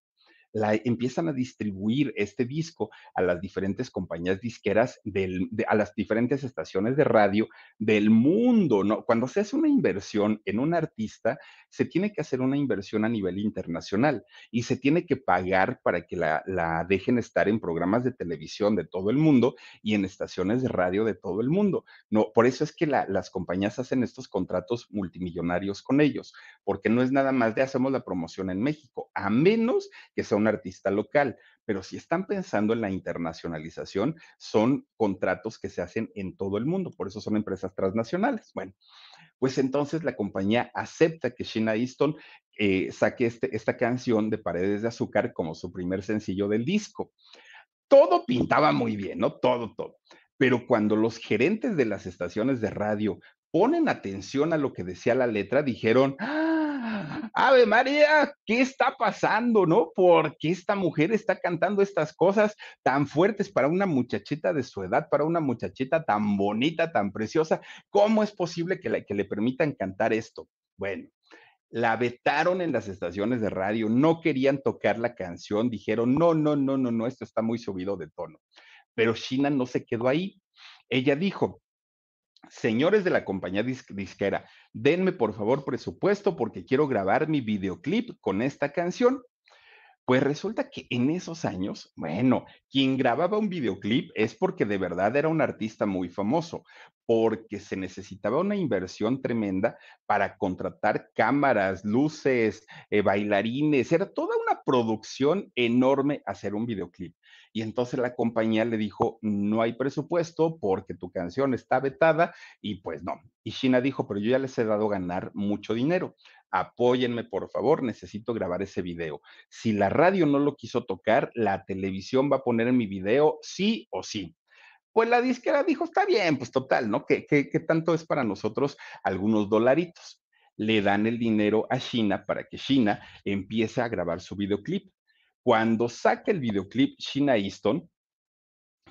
La 0.56 0.74
empiezan 0.74 1.28
a 1.28 1.34
distribuir 1.34 2.14
este 2.16 2.46
disco 2.46 2.90
a 3.14 3.20
las 3.20 3.42
diferentes 3.42 3.90
compañías 3.90 4.40
disqueras, 4.40 4.98
del, 5.04 5.48
de, 5.50 5.66
a 5.68 5.74
las 5.74 5.94
diferentes 5.94 6.44
estaciones 6.44 6.96
de 6.96 7.04
radio 7.04 7.46
del 7.78 8.08
mundo. 8.08 9.04
Cuando 9.04 9.28
se 9.28 9.40
hace 9.40 9.54
una 9.54 9.68
inversión 9.68 10.40
en 10.46 10.58
un 10.58 10.72
artista, 10.72 11.38
se 11.68 11.84
tiene 11.84 12.10
que 12.10 12.22
hacer 12.22 12.40
una 12.40 12.56
inversión 12.56 13.04
a 13.04 13.08
nivel 13.10 13.38
internacional 13.38 14.24
y 14.50 14.62
se 14.62 14.78
tiene 14.78 15.04
que 15.04 15.18
pagar 15.18 15.80
para 15.82 16.06
que 16.06 16.16
la, 16.16 16.86
dejen 16.88 17.18
estar 17.18 17.50
en 17.50 17.60
programas 17.60 18.02
de 18.02 18.12
televisión 18.12 18.76
de 18.76 18.86
todo 18.86 19.10
el 19.10 19.18
mundo 19.18 19.56
y 19.82 19.94
en 19.94 20.06
estaciones 20.06 20.62
de 20.62 20.68
radio 20.68 21.04
de 21.04 21.14
todo 21.14 21.42
el 21.42 21.50
mundo. 21.50 21.84
No, 22.08 22.32
por 22.34 22.46
eso 22.46 22.64
es 22.64 22.74
que 22.74 22.86
la, 22.86 23.06
las 23.08 23.28
compañías 23.28 23.78
hacen 23.78 24.02
estos 24.02 24.26
contratos 24.26 24.86
multimillonarios 24.90 25.82
con 25.82 26.00
ellos, 26.00 26.32
porque 26.64 26.88
no 26.88 27.02
es 27.02 27.12
nada 27.12 27.32
más 27.32 27.54
de 27.54 27.60
hacemos 27.60 27.92
la 27.92 28.04
promoción 28.04 28.48
en 28.48 28.62
México, 28.62 29.10
a 29.12 29.28
menos 29.28 29.90
que 30.14 30.24
sea 30.24 30.38
artista 30.46 30.90
local. 30.90 31.36
Pero 31.64 31.82
si 31.82 31.96
están 31.96 32.26
pensando 32.26 32.72
en 32.72 32.80
la 32.80 32.90
internacionalización, 32.90 34.16
son 34.38 34.86
contratos 34.96 35.58
que 35.58 35.68
se 35.68 35.82
hacen 35.82 36.10
en 36.14 36.36
todo 36.36 36.58
el 36.58 36.66
mundo, 36.66 36.92
por 36.96 37.08
eso 37.08 37.20
son 37.20 37.36
empresas 37.36 37.74
transnacionales. 37.74 38.50
Bueno, 38.54 38.74
pues 39.38 39.58
entonces 39.58 40.04
la 40.04 40.16
compañía 40.16 40.70
acepta 40.74 41.30
que 41.30 41.44
Sheena 41.44 41.74
Easton 41.74 42.16
eh, 42.58 42.90
saque 42.92 43.26
este, 43.26 43.54
esta 43.54 43.76
canción 43.76 44.30
de 44.30 44.38
Paredes 44.38 44.82
de 44.82 44.88
Azúcar 44.88 45.32
como 45.32 45.54
su 45.54 45.72
primer 45.72 46.02
sencillo 46.02 46.48
del 46.48 46.64
disco. 46.64 47.12
Todo 47.88 48.24
pintaba 48.24 48.72
muy 48.72 48.96
bien, 48.96 49.18
¿no? 49.18 49.34
Todo, 49.34 49.74
todo. 49.76 49.96
Pero 50.38 50.66
cuando 50.66 50.96
los 50.96 51.18
gerentes 51.18 51.76
de 51.76 51.84
las 51.84 52.06
estaciones 52.06 52.60
de 52.60 52.70
radio 52.70 53.18
ponen 53.50 53.88
atención 53.88 54.52
a 54.52 54.58
lo 54.58 54.72
que 54.72 54.84
decía 54.84 55.14
la 55.14 55.26
letra, 55.26 55.62
dijeron, 55.62 56.16
¡Ah! 56.18 56.45
Ave 57.38 57.66
María, 57.66 58.32
¿qué 58.46 58.62
está 58.62 58.96
pasando, 58.98 59.66
no? 59.66 59.90
¿Por 59.94 60.38
qué 60.38 60.52
esta 60.52 60.74
mujer 60.74 61.12
está 61.12 61.38
cantando 61.38 61.82
estas 61.82 62.14
cosas 62.14 62.56
tan 62.82 63.06
fuertes 63.06 63.52
para 63.52 63.68
una 63.68 63.84
muchachita 63.84 64.54
de 64.54 64.62
su 64.62 64.82
edad, 64.82 65.10
para 65.10 65.24
una 65.24 65.38
muchachita 65.38 66.02
tan 66.02 66.38
bonita, 66.38 66.92
tan 66.92 67.12
preciosa? 67.12 67.60
¿Cómo 67.90 68.22
es 68.22 68.32
posible 68.32 68.80
que, 68.80 68.88
la, 68.88 69.04
que 69.04 69.12
le 69.12 69.26
permitan 69.26 69.72
cantar 69.72 70.14
esto? 70.14 70.48
Bueno, 70.78 71.10
la 71.68 71.96
vetaron 71.96 72.62
en 72.62 72.72
las 72.72 72.88
estaciones 72.88 73.42
de 73.42 73.50
radio, 73.50 73.90
no 73.90 74.22
querían 74.22 74.62
tocar 74.62 74.98
la 74.98 75.14
canción, 75.14 75.68
dijeron, 75.68 76.14
no, 76.14 76.32
no, 76.32 76.56
no, 76.56 76.78
no, 76.78 76.90
no, 76.90 77.06
esto 77.06 77.26
está 77.26 77.42
muy 77.42 77.58
subido 77.58 77.98
de 77.98 78.08
tono. 78.08 78.38
Pero 78.94 79.12
China 79.12 79.50
no 79.50 79.66
se 79.66 79.84
quedó 79.84 80.08
ahí. 80.08 80.40
Ella 80.88 81.16
dijo, 81.16 81.60
señores 82.50 83.04
de 83.04 83.10
la 83.10 83.24
compañía 83.24 83.62
disquera, 83.62 84.44
denme 84.72 85.12
por 85.12 85.34
favor 85.34 85.64
presupuesto 85.64 86.36
porque 86.36 86.64
quiero 86.64 86.86
grabar 86.88 87.28
mi 87.28 87.40
videoclip 87.40 88.18
con 88.20 88.42
esta 88.42 88.72
canción. 88.72 89.22
Pues 90.06 90.22
resulta 90.22 90.70
que 90.70 90.86
en 90.90 91.10
esos 91.10 91.44
años, 91.44 91.92
bueno, 91.96 92.46
quien 92.70 92.96
grababa 92.96 93.38
un 93.38 93.48
videoclip 93.48 94.12
es 94.14 94.36
porque 94.36 94.64
de 94.64 94.78
verdad 94.78 95.16
era 95.16 95.28
un 95.28 95.40
artista 95.40 95.84
muy 95.84 96.08
famoso, 96.08 96.62
porque 97.06 97.58
se 97.58 97.76
necesitaba 97.76 98.38
una 98.38 98.54
inversión 98.54 99.20
tremenda 99.20 99.76
para 100.06 100.38
contratar 100.38 101.10
cámaras, 101.12 101.84
luces, 101.84 102.64
eh, 102.88 103.02
bailarines, 103.02 103.90
era 103.90 104.08
toda 104.08 104.36
una 104.36 104.62
producción 104.64 105.50
enorme 105.56 106.22
hacer 106.24 106.54
un 106.54 106.66
videoclip. 106.66 107.16
Y 107.56 107.62
entonces 107.62 107.98
la 107.98 108.14
compañía 108.14 108.66
le 108.66 108.76
dijo, 108.76 109.18
no 109.22 109.62
hay 109.62 109.72
presupuesto 109.72 110.58
porque 110.60 110.92
tu 110.92 111.10
canción 111.10 111.54
está 111.54 111.80
vetada 111.80 112.34
y 112.60 112.82
pues 112.82 113.02
no. 113.02 113.22
Y 113.42 113.52
China 113.52 113.80
dijo, 113.80 114.06
pero 114.06 114.20
yo 114.20 114.32
ya 114.32 114.38
les 114.38 114.58
he 114.58 114.66
dado 114.66 114.88
ganar 114.88 115.30
mucho 115.32 115.72
dinero 115.72 116.14
apóyenme 116.50 117.24
por 117.24 117.48
favor, 117.48 117.82
necesito 117.82 118.34
grabar 118.34 118.60
ese 118.60 118.82
video. 118.82 119.22
Si 119.48 119.72
la 119.72 119.88
radio 119.88 120.26
no 120.26 120.38
lo 120.38 120.54
quiso 120.54 120.84
tocar, 120.84 121.30
la 121.32 121.64
televisión 121.64 122.30
va 122.30 122.36
a 122.36 122.42
poner 122.44 122.68
en 122.68 122.76
mi 122.76 122.86
video 122.86 123.38
sí 123.40 123.88
o 123.90 124.02
sí. 124.02 124.36
Pues 124.92 125.08
la 125.08 125.22
disquera 125.22 125.64
dijo, 125.64 125.84
está 125.84 126.04
bien, 126.04 126.36
pues 126.36 126.50
total, 126.50 126.90
¿no? 126.90 127.06
¿Qué, 127.06 127.24
qué, 127.26 127.48
qué 127.48 127.60
tanto 127.60 127.94
es 127.94 128.04
para 128.04 128.22
nosotros 128.22 128.76
algunos 129.02 129.48
dolaritos? 129.48 130.22
Le 130.58 130.82
dan 130.82 131.06
el 131.06 131.18
dinero 131.18 131.66
a 131.70 131.78
China 131.78 132.26
para 132.26 132.44
que 132.44 132.58
China 132.58 133.00
empiece 133.24 133.80
a 133.80 133.88
grabar 133.88 134.20
su 134.20 134.36
videoclip. 134.36 134.92
Cuando 135.46 135.88
saca 135.88 136.32
el 136.32 136.40
videoclip 136.40 136.98
China 136.98 137.36
Easton, 137.36 137.88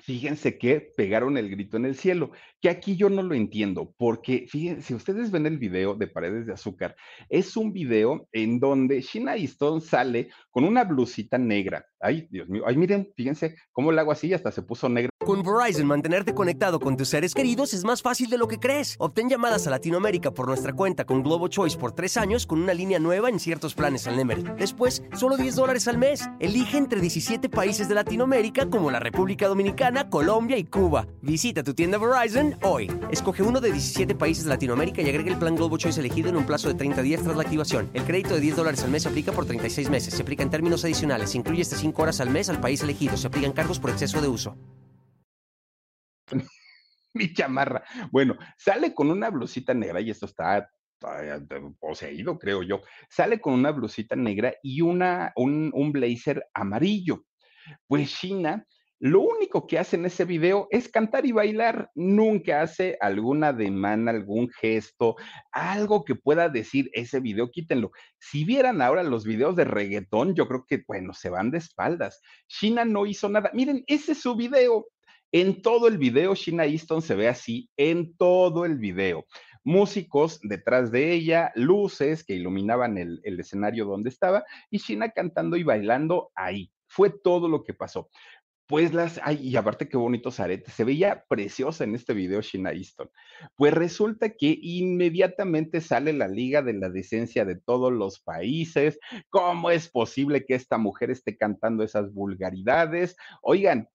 fíjense 0.00 0.56
que 0.56 0.80
pegaron 0.80 1.36
el 1.36 1.50
grito 1.50 1.76
en 1.76 1.84
el 1.84 1.96
cielo, 1.96 2.30
que 2.66 2.70
aquí 2.70 2.96
yo 2.96 3.08
no 3.08 3.22
lo 3.22 3.36
entiendo, 3.36 3.94
porque 3.96 4.46
fíjense, 4.48 4.92
ustedes 4.92 5.30
ven 5.30 5.46
el 5.46 5.56
video 5.56 5.94
de 5.94 6.08
Paredes 6.08 6.46
de 6.46 6.52
Azúcar, 6.52 6.96
es 7.28 7.56
un 7.56 7.72
video 7.72 8.26
en 8.32 8.58
donde 8.58 9.02
Sheena 9.02 9.36
Easton 9.36 9.80
sale 9.80 10.30
con 10.50 10.64
una 10.64 10.82
blusita 10.82 11.38
negra. 11.38 11.86
Ay, 12.00 12.26
Dios 12.28 12.48
mío, 12.48 12.64
ay, 12.66 12.76
miren, 12.76 13.08
fíjense 13.14 13.54
cómo 13.70 13.92
el 13.92 13.98
agua 14.00 14.14
así 14.14 14.34
hasta 14.34 14.50
se 14.50 14.62
puso 14.62 14.88
negra. 14.88 15.10
Con 15.24 15.42
Verizon, 15.42 15.86
mantenerte 15.86 16.34
conectado 16.34 16.78
con 16.78 16.96
tus 16.96 17.08
seres 17.08 17.34
queridos 17.34 17.74
es 17.74 17.84
más 17.84 18.00
fácil 18.00 18.30
de 18.30 18.38
lo 18.38 18.46
que 18.46 18.58
crees. 18.58 18.94
Obtén 19.00 19.28
llamadas 19.28 19.66
a 19.66 19.70
Latinoamérica 19.70 20.30
por 20.30 20.46
nuestra 20.46 20.72
cuenta 20.72 21.04
con 21.04 21.22
Globo 21.22 21.48
Choice 21.48 21.76
por 21.76 21.92
tres 21.92 22.16
años 22.16 22.46
con 22.46 22.62
una 22.62 22.72
línea 22.74 23.00
nueva 23.00 23.28
en 23.28 23.40
ciertos 23.40 23.74
planes 23.74 24.06
al 24.06 24.16
Nemer. 24.16 24.54
Después, 24.56 25.02
solo 25.16 25.36
10 25.36 25.56
dólares 25.56 25.88
al 25.88 25.98
mes. 25.98 26.28
Elige 26.38 26.78
entre 26.78 27.00
17 27.00 27.48
países 27.48 27.88
de 27.88 27.96
Latinoamérica 27.96 28.70
como 28.70 28.90
la 28.90 29.00
República 29.00 29.48
Dominicana, 29.48 30.10
Colombia 30.10 30.58
y 30.58 30.64
Cuba. 30.64 31.08
Visita 31.22 31.64
tu 31.64 31.74
tienda 31.74 31.98
Verizon 31.98 32.55
hoy. 32.62 32.90
Escoge 33.10 33.42
uno 33.42 33.60
de 33.60 33.72
17 33.72 34.14
países 34.14 34.44
de 34.44 34.50
Latinoamérica 34.50 35.02
y 35.02 35.08
agrega 35.08 35.30
el 35.30 35.38
plan 35.38 35.56
Globo 35.56 35.78
Choice 35.78 36.00
elegido 36.00 36.28
en 36.28 36.36
un 36.36 36.46
plazo 36.46 36.68
de 36.68 36.74
30 36.74 37.02
días 37.02 37.22
tras 37.22 37.36
la 37.36 37.42
activación. 37.42 37.90
El 37.94 38.04
crédito 38.04 38.34
de 38.34 38.40
10 38.40 38.56
dólares 38.56 38.82
al 38.84 38.90
mes 38.90 39.02
se 39.04 39.08
aplica 39.08 39.32
por 39.32 39.46
36 39.46 39.90
meses. 39.90 40.14
Se 40.14 40.22
aplica 40.22 40.42
en 40.42 40.50
términos 40.50 40.84
adicionales. 40.84 41.30
Se 41.30 41.38
incluye 41.38 41.62
hasta 41.62 41.76
5 41.76 42.02
horas 42.02 42.20
al 42.20 42.30
mes 42.30 42.48
al 42.48 42.60
país 42.60 42.82
elegido. 42.82 43.16
Se 43.16 43.26
aplican 43.26 43.52
cargos 43.52 43.78
por 43.78 43.90
exceso 43.90 44.20
de 44.20 44.28
uso. 44.28 44.56
mi 47.14 47.32
chamarra. 47.32 47.82
Bueno, 48.12 48.36
sale 48.56 48.94
con 48.94 49.10
una 49.10 49.30
blusita 49.30 49.74
negra 49.74 50.00
y 50.00 50.10
esto 50.10 50.26
está 50.26 50.70
poseído, 51.78 52.38
creo 52.38 52.62
yo. 52.62 52.82
Sale 53.08 53.40
con 53.40 53.54
una 53.54 53.70
blusita 53.70 54.16
negra 54.16 54.54
y 54.62 54.80
una, 54.80 55.32
un, 55.36 55.70
un 55.74 55.92
blazer 55.92 56.46
amarillo. 56.54 57.24
Pues 57.86 58.14
China 58.14 58.64
lo 58.98 59.20
único 59.20 59.66
que 59.66 59.78
hace 59.78 59.96
en 59.96 60.06
ese 60.06 60.24
video 60.24 60.68
es 60.70 60.88
cantar 60.88 61.26
y 61.26 61.32
bailar. 61.32 61.90
Nunca 61.94 62.62
hace 62.62 62.96
alguna 63.00 63.52
demanda, 63.52 64.10
algún 64.10 64.48
gesto, 64.48 65.16
algo 65.52 66.04
que 66.04 66.14
pueda 66.14 66.48
decir 66.48 66.90
ese 66.94 67.20
video, 67.20 67.50
quítenlo. 67.50 67.90
Si 68.18 68.44
vieran 68.44 68.80
ahora 68.80 69.02
los 69.02 69.24
videos 69.24 69.54
de 69.54 69.64
reggaetón, 69.64 70.34
yo 70.34 70.48
creo 70.48 70.64
que, 70.66 70.82
bueno, 70.86 71.12
se 71.12 71.28
van 71.28 71.50
de 71.50 71.58
espaldas. 71.58 72.22
China 72.48 72.86
no 72.86 73.04
hizo 73.04 73.28
nada. 73.28 73.50
Miren, 73.52 73.84
ese 73.86 74.12
es 74.12 74.22
su 74.22 74.34
video. 74.34 74.86
En 75.32 75.60
todo 75.60 75.88
el 75.88 75.98
video, 75.98 76.34
Sheena 76.34 76.64
Easton 76.64 77.02
se 77.02 77.14
ve 77.14 77.28
así, 77.28 77.68
en 77.76 78.16
todo 78.16 78.64
el 78.64 78.78
video. 78.78 79.26
Músicos 79.64 80.38
detrás 80.42 80.90
de 80.92 81.12
ella, 81.12 81.52
luces 81.56 82.24
que 82.24 82.34
iluminaban 82.34 82.96
el, 82.96 83.20
escenario 83.24 83.84
donde 83.84 84.08
estaba 84.08 84.44
y 84.70 84.78
Sheena 84.78 85.10
cantando 85.10 85.56
y 85.56 85.64
bailando 85.64 86.30
ahí. 86.34 86.70
Fue 86.86 87.10
todo 87.10 87.48
lo 87.48 87.64
que 87.64 87.74
pasó. 87.74 88.08
Pues 88.66 88.92
las, 88.92 89.20
ay, 89.22 89.38
y 89.40 89.56
aparte 89.56 89.88
qué 89.88 89.96
bonitos 89.96 90.40
aretes, 90.40 90.74
se 90.74 90.82
veía 90.82 91.24
preciosa 91.28 91.84
en 91.84 91.94
este 91.94 92.14
video 92.14 92.40
Sheena 92.40 92.72
Easton. 92.72 93.08
Pues 93.54 93.72
resulta 93.72 94.30
que 94.30 94.58
inmediatamente 94.60 95.80
sale 95.80 96.12
la 96.12 96.26
Liga 96.26 96.62
de 96.62 96.72
la 96.72 96.90
Decencia 96.90 97.44
de 97.44 97.56
todos 97.56 97.92
los 97.92 98.18
países. 98.20 98.98
¿Cómo 99.30 99.70
es 99.70 99.88
posible 99.88 100.44
que 100.44 100.54
esta 100.54 100.78
mujer 100.78 101.12
esté 101.12 101.36
cantando 101.36 101.84
esas 101.84 102.12
vulgaridades? 102.12 103.16
Oigan, 103.42 103.88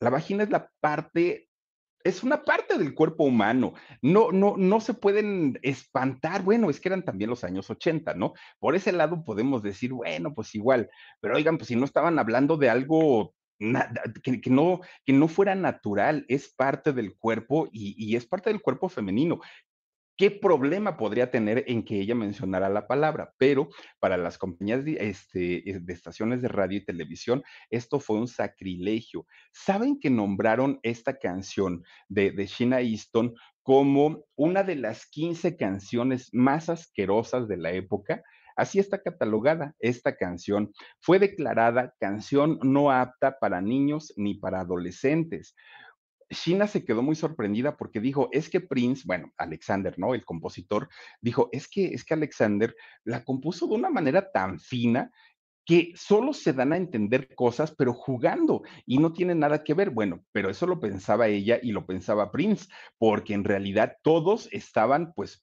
la 0.00 0.10
vagina 0.10 0.44
es 0.44 0.50
la 0.50 0.70
parte 0.80 1.48
es 2.04 2.22
una 2.22 2.44
parte 2.44 2.76
del 2.76 2.94
cuerpo 2.94 3.24
humano. 3.24 3.72
No, 4.02 4.30
no, 4.30 4.56
no 4.58 4.80
se 4.80 4.92
pueden 4.92 5.58
espantar. 5.62 6.42
Bueno, 6.42 6.68
es 6.68 6.78
que 6.78 6.90
eran 6.90 7.02
también 7.02 7.30
los 7.30 7.44
años 7.44 7.70
80, 7.70 8.12
¿no? 8.14 8.34
Por 8.58 8.76
ese 8.76 8.92
lado 8.92 9.24
podemos 9.24 9.62
decir, 9.62 9.92
bueno, 9.94 10.34
pues 10.34 10.54
igual. 10.54 10.90
Pero 11.20 11.36
oigan, 11.36 11.56
pues 11.56 11.68
si 11.68 11.76
no 11.76 11.86
estaban 11.86 12.18
hablando 12.18 12.58
de 12.58 12.68
algo 12.68 13.34
que, 13.58 14.50
no, 14.50 14.80
que 15.04 15.12
no 15.12 15.28
fuera 15.28 15.54
natural, 15.54 16.24
es 16.28 16.52
parte 16.54 16.92
del 16.92 17.16
cuerpo 17.16 17.68
y, 17.72 18.16
es 18.16 18.26
parte 18.26 18.50
del 18.50 18.62
cuerpo 18.62 18.88
femenino. 18.88 19.40
¿Qué 20.16 20.30
problema 20.30 20.96
podría 20.96 21.32
tener 21.32 21.64
en 21.66 21.84
que 21.84 21.98
ella 22.00 22.14
mencionara 22.14 22.68
la 22.68 22.86
palabra? 22.86 23.34
Pero 23.36 23.68
para 23.98 24.16
las 24.16 24.38
compañías 24.38 24.84
de, 24.84 24.96
este, 25.00 25.62
de, 25.80 25.92
estaciones 25.92 26.40
de 26.40 26.46
radio 26.46 26.78
y 26.78 26.84
televisión, 26.84 27.42
esto 27.68 27.98
fue 27.98 28.18
un 28.18 28.28
sacrilegio. 28.28 29.26
¿Saben 29.52 29.98
que 29.98 30.10
nombraron 30.10 30.78
esta 30.84 31.18
canción 31.18 31.82
de, 32.08 32.30
de 32.30 32.46
Sheena 32.46 32.80
Easton 32.80 33.34
como 33.64 34.24
una 34.36 34.62
de 34.62 34.76
las 34.76 35.06
15 35.06 35.56
canciones 35.56 36.28
más 36.32 36.68
asquerosas 36.68 37.48
de 37.48 37.56
la 37.56 37.72
época? 37.72 38.22
Así 38.56 38.78
está 38.78 39.02
catalogada 39.02 39.74
esta 39.78 40.16
canción. 40.16 40.72
Fue 41.00 41.18
declarada 41.18 41.94
canción 41.98 42.58
no 42.62 42.90
apta 42.90 43.38
para 43.38 43.60
niños 43.60 44.12
ni 44.16 44.34
para 44.34 44.60
adolescentes. 44.60 45.54
China 46.30 46.66
se 46.66 46.84
quedó 46.84 47.02
muy 47.02 47.14
sorprendida 47.14 47.76
porque 47.76 48.00
dijo, 48.00 48.28
es 48.32 48.48
que 48.48 48.60
Prince, 48.60 49.02
bueno, 49.06 49.32
Alexander, 49.36 49.94
¿no? 49.98 50.14
El 50.14 50.24
compositor, 50.24 50.88
dijo, 51.20 51.48
es 51.52 51.68
que, 51.68 51.86
es 51.86 52.04
que 52.04 52.14
Alexander 52.14 52.74
la 53.04 53.24
compuso 53.24 53.66
de 53.66 53.74
una 53.74 53.90
manera 53.90 54.30
tan 54.32 54.58
fina 54.58 55.10
que 55.66 55.92
solo 55.96 56.32
se 56.32 56.52
dan 56.52 56.72
a 56.72 56.76
entender 56.76 57.34
cosas, 57.34 57.74
pero 57.74 57.94
jugando 57.94 58.62
y 58.84 58.98
no 58.98 59.12
tienen 59.12 59.38
nada 59.38 59.64
que 59.64 59.74
ver. 59.74 59.90
Bueno, 59.90 60.24
pero 60.32 60.50
eso 60.50 60.66
lo 60.66 60.78
pensaba 60.78 61.28
ella 61.28 61.58
y 61.62 61.72
lo 61.72 61.86
pensaba 61.86 62.30
Prince, 62.30 62.68
porque 62.98 63.34
en 63.34 63.44
realidad 63.44 63.96
todos 64.02 64.48
estaban, 64.52 65.12
pues, 65.14 65.42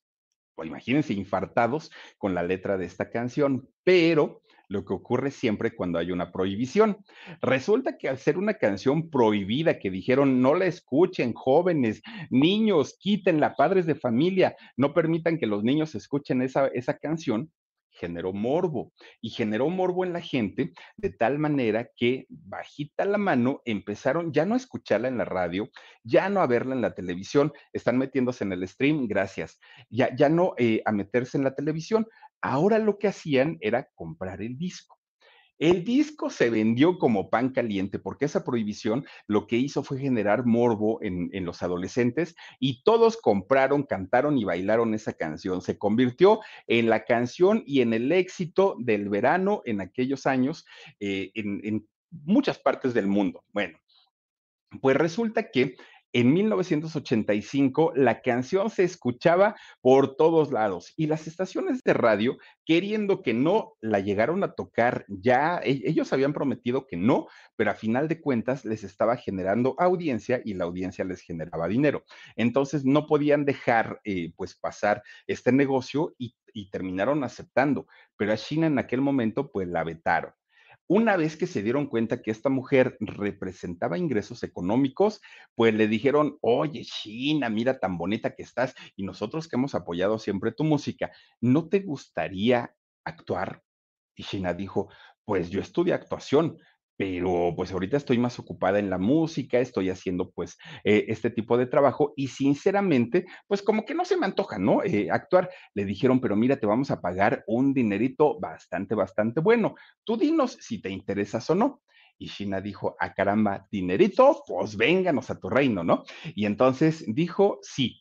pues 0.56 0.68
imagínense, 0.68 1.14
infartados 1.14 1.92
con 2.18 2.34
la 2.34 2.44
letra 2.44 2.78
de 2.78 2.86
esta 2.86 3.10
canción, 3.10 3.70
pero 3.84 4.42
lo 4.72 4.86
que 4.86 4.94
ocurre 4.94 5.32
siempre 5.32 5.76
cuando 5.76 6.00
hay 6.00 6.12
una 6.12 6.32
prohibición. 6.32 6.98
Resulta 7.42 7.98
que 7.98 8.08
al 8.08 8.18
ser 8.18 8.38
una 8.38 8.54
canción 8.54 9.10
prohibida, 9.10 9.78
que 9.80 9.92
dijeron 9.92 10.42
no 10.42 10.56
la 10.56 10.66
escuchen 10.66 11.34
jóvenes, 11.34 12.02
niños, 12.30 12.98
quítenla, 12.98 13.56
padres 13.56 13.86
de 13.86 13.96
familia, 13.96 14.56
no 14.78 14.94
permitan 14.94 15.38
que 15.38 15.46
los 15.46 15.64
niños 15.64 15.94
escuchen 15.94 16.42
esa, 16.42 16.68
esa 16.68 16.98
canción, 16.98 17.52
generó 18.02 18.34
morbo 18.34 18.92
y 19.22 19.30
generó 19.30 19.70
morbo 19.70 20.04
en 20.04 20.14
la 20.14 20.22
gente 20.22 20.74
de 20.98 21.12
tal 21.12 21.38
manera 21.38 21.88
que 21.96 22.26
bajita 22.30 23.06
la 23.06 23.20
mano 23.20 23.62
empezaron 23.64 24.34
ya 24.34 24.46
no 24.46 24.56
a 24.56 24.58
escucharla 24.58 25.08
en 25.08 25.20
la 25.20 25.26
radio, 25.26 25.70
ya 26.04 26.28
no 26.30 26.42
a 26.42 26.48
verla 26.48 26.74
en 26.74 26.82
la 26.82 26.96
televisión, 26.96 27.54
están 27.74 28.00
metiéndose 28.00 28.44
en 28.44 28.54
el 28.54 28.68
stream, 28.68 29.08
gracias, 29.08 29.60
ya, 29.90 30.14
ya 30.16 30.30
no 30.30 30.54
eh, 30.58 30.82
a 30.86 30.92
meterse 30.92 31.38
en 31.38 31.44
la 31.44 31.54
televisión. 31.54 32.08
Ahora 32.42 32.80
lo 32.80 32.98
que 32.98 33.08
hacían 33.08 33.58
era 33.62 33.88
comprar 33.94 34.42
el 34.42 34.58
disco. 34.58 35.01
El 35.62 35.84
disco 35.84 36.32
se 36.32 36.50
vendió 36.50 36.98
como 36.98 37.30
pan 37.30 37.50
caliente 37.52 38.00
porque 38.00 38.26
esa 38.26 38.44
prohibición 38.44 39.06
lo 39.28 39.46
que 39.46 39.58
hizo 39.58 39.84
fue 39.84 40.00
generar 40.00 40.44
morbo 40.44 40.98
en, 41.04 41.30
los 41.46 41.62
adolescentes 41.62 42.36
y 42.60 42.82
todos 42.82 43.18
compraron, 43.18 43.84
cantaron 43.84 44.40
y 44.40 44.44
bailaron 44.44 44.96
esa 44.96 45.14
canción. 45.14 45.62
Se 45.62 45.78
convirtió 45.78 46.40
en 46.66 46.90
la 46.90 47.06
canción 47.06 47.62
y 47.68 47.82
en 47.82 47.94
el 47.94 48.12
éxito 48.12 48.76
del 48.80 49.08
verano 49.08 49.62
en 49.66 49.82
aquellos 49.82 50.26
años 50.26 50.66
eh, 51.00 51.32
en 51.36 51.88
muchas 52.10 52.58
partes 52.58 52.96
del 52.96 53.06
mundo. 53.06 53.44
Bueno, 53.54 53.78
pues 54.82 54.98
resulta 54.98 55.52
que 55.52 55.76
en 56.14 56.34
1985 56.34 57.94
la 57.96 58.22
canción 58.22 58.70
se 58.70 58.84
escuchaba 58.84 59.56
por 59.82 60.16
todos 60.16 60.52
lados 60.52 60.94
y 60.98 61.08
las 61.08 61.28
estaciones 61.28 61.82
de 61.84 61.94
radio, 61.94 62.38
queriendo 62.66 63.22
que 63.22 63.34
no 63.34 63.74
la 63.82 64.00
llegaron 64.00 64.44
a 64.44 64.54
tocar, 64.54 65.06
ya 65.08 65.60
e, 65.64 65.82
ellos 65.86 66.12
habían 66.14 66.34
prometido 66.34 66.88
que 66.88 66.98
no, 66.98 67.28
pero 67.56 67.72
a 67.72 67.76
final 67.76 68.08
de 68.08 68.20
cuentas 68.20 68.66
les 68.66 68.84
estaba 68.84 69.16
generando 69.16 69.76
audiencia 69.78 70.42
y 70.44 70.54
la 70.54 70.66
audiencia 70.66 71.06
les 71.06 71.22
generaba 71.22 71.68
dinero. 71.68 72.04
Entonces 72.36 72.86
no 72.86 73.08
podían 73.08 73.46
dejar 73.46 74.02
eh, 74.04 74.34
pues 74.36 74.56
pasar 74.56 75.04
este 75.28 75.52
negocio 75.52 76.14
y, 76.18 76.36
y 76.54 76.70
terminaron 76.70 77.24
aceptando, 77.24 77.88
pero 78.18 78.34
a 78.34 78.38
China 78.38 78.68
en 78.68 78.80
aquel 78.80 79.02
momento 79.02 79.52
pues 79.52 79.68
la 79.68 79.84
vetaron. 79.84 80.34
Una 80.94 81.16
vez 81.16 81.38
que 81.38 81.48
se 81.48 81.64
dieron 81.64 81.88
cuenta 81.88 82.22
que 82.22 82.32
esta 82.32 82.50
mujer 82.50 82.98
representaba 83.00 83.98
ingresos 83.98 84.44
económicos, 84.44 85.22
pues 85.56 85.74
le 85.74 85.88
dijeron, 85.88 86.38
oye, 86.42 86.84
China, 86.84 87.50
mira 87.50 87.80
tan 87.80 87.98
bonita 87.98 88.36
que 88.36 88.44
estás 88.44 88.76
y 88.98 89.04
nosotros 89.04 89.48
que 89.48 89.56
hemos 89.56 89.74
apoyado 89.74 90.20
siempre 90.20 90.52
tu 90.52 90.66
música, 90.66 91.10
¿no 91.40 91.70
te 91.70 91.80
gustaría 91.80 92.76
actuar? 93.06 93.64
Y 94.18 94.26
China 94.26 94.54
dijo, 94.54 94.90
pues 95.24 95.50
yo 95.50 95.62
estudié 95.62 95.94
actuación, 95.94 96.58
pero 97.02 97.52
pues 97.56 97.72
ahorita 97.72 97.98
estoy 97.98 98.20
más 98.20 98.38
ocupada 98.38 98.78
en 98.78 98.92
la 98.92 99.00
música, 99.00 99.58
estoy 99.58 99.90
haciendo 99.90 100.30
pues 100.30 100.60
eh, 100.84 101.06
este 101.08 101.32
tipo 101.32 101.58
de 101.58 101.66
trabajo 101.66 102.14
y 102.16 102.28
sinceramente 102.28 103.26
pues 103.48 103.64
como 103.64 103.86
que 103.86 103.96
no 103.96 104.06
se 104.06 104.18
me 104.18 104.28
antoja, 104.28 104.60
¿no? 104.60 104.84
Eh, 104.84 105.10
actuar. 105.10 105.50
Le 105.74 105.84
dijeron, 105.84 106.22
pero 106.22 106.36
mira, 106.36 106.58
te 106.58 106.68
vamos 106.68 106.92
a 106.92 107.02
pagar 107.02 107.44
un 107.48 107.74
dinerito 107.74 108.40
bastante, 108.40 108.94
bastante 108.94 109.40
bueno. 109.40 109.74
Tú 110.04 110.16
dinos 110.16 110.60
si 110.62 110.80
te 110.80 110.92
interesas 110.92 111.50
o 111.50 111.56
no. 111.56 111.82
Y 112.20 112.30
China 112.30 112.62
dijo, 112.62 112.96
a 113.00 113.08
ah, 113.08 113.14
caramba, 113.16 113.68
dinerito, 113.72 114.44
pues 114.46 114.78
vénganos 114.78 115.32
a 115.32 115.40
tu 115.40 115.50
reino, 115.50 115.84
¿no? 115.84 116.04
Y 116.36 116.46
entonces 116.46 117.04
dijo, 117.08 117.58
sí. 117.64 118.01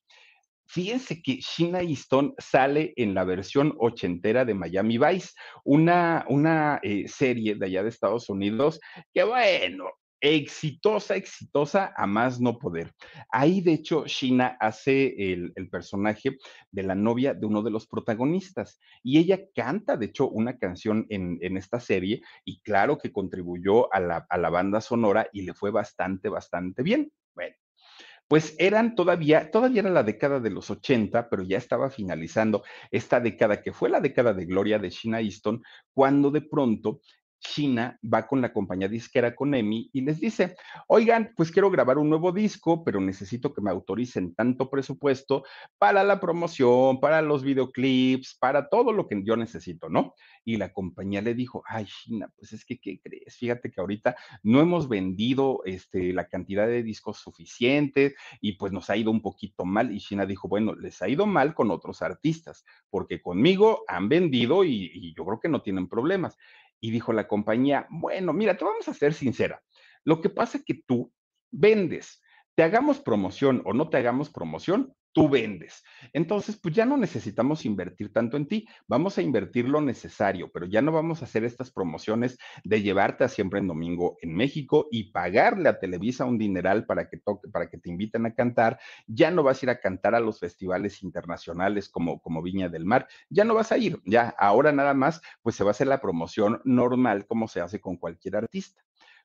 Fíjense 0.73 1.21
que 1.21 1.41
Sheena 1.41 1.81
Easton 1.81 2.33
sale 2.39 2.93
en 2.95 3.13
la 3.13 3.25
versión 3.25 3.75
ochentera 3.81 4.45
de 4.45 4.55
Miami 4.55 4.99
Vice, 4.99 5.31
una, 5.65 6.25
una 6.29 6.79
eh, 6.85 7.09
serie 7.09 7.57
de 7.57 7.67
allá 7.67 7.83
de 7.83 7.89
Estados 7.89 8.29
Unidos 8.29 8.79
que, 9.13 9.25
bueno, 9.25 9.91
exitosa, 10.21 11.17
exitosa 11.17 11.93
a 11.97 12.07
más 12.07 12.41
no 12.41 12.57
poder. 12.57 12.93
Ahí, 13.33 13.63
de 13.63 13.73
hecho, 13.73 14.05
Sheena 14.07 14.57
hace 14.61 15.33
el, 15.33 15.53
el, 15.57 15.69
personaje 15.69 16.39
de 16.71 16.83
la 16.85 16.95
novia 16.95 17.35
de 17.35 17.47
uno 17.47 17.63
de 17.63 17.73
los 17.73 17.89
protagonistas 17.89 18.79
y 19.03 19.19
ella 19.19 19.41
canta, 19.53 19.97
de 19.97 20.07
hecho, 20.07 20.29
una 20.29 20.57
canción 20.57 21.05
en, 21.09 21.39
en 21.41 21.57
esta 21.57 21.81
serie 21.81 22.23
y 22.45 22.61
claro 22.61 22.97
que 22.97 23.11
contribuyó 23.11 23.93
a 23.93 23.99
la, 23.99 24.25
a 24.29 24.39
la 24.39 24.51
banda 24.51 24.81
sonora 24.81 25.27
y 25.33 25.43
le 25.43 25.53
fue 25.53 25.73
bastante, 25.73 26.29
bastante 26.29 26.85
bien. 26.85 27.11
Bueno, 27.35 27.57
pues 28.31 28.55
eran 28.59 28.95
todavía, 28.95 29.51
todavía 29.51 29.81
era 29.81 29.91
la 29.91 30.05
década 30.05 30.39
de 30.39 30.51
los 30.51 30.71
80, 30.71 31.29
pero 31.29 31.43
ya 31.43 31.59
estaba 31.59 31.91
finalizando 31.91 32.63
esta 32.93 33.19
década 33.19 33.61
que 33.61 33.73
fue 33.73 33.91
la 33.91 34.01
década 34.01 34.33
de 34.33 34.47
gloria 34.47 34.79
de 34.79 34.89
Sheena 34.89 35.21
Easton, 35.21 35.61
cuando 35.93 36.31
de 36.31 36.43
pronto 36.43 37.01
China 37.41 37.99
va 38.03 38.27
con 38.27 38.41
la 38.41 38.53
compañía 38.53 38.89
disquera 38.89 39.35
con 39.35 39.55
EMI 39.55 39.91
y 39.93 40.03
les 40.03 40.21
dice, 40.21 40.57
oigan, 40.87 41.33
pues 41.37 41.51
quiero 41.51 41.71
grabar 41.71 41.99
un 41.99 42.09
nuevo 42.09 42.33
disco, 42.33 42.85
pero 42.85 43.01
necesito 43.01 43.53
que 43.53 43.63
me 43.63 43.71
autoricen 43.71 44.35
tanto 44.35 44.71
presupuesto 44.71 45.45
para 45.79 46.05
la 46.05 46.21
promoción, 46.21 47.01
para 47.01 47.23
los 47.23 47.43
videoclips, 47.43 48.37
para 48.39 48.69
todo 48.69 48.93
lo 48.93 49.09
que 49.09 49.23
yo 49.25 49.37
necesito, 49.37 49.89
¿no? 49.89 50.15
Y 50.45 50.57
la 50.57 50.73
compañía 50.73 51.23
le 51.23 51.35
dijo, 51.35 51.63
ay, 51.67 51.87
China, 51.87 52.31
pues 52.37 52.53
es 52.53 52.65
que, 52.65 52.79
¿qué 52.79 53.01
crees? 53.01 53.37
Fíjate 53.37 53.71
que 53.71 53.81
ahorita 53.81 54.17
no 54.43 54.61
hemos 54.61 54.89
vendido 54.89 55.63
este, 55.65 56.13
la 56.13 56.29
cantidad 56.29 56.67
de 56.67 56.83
discos 56.83 57.19
suficientes 57.19 58.15
y 58.41 58.53
pues 58.53 58.73
nos 58.73 58.91
ha 58.91 58.97
ido 58.97 59.11
un 59.11 59.23
poquito 59.23 59.65
mal. 59.65 59.93
Y 59.93 59.99
China 59.99 60.27
dijo, 60.27 60.49
bueno, 60.49 60.75
les 60.75 61.01
ha 61.03 61.09
ido 61.09 61.27
mal 61.27 61.55
con 61.55 61.71
otros 61.71 62.03
artistas, 62.03 62.65
porque 62.91 63.23
conmigo 63.23 63.83
han 63.89 64.09
vendido 64.09 64.65
y, 64.65 64.91
y 64.93 65.15
yo 65.15 65.25
creo 65.25 65.41
que 65.41 65.49
no 65.49 65.63
tienen 65.63 65.89
problemas. 65.89 66.37
Y 66.81 66.91
dijo 66.91 67.13
la 67.13 67.29
compañía, 67.29 67.87
bueno, 67.91 68.33
mira, 68.33 68.57
te 68.57 68.65
vamos 68.65 68.89
a 68.89 68.95
ser 68.95 69.15
sincera. 69.15 69.63
Lo 70.05 70.21
que 70.21 70.31
pasa 70.31 70.59
es 70.59 70.65
que 70.65 70.83
tú 70.87 71.13
vendes, 71.51 72.23
te 72.55 72.63
hagamos 72.63 73.01
promoción 73.01 73.63
o 73.65 73.73
no 73.73 73.89
te 73.91 73.99
hagamos 73.99 74.31
promoción, 74.31 74.95
tú 75.13 75.29
vendes. 75.29 75.85
Entonces, 76.13 76.57
pues 76.57 76.75
ya 76.75 76.87
no 76.87 76.97
necesitamos 76.97 77.65
invertir 77.65 78.13
tanto 78.13 78.37
en 78.37 78.47
ti, 78.47 78.67
vamos 78.87 79.19
a 79.19 79.23
invertir 79.23 79.69
lo 79.69 79.81
necesario, 79.81 80.51
pero 80.53 80.67
ya 80.67 80.83
no 80.83 80.93
vamos 80.93 81.23
a 81.23 81.25
hacer 81.25 81.45
estas 81.45 81.71
promociones 81.71 82.39
de 82.65 82.83
llevarte 82.83 83.25
a 83.25 83.29
siempre 83.29 83.61
en 83.61 83.69
domingo 83.69 84.17
en 84.23 84.35
México 84.35 84.89
y 84.91 85.13
pagarle 85.13 85.69
a 85.69 85.79
Televisa 85.79 86.25
un 86.25 86.39
dineral 86.39 86.87
para 86.87 87.09
que 87.09 87.19
toque, 87.19 87.49
para 87.49 87.69
que 87.69 87.79
te 87.79 87.91
inviten 87.91 88.27
a 88.27 88.35
cantar, 88.35 88.79
ya 89.07 89.31
no 89.31 89.43
vas 89.43 89.63
a 89.63 89.67
ir 89.67 89.71
a 89.71 89.81
cantar 89.81 90.15
a 90.15 90.21
los 90.21 90.39
festivales 90.39 91.03
internacionales 91.03 91.89
como, 91.89 92.21
como 92.21 92.43
Viña 92.43 92.69
del 92.69 92.85
Mar, 92.85 93.09
ya 93.29 93.45
no 93.45 93.55
vas 93.55 93.73
a 93.73 93.79
ir, 93.79 94.01
ya 94.05 94.35
ahora 94.39 94.73
nada 94.73 94.95
más, 94.95 95.21
pues 95.43 95.57
se 95.57 95.65
va 95.65 95.71
a 95.71 95.73
hacer 95.73 95.87
la 95.87 96.01
promoción 96.01 96.61
normal 96.65 97.27
como 97.27 97.49
se 97.49 97.61
hace 97.61 97.81
con 97.81 97.97
cualquier 97.97 98.37
artista 98.37 98.83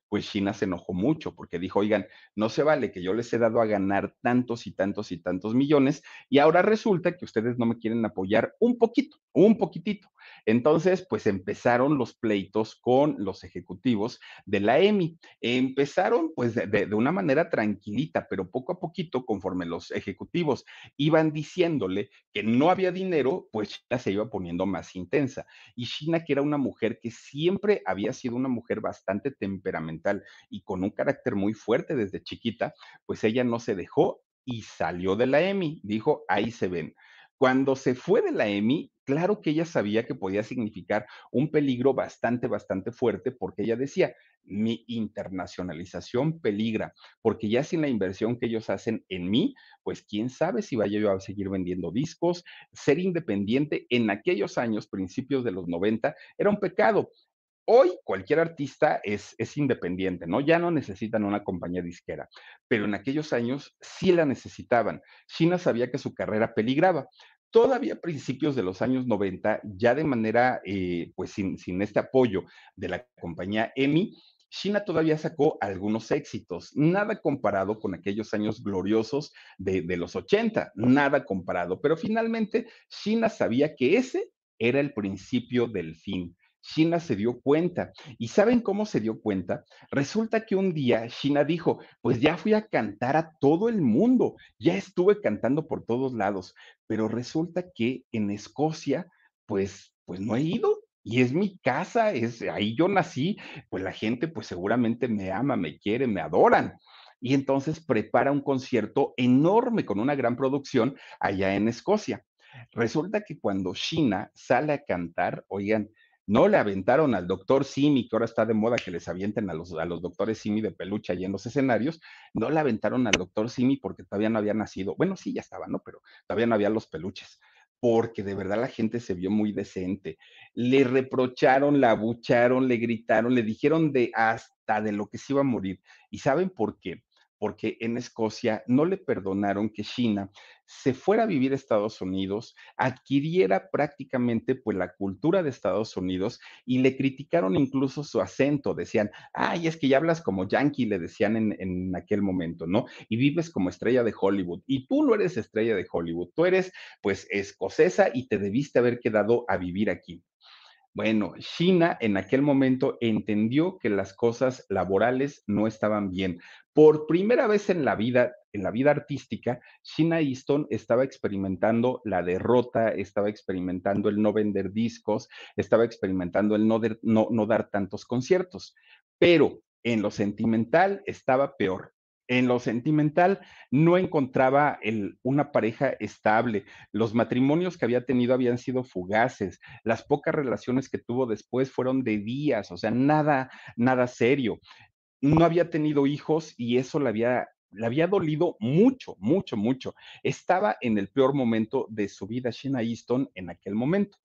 pues 0.08 0.28
China 0.30 0.52
se 0.52 0.64
enojó 0.66 0.92
mucho 0.92 1.34
porque 1.34 1.58
dijo, 1.58 1.80
oigan, 1.80 2.06
no 2.34 2.48
se 2.48 2.62
vale 2.62 2.92
que 2.92 3.02
yo 3.02 3.14
les 3.14 3.32
he 3.32 3.38
dado 3.38 3.60
a 3.60 3.66
ganar 3.66 4.14
tantos 4.22 4.66
y 4.66 4.72
tantos 4.72 5.12
y 5.12 5.18
tantos 5.18 5.54
millones 5.54 6.02
y 6.28 6.38
ahora 6.38 6.62
resulta 6.62 7.16
que 7.16 7.24
ustedes 7.24 7.58
no 7.58 7.66
me 7.66 7.78
quieren 7.78 8.04
apoyar 8.04 8.54
un 8.60 8.78
poquito, 8.78 9.18
un 9.32 9.58
poquitito. 9.58 10.08
Entonces, 10.44 11.06
pues 11.08 11.26
empezaron 11.26 11.98
los 11.98 12.14
pleitos 12.14 12.76
con 12.76 13.16
los 13.18 13.44
ejecutivos 13.44 14.20
de 14.44 14.60
la 14.60 14.78
EMI. 14.78 15.18
Empezaron 15.40 16.32
pues 16.34 16.54
de, 16.54 16.88
una 16.94 17.12
manera 17.12 17.48
tranquilita, 17.48 18.26
pero 18.28 18.50
poco 18.50 18.72
a 18.72 18.80
poquito, 18.80 19.24
conforme 19.24 19.66
los 19.66 19.90
ejecutivos 19.90 20.64
iban 20.96 21.32
diciéndole 21.32 22.10
que 22.32 22.42
no 22.42 22.70
había 22.70 22.92
dinero, 22.92 23.48
pues 23.52 23.70
China 23.70 23.98
se 23.98 24.12
iba 24.12 24.28
poniendo 24.28 24.66
más 24.66 24.94
intensa. 24.96 25.46
Y 25.74 25.86
China, 25.86 26.24
que 26.24 26.32
era 26.32 26.42
una 26.42 26.58
mujer 26.58 26.98
que 27.00 27.10
siempre 27.10 27.82
había 27.86 28.12
sido 28.12 28.36
una 28.36 28.48
mujer 28.48 28.80
bastante 28.80 29.30
temperamental 29.30 30.22
y 30.50 30.62
con 30.62 30.84
un 30.84 30.90
carácter 30.90 31.34
muy 31.34 31.54
fuerte 31.54 31.96
desde 31.96 32.22
chiquita, 32.22 32.74
pues 33.04 33.24
ella 33.24 33.44
no 33.44 33.58
se 33.58 33.74
dejó 33.74 34.22
y 34.44 34.62
salió 34.62 35.16
de 35.16 35.26
la 35.26 35.42
EMI. 35.42 35.80
Dijo, 35.82 36.24
ahí 36.28 36.50
se 36.50 36.68
ven. 36.68 36.94
Cuando 37.38 37.76
se 37.76 37.94
fue 37.94 38.22
de 38.22 38.32
la 38.32 38.48
EMI, 38.48 38.92
claro 39.04 39.40
que 39.40 39.50
ella 39.50 39.64
sabía 39.66 40.06
que 40.06 40.14
podía 40.14 40.42
significar 40.42 41.06
un 41.30 41.50
peligro 41.50 41.94
bastante, 41.94 42.46
bastante 42.46 42.92
fuerte, 42.92 43.30
porque 43.30 43.62
ella 43.62 43.76
decía, 43.76 44.14
mi 44.44 44.84
internacionalización 44.86 46.40
peligra, 46.40 46.94
porque 47.20 47.48
ya 47.48 47.62
sin 47.62 47.82
la 47.82 47.88
inversión 47.88 48.38
que 48.38 48.46
ellos 48.46 48.70
hacen 48.70 49.04
en 49.08 49.28
mí, 49.28 49.54
pues 49.82 50.02
quién 50.02 50.30
sabe 50.30 50.62
si 50.62 50.76
vaya 50.76 50.98
yo 50.98 51.10
a 51.12 51.20
seguir 51.20 51.48
vendiendo 51.50 51.90
discos, 51.90 52.44
ser 52.72 52.98
independiente 52.98 53.86
en 53.90 54.08
aquellos 54.10 54.56
años, 54.56 54.86
principios 54.88 55.44
de 55.44 55.52
los 55.52 55.68
90, 55.68 56.14
era 56.38 56.50
un 56.50 56.58
pecado. 56.58 57.10
Hoy 57.68 57.98
cualquier 58.04 58.38
artista 58.38 59.00
es, 59.02 59.34
es, 59.38 59.56
independiente, 59.56 60.28
¿no? 60.28 60.40
Ya 60.40 60.60
no 60.60 60.70
necesitan 60.70 61.24
una 61.24 61.42
compañía 61.42 61.82
disquera, 61.82 62.28
pero 62.68 62.84
en 62.84 62.94
aquellos 62.94 63.32
años 63.32 63.76
sí 63.80 64.12
la 64.12 64.24
necesitaban. 64.24 65.02
China 65.26 65.58
sabía 65.58 65.90
que 65.90 65.98
su 65.98 66.14
carrera 66.14 66.54
peligraba. 66.54 67.08
todavía 67.50 67.94
a 67.94 68.00
principios 68.00 68.54
de 68.54 68.62
los 68.62 68.82
años 68.82 69.06
90, 69.06 69.62
ya 69.64 69.94
de 69.96 70.04
manera, 70.04 70.60
eh, 70.64 71.12
pues 71.16 71.30
sin, 71.32 71.58
sin 71.58 71.82
este 71.82 71.98
apoyo 71.98 72.44
de 72.76 72.88
la 72.88 73.06
compañía 73.20 73.72
EMI, 73.74 74.16
China 74.48 74.84
todavía 74.84 75.18
sacó 75.18 75.58
algunos 75.60 76.10
éxitos, 76.12 76.70
nada 76.76 77.20
comparado 77.20 77.80
con 77.80 77.94
aquellos 77.94 78.32
años 78.32 78.62
gloriosos 78.62 79.32
de, 79.58 79.82
de, 79.82 79.96
los 79.96 80.14
80, 80.14 80.72
nada 80.76 81.24
comparado, 81.24 81.80
pero 81.80 81.96
finalmente 81.96 82.68
China 82.88 83.28
sabía 83.28 83.74
que 83.74 83.96
ese 83.96 84.30
era 84.58 84.78
el 84.78 84.92
principio 84.92 85.66
del 85.66 85.96
fin. 85.96 86.36
China 86.74 87.00
se 87.00 87.16
dio 87.16 87.40
cuenta. 87.40 87.92
¿Y 88.18 88.28
saben 88.28 88.60
cómo 88.60 88.86
se 88.86 89.00
dio 89.00 89.20
cuenta? 89.20 89.64
Resulta 89.90 90.44
que 90.44 90.56
un 90.56 90.72
día 90.72 91.08
China 91.08 91.44
dijo, 91.44 91.80
pues 92.00 92.20
ya 92.20 92.36
fui 92.36 92.54
a 92.54 92.66
cantar 92.66 93.16
a 93.16 93.32
todo 93.40 93.68
el 93.68 93.80
mundo, 93.80 94.36
ya 94.58 94.76
estuve 94.76 95.20
cantando 95.20 95.66
por 95.66 95.84
todos 95.84 96.12
lados, 96.12 96.54
pero 96.86 97.08
resulta 97.08 97.64
que 97.74 98.04
en 98.12 98.30
Escocia, 98.30 99.06
pues, 99.46 99.94
pues 100.04 100.20
no 100.20 100.36
he 100.36 100.42
ido. 100.42 100.82
Y 101.02 101.20
es 101.20 101.32
mi 101.32 101.56
casa, 101.58 102.12
es 102.12 102.42
ahí 102.42 102.74
yo 102.76 102.88
nací, 102.88 103.36
pues 103.68 103.80
la 103.80 103.92
gente 103.92 104.26
pues 104.26 104.48
seguramente 104.48 105.06
me 105.06 105.30
ama, 105.30 105.54
me 105.54 105.78
quiere, 105.78 106.08
me 106.08 106.20
adoran 106.20 106.74
y 107.20 107.34
entonces 107.34 107.80
prepara 107.80 108.32
un 108.32 108.40
concierto 108.40 109.14
enorme 109.16 109.84
con 109.84 110.00
una 110.00 110.14
gran 110.14 110.36
producción 110.36 110.96
allá 111.20 111.54
en 111.54 111.68
Escocia. 111.68 112.24
Resulta 112.72 113.22
que 113.22 113.38
cuando 113.38 113.74
China 113.74 114.30
sale 114.34 114.72
a 114.72 114.84
cantar, 114.84 115.44
oigan, 115.48 115.88
no 116.26 116.48
le 116.48 116.56
aventaron 116.56 117.14
al 117.14 117.26
doctor 117.26 117.64
Simi, 117.64 118.08
que 118.08 118.16
ahora 118.16 118.24
está 118.26 118.44
de 118.46 118.54
moda 118.54 118.76
que 118.76 118.90
les 118.90 119.08
avienten 119.08 119.48
a 119.50 119.54
los, 119.54 119.72
a 119.74 119.84
los 119.84 120.02
doctores 120.02 120.38
Simi 120.38 120.60
de 120.60 120.72
peluche 120.72 121.12
allí 121.12 121.24
en 121.24 121.32
los 121.32 121.46
escenarios, 121.46 122.00
no 122.34 122.50
le 122.50 122.58
aventaron 122.60 123.06
al 123.06 123.16
doctor 123.16 123.50
Simi 123.50 123.76
porque 123.76 124.04
todavía 124.04 124.30
no 124.30 124.38
había 124.38 124.54
nacido. 124.54 124.94
Bueno, 124.96 125.16
sí, 125.16 125.32
ya 125.32 125.40
estaba, 125.40 125.66
¿no? 125.68 125.80
Pero 125.84 126.02
todavía 126.26 126.46
no 126.46 126.54
había 126.54 126.70
los 126.70 126.86
peluches 126.88 127.38
porque 127.78 128.22
de 128.22 128.34
verdad 128.34 128.60
la 128.60 128.68
gente 128.68 129.00
se 129.00 129.14
vio 129.14 129.30
muy 129.30 129.52
decente. 129.52 130.18
Le 130.54 130.84
reprocharon, 130.84 131.80
la 131.80 131.92
abucharon, 131.92 132.68
le 132.68 132.76
gritaron, 132.78 133.34
le 133.34 133.42
dijeron 133.42 133.92
de 133.92 134.10
hasta 134.14 134.80
de 134.80 134.92
lo 134.92 135.08
que 135.08 135.18
se 135.18 135.32
iba 135.32 135.40
a 135.42 135.44
morir. 135.44 135.80
¿Y 136.10 136.18
saben 136.18 136.50
por 136.50 136.78
qué? 136.80 137.02
Porque 137.38 137.76
en 137.80 137.96
Escocia 137.96 138.62
no 138.66 138.84
le 138.84 138.96
perdonaron 138.96 139.70
que 139.70 139.82
China 139.82 140.30
se 140.66 140.94
fuera 140.94 141.22
a 141.22 141.26
vivir 141.26 141.52
a 141.52 141.54
Estados 141.54 142.00
Unidos, 142.00 142.56
adquiriera 142.76 143.70
prácticamente 143.70 144.56
pues 144.56 144.76
la 144.76 144.92
cultura 144.94 145.42
de 145.42 145.50
Estados 145.50 145.96
Unidos 145.96 146.40
y 146.64 146.78
le 146.78 146.96
criticaron 146.96 147.56
incluso 147.56 148.02
su 148.02 148.20
acento, 148.20 148.74
decían, 148.74 149.10
ay, 149.32 149.68
es 149.68 149.76
que 149.76 149.88
ya 149.88 149.98
hablas 149.98 150.20
como 150.20 150.48
yankee, 150.48 150.86
le 150.86 150.98
decían 150.98 151.36
en, 151.36 151.56
en 151.60 151.94
aquel 151.94 152.20
momento, 152.20 152.66
¿no? 152.66 152.86
Y 153.08 153.16
vives 153.16 153.50
como 153.50 153.68
estrella 153.68 154.02
de 154.02 154.14
Hollywood 154.18 154.62
y 154.66 154.86
tú 154.86 155.04
no 155.04 155.14
eres 155.14 155.36
estrella 155.36 155.76
de 155.76 155.86
Hollywood, 155.90 156.30
tú 156.34 156.46
eres 156.46 156.72
pues 157.00 157.28
escocesa 157.30 158.10
y 158.12 158.28
te 158.28 158.38
debiste 158.38 158.78
haber 158.78 158.98
quedado 158.98 159.44
a 159.48 159.56
vivir 159.56 159.90
aquí. 159.90 160.22
Bueno, 160.96 161.34
China 161.40 161.98
en 162.00 162.16
aquel 162.16 162.40
momento 162.40 162.96
entendió 163.02 163.76
que 163.76 163.90
las 163.90 164.14
cosas 164.14 164.64
laborales 164.70 165.44
no 165.46 165.66
estaban 165.66 166.10
bien. 166.10 166.40
Por 166.72 167.06
primera 167.06 167.46
vez 167.46 167.68
en 167.68 167.84
la 167.84 167.96
vida, 167.96 168.32
en 168.54 168.62
la 168.62 168.70
vida 168.70 168.92
artística, 168.92 169.60
China 169.82 170.22
Easton 170.22 170.66
estaba 170.70 171.04
experimentando 171.04 172.00
la 172.06 172.22
derrota, 172.22 172.88
estaba 172.88 173.28
experimentando 173.28 174.08
el 174.08 174.22
no 174.22 174.32
vender 174.32 174.72
discos, 174.72 175.28
estaba 175.54 175.84
experimentando 175.84 176.56
el 176.56 176.66
no, 176.66 176.80
no 177.02 177.46
dar 177.46 177.68
tantos 177.68 178.06
conciertos. 178.06 178.74
Pero 179.18 179.60
en 179.82 180.00
lo 180.00 180.10
sentimental 180.10 181.02
estaba 181.04 181.58
peor 181.58 181.92
en 182.28 182.48
lo 182.48 182.58
sentimental 182.58 183.40
no 183.70 183.96
encontraba 183.96 184.78
una 185.22 185.52
pareja 185.52 185.90
estable. 186.00 186.64
Los 186.92 187.14
matrimonios 187.14 187.76
que 187.76 187.84
había 187.84 188.04
tenido 188.04 188.34
habían 188.34 188.58
sido 188.58 188.84
fugaces. 188.84 189.60
Las 189.84 190.04
pocas 190.04 190.34
relaciones 190.34 190.88
que 190.88 190.98
tuvo 190.98 191.26
después 191.26 191.70
fueron 191.70 192.02
de 192.02 192.18
días, 192.18 192.70
o 192.72 192.76
sea, 192.76 192.90
nada, 192.90 193.50
nada 193.76 194.06
serio. 194.06 194.60
No 195.20 195.44
había 195.44 195.70
tenido 195.70 196.06
hijos 196.06 196.54
y 196.56 196.78
eso 196.78 197.00
le 197.00 197.08
había, 197.08 197.48
le 197.70 197.86
había 197.86 198.06
dolido 198.06 198.56
mucho, 198.60 199.16
mucho, 199.18 199.56
mucho. 199.56 199.94
Estaba 200.22 200.76
en 200.80 200.98
el 200.98 201.08
peor 201.08 201.34
momento 201.34 201.86
de 201.90 202.08
su 202.08 202.26
vida, 202.26 202.50
Sheena 202.50 202.82
Easton, 202.82 203.30
en 203.34 203.50
aquel 203.50 203.74
momento. 203.74 204.18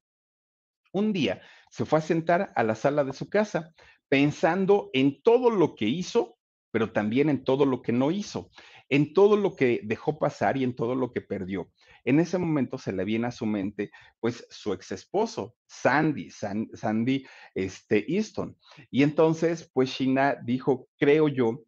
Un 0.94 1.14
día 1.14 1.42
se 1.70 1.86
fue 1.86 2.00
a 2.00 2.02
sentar 2.02 2.52
a 2.56 2.64
la 2.64 2.76
sala 2.76 3.04
de 3.04 3.14
su 3.14 3.30
casa 3.30 3.74
pensando 4.10 4.90
en 4.92 5.22
todo 5.22 5.50
lo 5.50 5.74
que 5.74 5.86
hizo 5.86 6.38
pero 6.72 6.92
también 6.92 7.30
en 7.30 7.44
todo 7.44 7.66
lo 7.66 7.82
que 7.82 7.92
no 7.92 8.12
hizo, 8.12 8.50
en 8.90 9.14
todo 9.14 9.38
lo 9.38 9.56
que 9.56 9.82
dejó 9.84 10.18
pasar 10.18 10.58
y 10.58 10.64
en 10.64 10.76
todo 10.76 10.96
lo 10.96 11.12
que 11.12 11.22
perdió. 11.22 11.72
En 12.04 12.20
ese 12.20 12.38
momento 12.38 12.78
se 12.78 12.92
le 12.92 13.06
viene 13.06 13.28
a 13.28 13.32
su 13.32 13.46
mente, 13.46 13.92
pues, 14.20 14.46
su 14.50 14.74
ex 14.74 14.92
esposo, 14.92 15.56
Sandy, 15.68 16.30
San, 16.30 16.70
Sandy 16.74 17.26
este, 17.54 18.12
Easton. 18.12 18.58
Y 18.90 19.04
entonces, 19.04 19.70
pues, 19.74 19.90
Sheena 19.90 20.38
dijo, 20.44 20.90
creo 20.98 21.28
yo, 21.28 21.64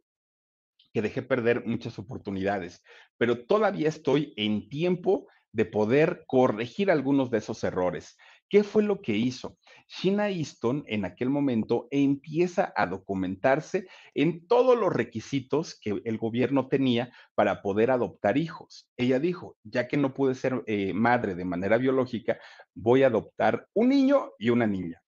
que 0.94 1.02
dejé 1.02 1.24
perder 1.24 1.66
muchas 1.66 1.98
oportunidades, 1.98 2.84
pero 3.18 3.46
todavía 3.46 3.90
estoy 3.90 4.34
en 4.38 4.70
tiempo 4.70 5.28
de 5.52 5.66
poder 5.66 6.24
corregir 6.28 6.92
algunos 6.92 7.32
de 7.32 7.40
esos 7.40 7.64
errores. 7.64 8.18
¿Qué 8.50 8.64
fue 8.64 8.84
lo 8.84 9.02
que 9.02 9.16
hizo? 9.16 9.58
Sheena 9.88 10.30
Easton 10.30 10.84
en 10.88 11.06
aquel 11.06 11.30
momento 11.30 11.88
empieza 11.92 12.74
a 12.76 12.88
documentarse 12.88 13.88
en 14.14 14.48
todos 14.48 14.78
los 14.78 14.94
requisitos 14.94 15.80
que 15.80 16.02
el 16.04 16.18
gobierno 16.18 16.68
tenía 16.68 17.12
para 17.36 17.62
poder 17.62 17.92
adoptar 17.92 18.38
hijos. 18.38 18.90
Ella 18.98 19.20
dijo, 19.20 19.58
ya 19.64 19.88
que 19.88 19.98
no 19.98 20.14
pude 20.14 20.36
ser 20.36 20.64
eh, 20.68 20.94
madre 20.94 21.36
de 21.36 21.46
manera 21.46 21.78
biológica, 21.78 22.40
voy 22.74 23.04
a 23.04 23.08
adoptar 23.08 23.68
un 23.74 23.90
niño 23.90 24.32
y 24.40 24.50
una 24.50 24.68
niña 24.68 25.04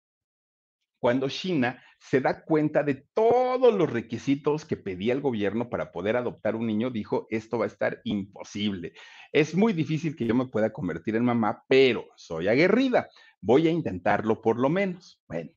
cuando 1.02 1.28
China 1.30 1.84
se 2.02 2.20
da 2.20 2.44
cuenta 2.44 2.82
de 2.84 3.06
todos 3.14 3.74
los 3.74 3.90
requisitos 3.90 4.66
que 4.66 4.76
pedía 4.76 5.14
el 5.14 5.22
gobierno 5.22 5.70
para 5.70 5.92
poder 5.92 6.18
adoptar 6.18 6.56
un 6.56 6.66
niño, 6.66 6.90
dijo, 6.90 7.28
esto 7.30 7.60
va 7.60 7.66
a 7.66 7.68
estar 7.68 8.02
imposible. 8.04 8.94
Es 9.32 9.56
muy 9.56 9.72
difícil 9.72 10.16
que 10.16 10.26
yo 10.26 10.34
me 10.34 10.48
pueda 10.48 10.74
convertir 10.74 11.16
en 11.16 11.24
mamá, 11.24 11.64
pero 11.68 12.08
soy 12.16 12.48
aguerrida. 12.48 13.08
Voy 13.40 13.68
a 13.68 13.72
intentarlo 13.72 14.42
por 14.42 14.60
lo 14.60 14.68
menos. 14.68 15.22
Bueno, 15.28 15.52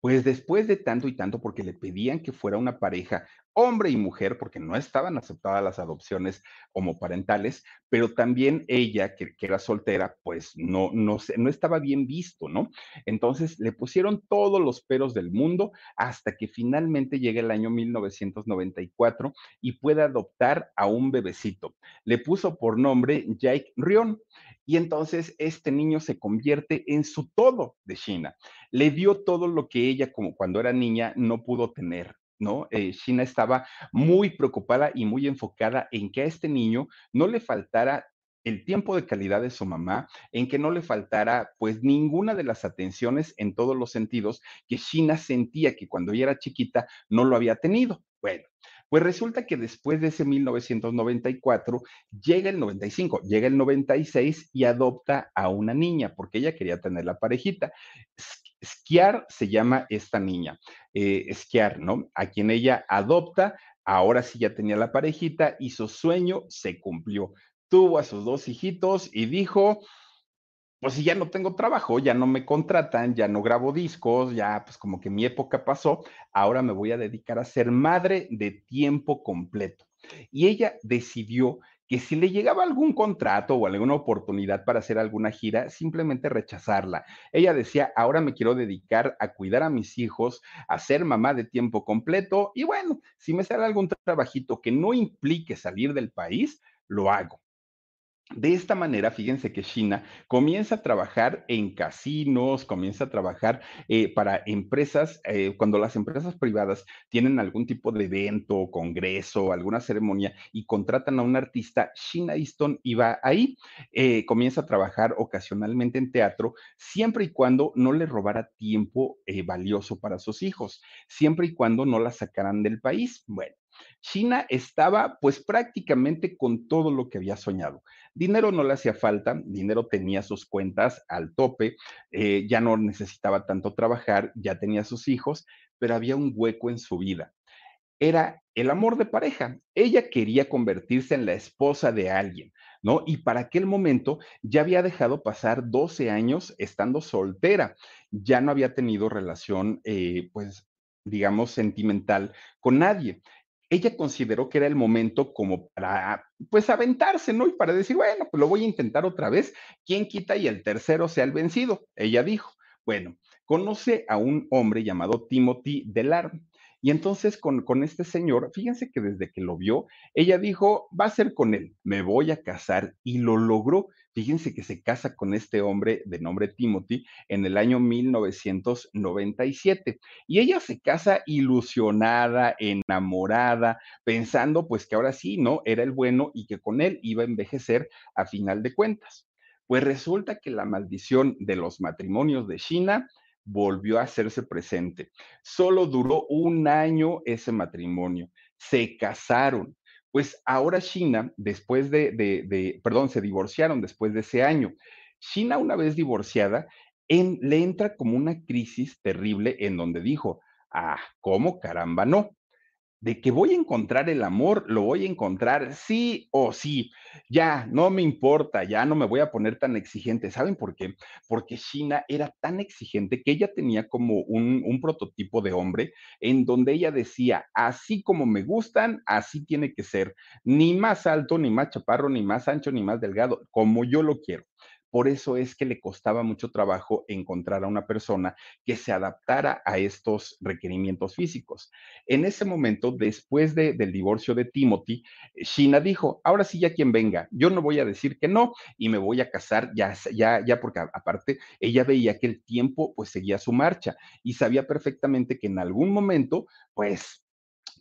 pues 0.00 0.24
después 0.24 0.66
de 0.66 0.76
tanto 0.76 1.06
y 1.06 1.16
tanto, 1.16 1.40
porque 1.40 1.62
le 1.62 1.72
pedían 1.72 2.20
que 2.20 2.32
fuera 2.32 2.58
una 2.58 2.78
pareja, 2.80 3.26
hombre 3.58 3.88
y 3.88 3.96
mujer, 3.96 4.36
porque 4.36 4.60
no 4.60 4.76
estaban 4.76 5.16
aceptadas 5.16 5.64
las 5.64 5.78
adopciones 5.78 6.42
homoparentales, 6.72 7.64
pero 7.88 8.12
también 8.12 8.66
ella, 8.68 9.16
que, 9.16 9.34
era 9.40 9.58
soltera, 9.58 10.14
pues 10.22 10.52
no, 10.56 10.90
no, 10.92 11.16
no 11.38 11.48
estaba 11.48 11.78
bien 11.78 12.06
visto, 12.06 12.50
¿no? 12.50 12.70
Entonces 13.06 13.58
le 13.58 13.72
pusieron 13.72 14.22
todos 14.28 14.60
los 14.60 14.82
peros 14.82 15.14
del 15.14 15.32
mundo 15.32 15.72
hasta 15.96 16.36
que 16.36 16.48
finalmente 16.48 17.18
llega 17.18 17.40
el 17.40 17.50
año 17.50 17.70
1994 17.70 19.32
y 19.62 19.72
puede 19.72 20.02
adoptar 20.02 20.70
a 20.76 20.86
un 20.86 21.10
bebecito. 21.10 21.74
Le 22.04 22.18
puso 22.18 22.58
por 22.58 22.78
nombre 22.78 23.24
Jake 23.38 23.72
Rion. 23.76 24.20
Y 24.68 24.76
entonces 24.76 25.34
este 25.38 25.70
niño 25.72 26.00
se 26.00 26.18
convierte 26.18 26.84
en 26.92 27.04
su 27.04 27.30
todo 27.30 27.76
de 27.84 27.94
China. 27.96 28.36
Le 28.70 28.90
dio 28.90 29.22
todo 29.22 29.46
lo 29.46 29.68
que 29.68 29.88
ella, 29.88 30.12
como 30.12 30.34
cuando 30.34 30.60
era 30.60 30.72
niña, 30.72 31.14
no 31.16 31.42
pudo 31.44 31.72
tener. 31.72 32.16
¿No? 32.38 32.68
Eh, 32.70 32.92
China 32.92 33.22
estaba 33.22 33.66
muy 33.92 34.30
preocupada 34.30 34.90
y 34.94 35.04
muy 35.04 35.26
enfocada 35.26 35.88
en 35.90 36.10
que 36.10 36.22
a 36.22 36.24
este 36.26 36.48
niño 36.48 36.88
no 37.12 37.26
le 37.26 37.40
faltara 37.40 38.06
el 38.46 38.64
tiempo 38.64 38.94
de 38.94 39.06
calidad 39.06 39.42
de 39.42 39.50
su 39.50 39.66
mamá, 39.66 40.08
en 40.30 40.48
que 40.48 40.58
no 40.58 40.70
le 40.70 40.80
faltara 40.80 41.50
pues 41.58 41.82
ninguna 41.82 42.34
de 42.34 42.44
las 42.44 42.64
atenciones 42.64 43.34
en 43.38 43.56
todos 43.56 43.76
los 43.76 43.90
sentidos 43.90 44.40
que 44.68 44.78
China 44.78 45.16
sentía 45.16 45.74
que 45.74 45.88
cuando 45.88 46.12
ella 46.12 46.24
era 46.24 46.38
chiquita 46.38 46.86
no 47.08 47.24
lo 47.24 47.34
había 47.34 47.56
tenido. 47.56 48.04
Bueno, 48.22 48.44
pues 48.88 49.02
resulta 49.02 49.46
que 49.46 49.56
después 49.56 50.00
de 50.00 50.08
ese 50.08 50.24
1994 50.24 51.82
llega 52.22 52.50
el 52.50 52.60
95, 52.60 53.22
llega 53.22 53.48
el 53.48 53.56
96 53.56 54.50
y 54.52 54.62
adopta 54.62 55.32
a 55.34 55.48
una 55.48 55.74
niña 55.74 56.14
porque 56.14 56.38
ella 56.38 56.54
quería 56.54 56.80
tener 56.80 57.04
la 57.04 57.18
parejita. 57.18 57.72
Skiar 58.64 59.26
se 59.28 59.48
llama 59.48 59.86
esta 59.88 60.18
niña, 60.18 60.58
eh, 60.94 61.32
Skiar, 61.34 61.78
¿no? 61.78 62.08
A 62.14 62.26
quien 62.26 62.50
ella 62.50 62.84
adopta, 62.88 63.56
ahora 63.84 64.22
sí 64.22 64.38
ya 64.38 64.54
tenía 64.54 64.76
la 64.76 64.92
parejita 64.92 65.56
y 65.58 65.70
su 65.70 65.88
sueño 65.88 66.44
se 66.48 66.80
cumplió. 66.80 67.32
Tuvo 67.68 67.98
a 67.98 68.04
sus 68.04 68.24
dos 68.24 68.48
hijitos 68.48 69.10
y 69.12 69.26
dijo, 69.26 69.80
pues 70.80 70.94
si 70.94 71.04
ya 71.04 71.14
no 71.14 71.30
tengo 71.30 71.54
trabajo, 71.54 71.98
ya 71.98 72.14
no 72.14 72.26
me 72.26 72.44
contratan, 72.44 73.14
ya 73.14 73.28
no 73.28 73.42
grabo 73.42 73.72
discos, 73.72 74.34
ya 74.34 74.62
pues 74.64 74.76
como 74.76 75.00
que 75.00 75.10
mi 75.10 75.24
época 75.24 75.64
pasó, 75.64 76.04
ahora 76.32 76.62
me 76.62 76.72
voy 76.72 76.92
a 76.92 76.96
dedicar 76.96 77.38
a 77.38 77.44
ser 77.44 77.70
madre 77.70 78.28
de 78.30 78.50
tiempo 78.50 79.22
completo. 79.22 79.86
Y 80.30 80.46
ella 80.46 80.74
decidió 80.82 81.58
que 81.88 81.98
si 81.98 82.16
le 82.16 82.30
llegaba 82.30 82.62
algún 82.62 82.92
contrato 82.92 83.54
o 83.54 83.66
alguna 83.66 83.94
oportunidad 83.94 84.64
para 84.64 84.80
hacer 84.80 84.98
alguna 84.98 85.30
gira, 85.30 85.68
simplemente 85.68 86.28
rechazarla. 86.28 87.04
Ella 87.32 87.54
decía, 87.54 87.92
ahora 87.96 88.20
me 88.20 88.34
quiero 88.34 88.54
dedicar 88.54 89.16
a 89.20 89.34
cuidar 89.34 89.62
a 89.62 89.70
mis 89.70 89.98
hijos, 89.98 90.42
a 90.68 90.78
ser 90.78 91.04
mamá 91.04 91.34
de 91.34 91.44
tiempo 91.44 91.84
completo 91.84 92.52
y 92.54 92.64
bueno, 92.64 93.00
si 93.18 93.34
me 93.34 93.44
sale 93.44 93.64
algún 93.64 93.88
trabajito 94.04 94.60
que 94.60 94.72
no 94.72 94.94
implique 94.94 95.56
salir 95.56 95.94
del 95.94 96.10
país, 96.10 96.60
lo 96.88 97.10
hago. 97.10 97.45
De 98.34 98.52
esta 98.52 98.74
manera, 98.74 99.12
fíjense 99.12 99.52
que 99.52 99.62
China 99.62 100.02
comienza 100.26 100.74
a 100.76 100.82
trabajar 100.82 101.44
en 101.46 101.76
casinos, 101.76 102.64
comienza 102.64 103.04
a 103.04 103.08
trabajar 103.10 103.60
eh, 103.86 104.12
para 104.12 104.42
empresas, 104.46 105.20
eh, 105.24 105.54
cuando 105.56 105.78
las 105.78 105.94
empresas 105.94 106.34
privadas 106.36 106.84
tienen 107.08 107.38
algún 107.38 107.66
tipo 107.66 107.92
de 107.92 108.04
evento, 108.04 108.68
congreso, 108.72 109.52
alguna 109.52 109.78
ceremonia 109.78 110.34
y 110.52 110.66
contratan 110.66 111.20
a 111.20 111.22
un 111.22 111.36
artista, 111.36 111.92
China 111.94 112.34
Easton 112.34 112.80
iba 112.82 113.20
ahí, 113.22 113.56
eh, 113.92 114.26
comienza 114.26 114.62
a 114.62 114.66
trabajar 114.66 115.14
ocasionalmente 115.16 115.98
en 115.98 116.10
teatro, 116.10 116.54
siempre 116.76 117.26
y 117.26 117.32
cuando 117.32 117.72
no 117.76 117.92
le 117.92 118.06
robara 118.06 118.50
tiempo 118.56 119.18
valioso 119.44 120.00
para 120.00 120.18
sus 120.18 120.42
hijos, 120.42 120.82
siempre 121.08 121.46
y 121.46 121.54
cuando 121.54 121.86
no 121.86 122.00
la 122.00 122.10
sacaran 122.10 122.64
del 122.64 122.80
país. 122.80 123.22
Bueno. 123.28 123.54
China 124.12 124.46
estaba 124.48 125.18
pues 125.20 125.42
prácticamente 125.42 126.36
con 126.36 126.68
todo 126.68 126.92
lo 126.92 127.10
que 127.10 127.18
había 127.18 127.36
soñado. 127.36 127.82
Dinero 128.14 128.52
no 128.52 128.62
le 128.62 128.74
hacía 128.74 128.94
falta, 128.94 129.42
dinero 129.44 129.88
tenía 129.88 130.22
sus 130.22 130.46
cuentas 130.46 131.04
al 131.08 131.34
tope, 131.34 131.76
eh, 132.12 132.46
ya 132.48 132.60
no 132.60 132.76
necesitaba 132.76 133.46
tanto 133.46 133.74
trabajar, 133.74 134.32
ya 134.36 134.60
tenía 134.60 134.84
sus 134.84 135.08
hijos, 135.08 135.44
pero 135.78 135.96
había 135.96 136.14
un 136.14 136.32
hueco 136.36 136.70
en 136.70 136.78
su 136.78 136.98
vida. 136.98 137.32
Era 137.98 138.42
el 138.54 138.70
amor 138.70 138.96
de 138.96 139.06
pareja. 139.06 139.58
Ella 139.74 140.08
quería 140.08 140.48
convertirse 140.48 141.16
en 141.16 141.26
la 141.26 141.32
esposa 141.32 141.90
de 141.90 142.10
alguien, 142.10 142.52
¿no? 142.82 143.02
Y 143.06 143.16
para 143.18 143.40
aquel 143.40 143.66
momento 143.66 144.20
ya 144.40 144.60
había 144.60 144.82
dejado 144.82 145.24
pasar 145.24 145.68
12 145.68 146.12
años 146.12 146.54
estando 146.58 147.00
soltera, 147.00 147.74
ya 148.12 148.40
no 148.40 148.52
había 148.52 148.72
tenido 148.72 149.08
relación, 149.08 149.80
eh, 149.82 150.30
pues, 150.32 150.68
digamos, 151.04 151.50
sentimental 151.50 152.32
con 152.60 152.78
nadie 152.78 153.20
ella 153.68 153.96
consideró 153.96 154.48
que 154.48 154.58
era 154.58 154.66
el 154.66 154.76
momento 154.76 155.32
como 155.32 155.68
para, 155.68 156.24
pues, 156.50 156.70
aventarse, 156.70 157.32
¿no? 157.32 157.46
Y 157.46 157.52
para 157.52 157.72
decir, 157.72 157.96
bueno, 157.96 158.26
pues 158.30 158.40
lo 158.40 158.48
voy 158.48 158.62
a 158.62 158.68
intentar 158.68 159.04
otra 159.04 159.28
vez, 159.28 159.52
¿quién 159.84 160.06
quita 160.06 160.36
y 160.36 160.46
el 160.46 160.62
tercero 160.62 161.08
sea 161.08 161.24
el 161.24 161.32
vencido? 161.32 161.86
Ella 161.96 162.22
dijo, 162.22 162.52
bueno, 162.84 163.16
conoce 163.44 164.04
a 164.08 164.16
un 164.16 164.46
hombre 164.50 164.84
llamado 164.84 165.26
Timothy 165.28 165.84
Delarme. 165.86 166.42
Y 166.80 166.90
entonces 166.90 167.36
con, 167.36 167.62
con 167.62 167.82
este 167.82 168.04
señor, 168.04 168.50
fíjense 168.54 168.90
que 168.92 169.00
desde 169.00 169.32
que 169.32 169.40
lo 169.40 169.56
vio, 169.56 169.86
ella 170.14 170.38
dijo, 170.38 170.88
va 170.98 171.06
a 171.06 171.10
ser 171.10 171.34
con 171.34 171.54
él, 171.54 171.74
me 171.82 172.02
voy 172.02 172.30
a 172.30 172.42
casar 172.42 172.94
y 173.02 173.18
lo 173.18 173.36
logró. 173.36 173.88
Fíjense 174.16 174.52
que 174.54 174.62
se 174.62 174.82
casa 174.82 175.14
con 175.14 175.34
este 175.34 175.60
hombre 175.60 176.02
de 176.06 176.18
nombre 176.18 176.48
Timothy 176.48 177.04
en 177.28 177.44
el 177.44 177.58
año 177.58 177.78
1997 177.80 180.00
y 180.26 180.38
ella 180.38 180.58
se 180.58 180.80
casa 180.80 181.22
ilusionada, 181.26 182.56
enamorada, 182.58 183.78
pensando 184.04 184.68
pues 184.68 184.86
que 184.86 184.94
ahora 184.94 185.12
sí, 185.12 185.36
¿no? 185.36 185.60
Era 185.66 185.82
el 185.82 185.92
bueno 185.92 186.30
y 186.32 186.46
que 186.46 186.58
con 186.58 186.80
él 186.80 186.98
iba 187.02 187.24
a 187.24 187.26
envejecer 187.26 187.90
a 188.14 188.24
final 188.24 188.62
de 188.62 188.74
cuentas. 188.74 189.28
Pues 189.66 189.84
resulta 189.84 190.38
que 190.38 190.48
la 190.48 190.64
maldición 190.64 191.36
de 191.38 191.56
los 191.56 191.82
matrimonios 191.82 192.48
de 192.48 192.56
China 192.56 193.10
volvió 193.44 193.98
a 193.98 194.04
hacerse 194.04 194.44
presente. 194.44 195.10
Solo 195.42 195.84
duró 195.84 196.24
un 196.30 196.68
año 196.68 197.20
ese 197.26 197.52
matrimonio. 197.52 198.30
Se 198.56 198.96
casaron. 198.96 199.76
Pues 200.16 200.40
ahora 200.46 200.80
China, 200.80 201.30
después 201.36 201.90
de, 201.90 202.10
de, 202.10 202.80
perdón, 202.82 203.10
se 203.10 203.20
divorciaron 203.20 203.82
después 203.82 204.14
de 204.14 204.20
ese 204.20 204.42
año. 204.42 204.72
China, 205.18 205.58
una 205.58 205.76
vez 205.76 205.94
divorciada, 205.94 206.68
en, 207.06 207.38
le 207.42 207.62
entra 207.62 207.96
como 207.96 208.16
una 208.16 208.42
crisis 208.46 208.98
terrible 209.02 209.56
en 209.58 209.76
donde 209.76 210.00
dijo, 210.00 210.40
ah, 210.72 210.96
¿cómo 211.20 211.60
caramba 211.60 212.06
no? 212.06 212.30
De 213.06 213.20
que 213.20 213.30
voy 213.30 213.52
a 213.52 213.54
encontrar 213.54 214.10
el 214.10 214.24
amor, 214.24 214.64
lo 214.66 214.82
voy 214.82 215.04
a 215.06 215.08
encontrar 215.08 215.74
sí 215.74 216.26
o 216.32 216.52
sí. 216.52 216.90
Ya, 217.30 217.64
no 217.70 217.88
me 217.88 218.02
importa, 218.02 218.64
ya 218.64 218.84
no 218.84 218.96
me 218.96 219.06
voy 219.06 219.20
a 219.20 219.30
poner 219.30 219.60
tan 219.60 219.76
exigente. 219.76 220.32
¿Saben 220.32 220.56
por 220.56 220.74
qué? 220.74 220.96
Porque 221.28 221.56
China 221.56 222.04
era 222.08 222.34
tan 222.40 222.58
exigente 222.58 223.22
que 223.22 223.30
ella 223.30 223.54
tenía 223.54 223.88
como 223.88 224.22
un, 224.22 224.60
un 224.66 224.80
prototipo 224.80 225.40
de 225.40 225.52
hombre 225.52 225.92
en 226.18 226.44
donde 226.44 226.72
ella 226.72 226.90
decía, 226.90 227.46
así 227.54 228.02
como 228.02 228.26
me 228.26 228.42
gustan, 228.42 229.04
así 229.06 229.46
tiene 229.46 229.72
que 229.72 229.84
ser. 229.84 230.16
Ni 230.42 230.74
más 230.74 231.06
alto, 231.06 231.38
ni 231.38 231.48
más 231.48 231.70
chaparro, 231.70 232.08
ni 232.08 232.24
más 232.24 232.48
ancho, 232.48 232.72
ni 232.72 232.82
más 232.82 233.00
delgado, 233.00 233.46
como 233.52 233.84
yo 233.84 234.02
lo 234.02 234.20
quiero. 234.20 234.42
Por 234.90 235.08
eso 235.08 235.36
es 235.36 235.54
que 235.54 235.64
le 235.64 235.80
costaba 235.80 236.22
mucho 236.22 236.50
trabajo 236.50 237.04
encontrar 237.08 237.64
a 237.64 237.66
una 237.66 237.86
persona 237.86 238.34
que 238.64 238.76
se 238.76 238.92
adaptara 238.92 239.62
a 239.64 239.78
estos 239.78 240.36
requerimientos 240.40 241.14
físicos. 241.14 241.70
En 242.06 242.24
ese 242.24 242.44
momento, 242.44 242.92
después 242.92 243.54
de, 243.54 243.72
del 243.72 243.92
divorcio 243.92 244.34
de 244.34 244.44
Timothy, 244.46 245.02
Sheena 245.34 245.80
dijo, 245.80 246.20
ahora 246.24 246.44
sí 246.44 246.58
ya 246.58 246.72
quien 246.72 246.92
venga, 246.92 247.28
yo 247.30 247.50
no 247.50 247.62
voy 247.62 247.78
a 247.78 247.84
decir 247.84 248.18
que 248.18 248.28
no 248.28 248.52
y 248.76 248.88
me 248.88 248.98
voy 248.98 249.20
a 249.20 249.30
casar 249.30 249.72
ya, 249.74 249.94
ya, 250.12 250.44
ya, 250.44 250.60
porque 250.60 250.80
aparte 250.80 251.38
ella 251.60 251.84
veía 251.84 252.18
que 252.18 252.26
el 252.26 252.44
tiempo 252.44 252.94
pues 252.94 253.10
seguía 253.10 253.38
su 253.38 253.52
marcha 253.52 253.96
y 254.22 254.34
sabía 254.34 254.66
perfectamente 254.66 255.38
que 255.38 255.46
en 255.46 255.58
algún 255.58 255.90
momento 255.90 256.46
pues 256.74 257.24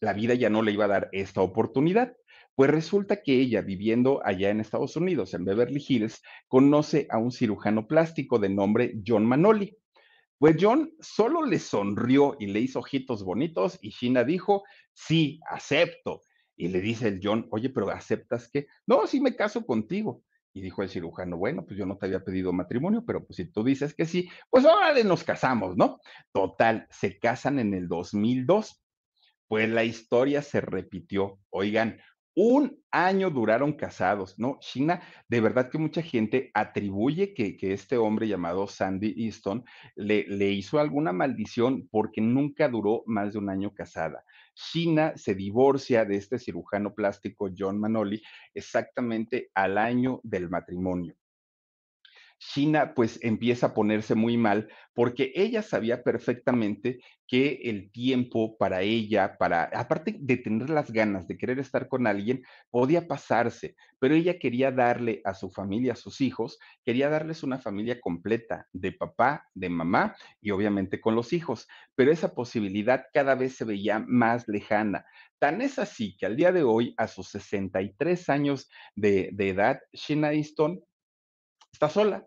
la 0.02 0.14
vida 0.14 0.34
ya 0.34 0.50
no 0.50 0.62
le 0.62 0.72
iba 0.72 0.86
a 0.86 0.90
dar 0.90 1.10
esta 1.12 1.42
oportunidad. 1.42 2.16
Pues 2.56 2.72
resulta 2.72 3.22
que 3.22 3.34
ella, 3.34 3.62
viviendo 3.62 4.22
allá 4.26 4.50
en 4.50 4.62
Estados 4.62 4.96
Unidos, 4.96 5.34
en 5.34 5.44
Beverly 5.44 5.84
Hills, 5.86 6.22
conoce 6.48 7.06
a 7.10 7.18
un 7.18 7.32
cirujano 7.32 7.88
plástico 7.88 8.40
de 8.40 8.50
nombre 8.50 8.96
John 9.06 9.26
Manoli. 9.26 9.78
Pues 10.38 10.56
John 10.60 10.92
solo 11.00 11.46
le 11.46 11.60
sonrió 11.60 12.36
y 12.40 12.48
le 12.48 12.62
hizo 12.62 12.80
ojitos 12.80 13.24
bonitos 13.24 13.78
y 13.82 13.90
Sheena 13.90 14.24
dijo, 14.24 14.64
sí, 14.94 15.40
acepto. 15.50 16.22
Y 16.58 16.70
le 16.70 16.80
dice 16.80 17.10
el 17.10 17.20
John, 17.22 17.48
oye, 17.52 17.70
pero 17.70 17.90
¿aceptas 17.90 18.50
qué? 18.50 18.68
No, 18.88 19.06
sí 19.08 19.20
me 19.20 19.36
caso 19.36 19.66
contigo. 19.66 20.24
Y 20.54 20.62
dijo 20.62 20.84
el 20.84 20.90
cirujano, 20.90 21.36
bueno, 21.36 21.66
pues 21.66 21.78
yo 21.78 21.86
no 21.86 21.98
te 21.98 22.06
había 22.06 22.24
pedido 22.24 22.54
matrimonio, 22.54 23.04
pero 23.06 23.26
pues 23.26 23.36
si 23.36 23.52
tú 23.52 23.62
dices 23.62 23.94
que 23.94 24.06
sí, 24.06 24.30
pues 24.50 24.66
ahora 24.66 24.94
nos 25.04 25.26
casamos, 25.26 25.76
¿no? 25.76 26.00
Total, 26.32 26.88
se 26.90 27.20
casan 27.20 27.60
en 27.60 27.74
el 27.74 27.90
2002. 27.90 28.82
Pues 29.48 29.70
la 29.70 29.84
historia 29.84 30.42
se 30.42 30.62
repitió. 30.62 31.40
Oigan, 31.50 32.00
un 32.36 32.78
año 32.92 33.30
duraron 33.30 33.74
casados, 33.74 34.38
¿no? 34.38 34.58
China, 34.60 35.02
de 35.30 35.40
verdad 35.40 35.70
que 35.70 35.78
mucha 35.78 36.02
gente 36.02 36.52
atribuye 36.54 37.34
que, 37.34 37.56
que 37.56 37.74
este 37.74 37.98
hombre 37.98 38.28
llamado 38.28 38.68
Sandy 38.68 39.14
Easton 39.18 39.64
le, 39.96 40.26
le, 40.28 40.52
hizo 40.52 40.80
alguna 40.80 41.14
maldición 41.14 41.88
porque 41.90 42.22
nunca 42.22 42.68
duró 42.68 43.04
más 43.06 43.34
de 43.34 43.40
un 43.40 43.50
año 43.50 43.74
casada. 43.74 44.24
China 44.54 45.14
se 45.16 45.34
divorcia 45.34 46.04
de 46.04 46.18
este 46.18 46.38
cirujano 46.38 46.94
plástico 46.94 47.50
John 47.58 47.80
Manoli 47.80 48.22
exactamente 48.54 49.50
al 49.54 49.78
año 49.78 50.20
del 50.24 50.50
matrimonio. 50.50 51.16
China 52.38 52.94
pues 52.96 53.20
empieza 53.22 53.68
a 53.68 53.74
ponerse 53.74 54.16
muy 54.16 54.38
mal 54.38 54.70
porque 54.94 55.32
ella 55.36 55.62
sabía 55.62 56.04
perfectamente 56.04 57.00
que 57.28 57.60
el 57.64 57.92
tiempo 57.92 58.58
para 58.58 58.82
ella, 58.82 59.38
para, 59.38 59.64
aparte 59.74 60.16
de 60.20 60.38
tener 60.38 60.70
las 60.70 60.92
ganas 60.92 61.28
de 61.28 61.38
querer 61.38 61.60
estar 61.60 61.88
con 61.88 62.08
alguien, 62.08 62.44
podía 62.70 63.08
pasarse, 63.08 63.76
pero 64.00 64.16
ella 64.16 64.38
quería 64.38 64.72
darle 64.72 65.22
a 65.26 65.34
su 65.34 65.50
familia, 65.50 65.94
a 65.94 65.98
sus 65.98 66.22
hijos, 66.22 66.60
quería 66.84 67.10
darles 67.10 67.44
una 67.44 67.58
familia 67.58 68.00
completa, 68.00 68.68
de 68.72 68.92
papá, 68.92 69.48
de 69.54 69.70
mamá 69.70 70.16
y 70.40 70.52
obviamente 70.52 71.02
con 71.02 71.16
los 71.16 71.34
hijos, 71.34 71.68
pero 71.96 72.12
esa 72.12 72.34
posibilidad 72.34 73.06
cada 73.14 73.36
vez 73.36 73.56
se 73.56 73.66
veía 73.66 74.00
más 74.08 74.48
lejana. 74.48 75.06
Tan 75.40 75.62
es 75.62 75.80
así 75.80 76.16
que 76.18 76.26
al 76.26 76.36
día 76.36 76.52
de 76.52 76.64
hoy, 76.64 76.94
a 76.98 77.08
sus 77.08 77.30
63 77.30 78.30
años 78.30 78.70
de, 78.96 79.34
edad, 79.38 79.80
Sheena 79.94 80.34
Easton 80.34 80.82
está 81.76 81.90
sola 81.90 82.26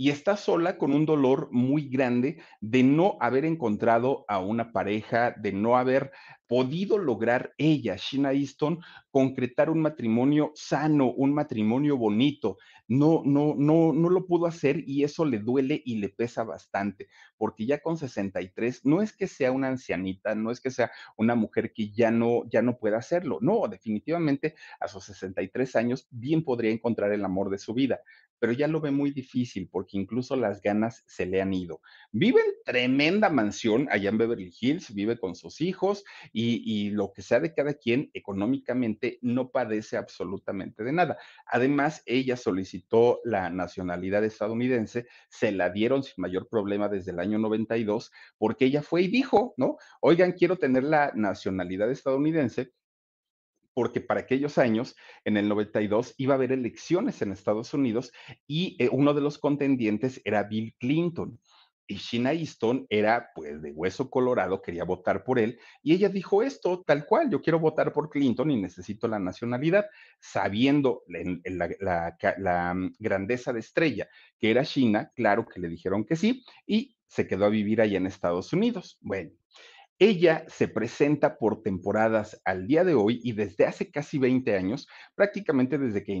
y 0.00 0.10
está 0.10 0.36
sola 0.36 0.78
con 0.78 0.94
un 0.94 1.06
dolor 1.06 1.48
muy 1.50 1.88
grande 1.88 2.40
de 2.60 2.84
no 2.84 3.16
haber 3.20 3.44
encontrado 3.44 4.24
a 4.28 4.38
una 4.38 4.70
pareja, 4.70 5.32
de 5.32 5.50
no 5.50 5.76
haber 5.76 6.12
podido 6.46 6.98
lograr 6.98 7.52
ella, 7.58 7.96
Sheena 7.96 8.32
Easton, 8.32 8.78
concretar 9.10 9.68
un 9.70 9.80
matrimonio 9.80 10.52
sano, 10.54 11.10
un 11.10 11.34
matrimonio 11.34 11.96
bonito. 11.96 12.58
No, 12.86 13.22
no, 13.24 13.54
no, 13.58 13.92
no 13.92 14.08
lo 14.08 14.24
pudo 14.26 14.46
hacer 14.46 14.82
y 14.86 15.02
eso 15.02 15.26
le 15.26 15.40
duele 15.40 15.82
y 15.84 15.96
le 15.96 16.08
pesa 16.08 16.42
bastante, 16.44 17.08
porque 17.36 17.66
ya 17.66 17.80
con 17.80 17.98
63 17.98 18.86
no 18.86 19.02
es 19.02 19.12
que 19.12 19.26
sea 19.26 19.52
una 19.52 19.68
ancianita, 19.68 20.34
no 20.34 20.50
es 20.50 20.60
que 20.60 20.70
sea 20.70 20.90
una 21.16 21.34
mujer 21.34 21.72
que 21.74 21.90
ya 21.90 22.10
no, 22.10 22.48
ya 22.48 22.62
no 22.62 22.78
pueda 22.78 22.98
hacerlo. 22.98 23.38
No, 23.42 23.66
definitivamente 23.68 24.54
a 24.80 24.86
sus 24.88 25.04
63 25.04 25.76
años 25.76 26.06
bien 26.10 26.44
podría 26.44 26.70
encontrar 26.70 27.12
el 27.12 27.24
amor 27.24 27.50
de 27.50 27.58
su 27.58 27.74
vida, 27.74 28.00
pero 28.38 28.52
ya 28.52 28.68
lo 28.68 28.80
ve 28.80 28.90
muy 28.90 29.10
difícil 29.10 29.68
porque 29.70 29.87
incluso 29.96 30.36
las 30.36 30.60
ganas 30.60 31.04
se 31.06 31.24
le 31.24 31.40
han 31.40 31.54
ido. 31.54 31.80
Vive 32.10 32.40
en 32.40 32.52
tremenda 32.64 33.30
mansión 33.30 33.88
allá 33.90 34.10
en 34.10 34.18
Beverly 34.18 34.52
Hills, 34.60 34.92
vive 34.94 35.18
con 35.18 35.34
sus 35.34 35.60
hijos 35.60 36.04
y, 36.32 36.62
y, 36.64 36.90
lo 36.90 37.12
que 37.12 37.22
sea 37.22 37.40
de 37.40 37.54
cada 37.54 37.74
quien 37.74 38.10
económicamente 38.12 39.18
no 39.22 39.50
padece 39.50 39.96
absolutamente 39.96 40.84
de 40.84 40.92
nada. 40.92 41.18
Además, 41.46 42.02
ella 42.04 42.36
solicitó 42.36 43.20
la 43.24 43.50
nacionalidad 43.50 44.24
estadounidense, 44.24 45.06
se 45.28 45.52
la 45.52 45.70
dieron 45.70 46.02
sin 46.02 46.20
mayor 46.22 46.48
problema 46.48 46.88
desde 46.88 47.12
el 47.12 47.20
año 47.20 47.38
92 47.38 48.10
porque 48.36 48.66
ella 48.66 48.82
fue 48.82 49.02
y 49.02 49.08
dijo, 49.08 49.54
¿no? 49.56 49.76
Oigan, 50.00 50.32
quiero 50.32 50.56
tener 50.56 50.84
la 50.84 51.12
nacionalidad 51.14 51.90
estadounidense 51.90 52.72
porque 53.78 54.00
para 54.00 54.18
aquellos 54.18 54.58
años, 54.58 54.96
en 55.24 55.36
el 55.36 55.48
92, 55.48 56.16
iba 56.16 56.34
a 56.34 56.36
haber 56.36 56.50
elecciones 56.50 57.22
en 57.22 57.30
Estados 57.30 57.72
Unidos 57.74 58.10
y 58.44 58.74
eh, 58.82 58.88
uno 58.90 59.14
de 59.14 59.20
los 59.20 59.38
contendientes 59.38 60.20
era 60.24 60.42
Bill 60.42 60.74
Clinton. 60.80 61.38
Y 61.86 61.94
Sheena 61.94 62.32
Easton 62.32 62.88
era 62.90 63.30
pues 63.36 63.62
de 63.62 63.70
hueso 63.70 64.10
colorado, 64.10 64.62
quería 64.62 64.82
votar 64.82 65.22
por 65.22 65.38
él, 65.38 65.60
y 65.80 65.94
ella 65.94 66.08
dijo 66.08 66.42
esto 66.42 66.82
tal 66.84 67.06
cual, 67.06 67.30
yo 67.30 67.40
quiero 67.40 67.60
votar 67.60 67.92
por 67.92 68.10
Clinton 68.10 68.50
y 68.50 68.60
necesito 68.60 69.06
la 69.06 69.20
nacionalidad, 69.20 69.86
sabiendo 70.18 71.04
la, 71.06 72.74
mm, 72.74 72.94
grandeza 72.98 73.52
de 73.52 73.60
estrella 73.60 74.08
que 74.40 74.50
era 74.50 74.64
Sheena, 74.64 75.12
claro 75.14 75.46
que 75.46 75.60
le 75.60 75.68
dijeron 75.68 76.04
que 76.04 76.16
sí, 76.16 76.44
y 76.66 76.96
se 77.06 77.28
quedó 77.28 77.44
a 77.44 77.48
vivir 77.48 77.80
allá 77.80 77.98
en 77.98 78.06
Estados 78.06 78.52
Unidos. 78.52 78.98
Bueno, 79.00 79.30
ella 79.98 80.44
se 80.48 80.68
presenta 80.68 81.38
por 81.38 81.62
temporadas 81.62 82.40
al 82.44 82.66
día 82.66 82.84
de 82.84 82.94
hoy 82.94 83.20
y 83.22 83.32
desde 83.32 83.66
hace 83.66 83.90
casi 83.90 84.18
20 84.18 84.56
años, 84.56 84.88
prácticamente 85.14 85.76
desde 85.78 86.04
que, 86.04 86.12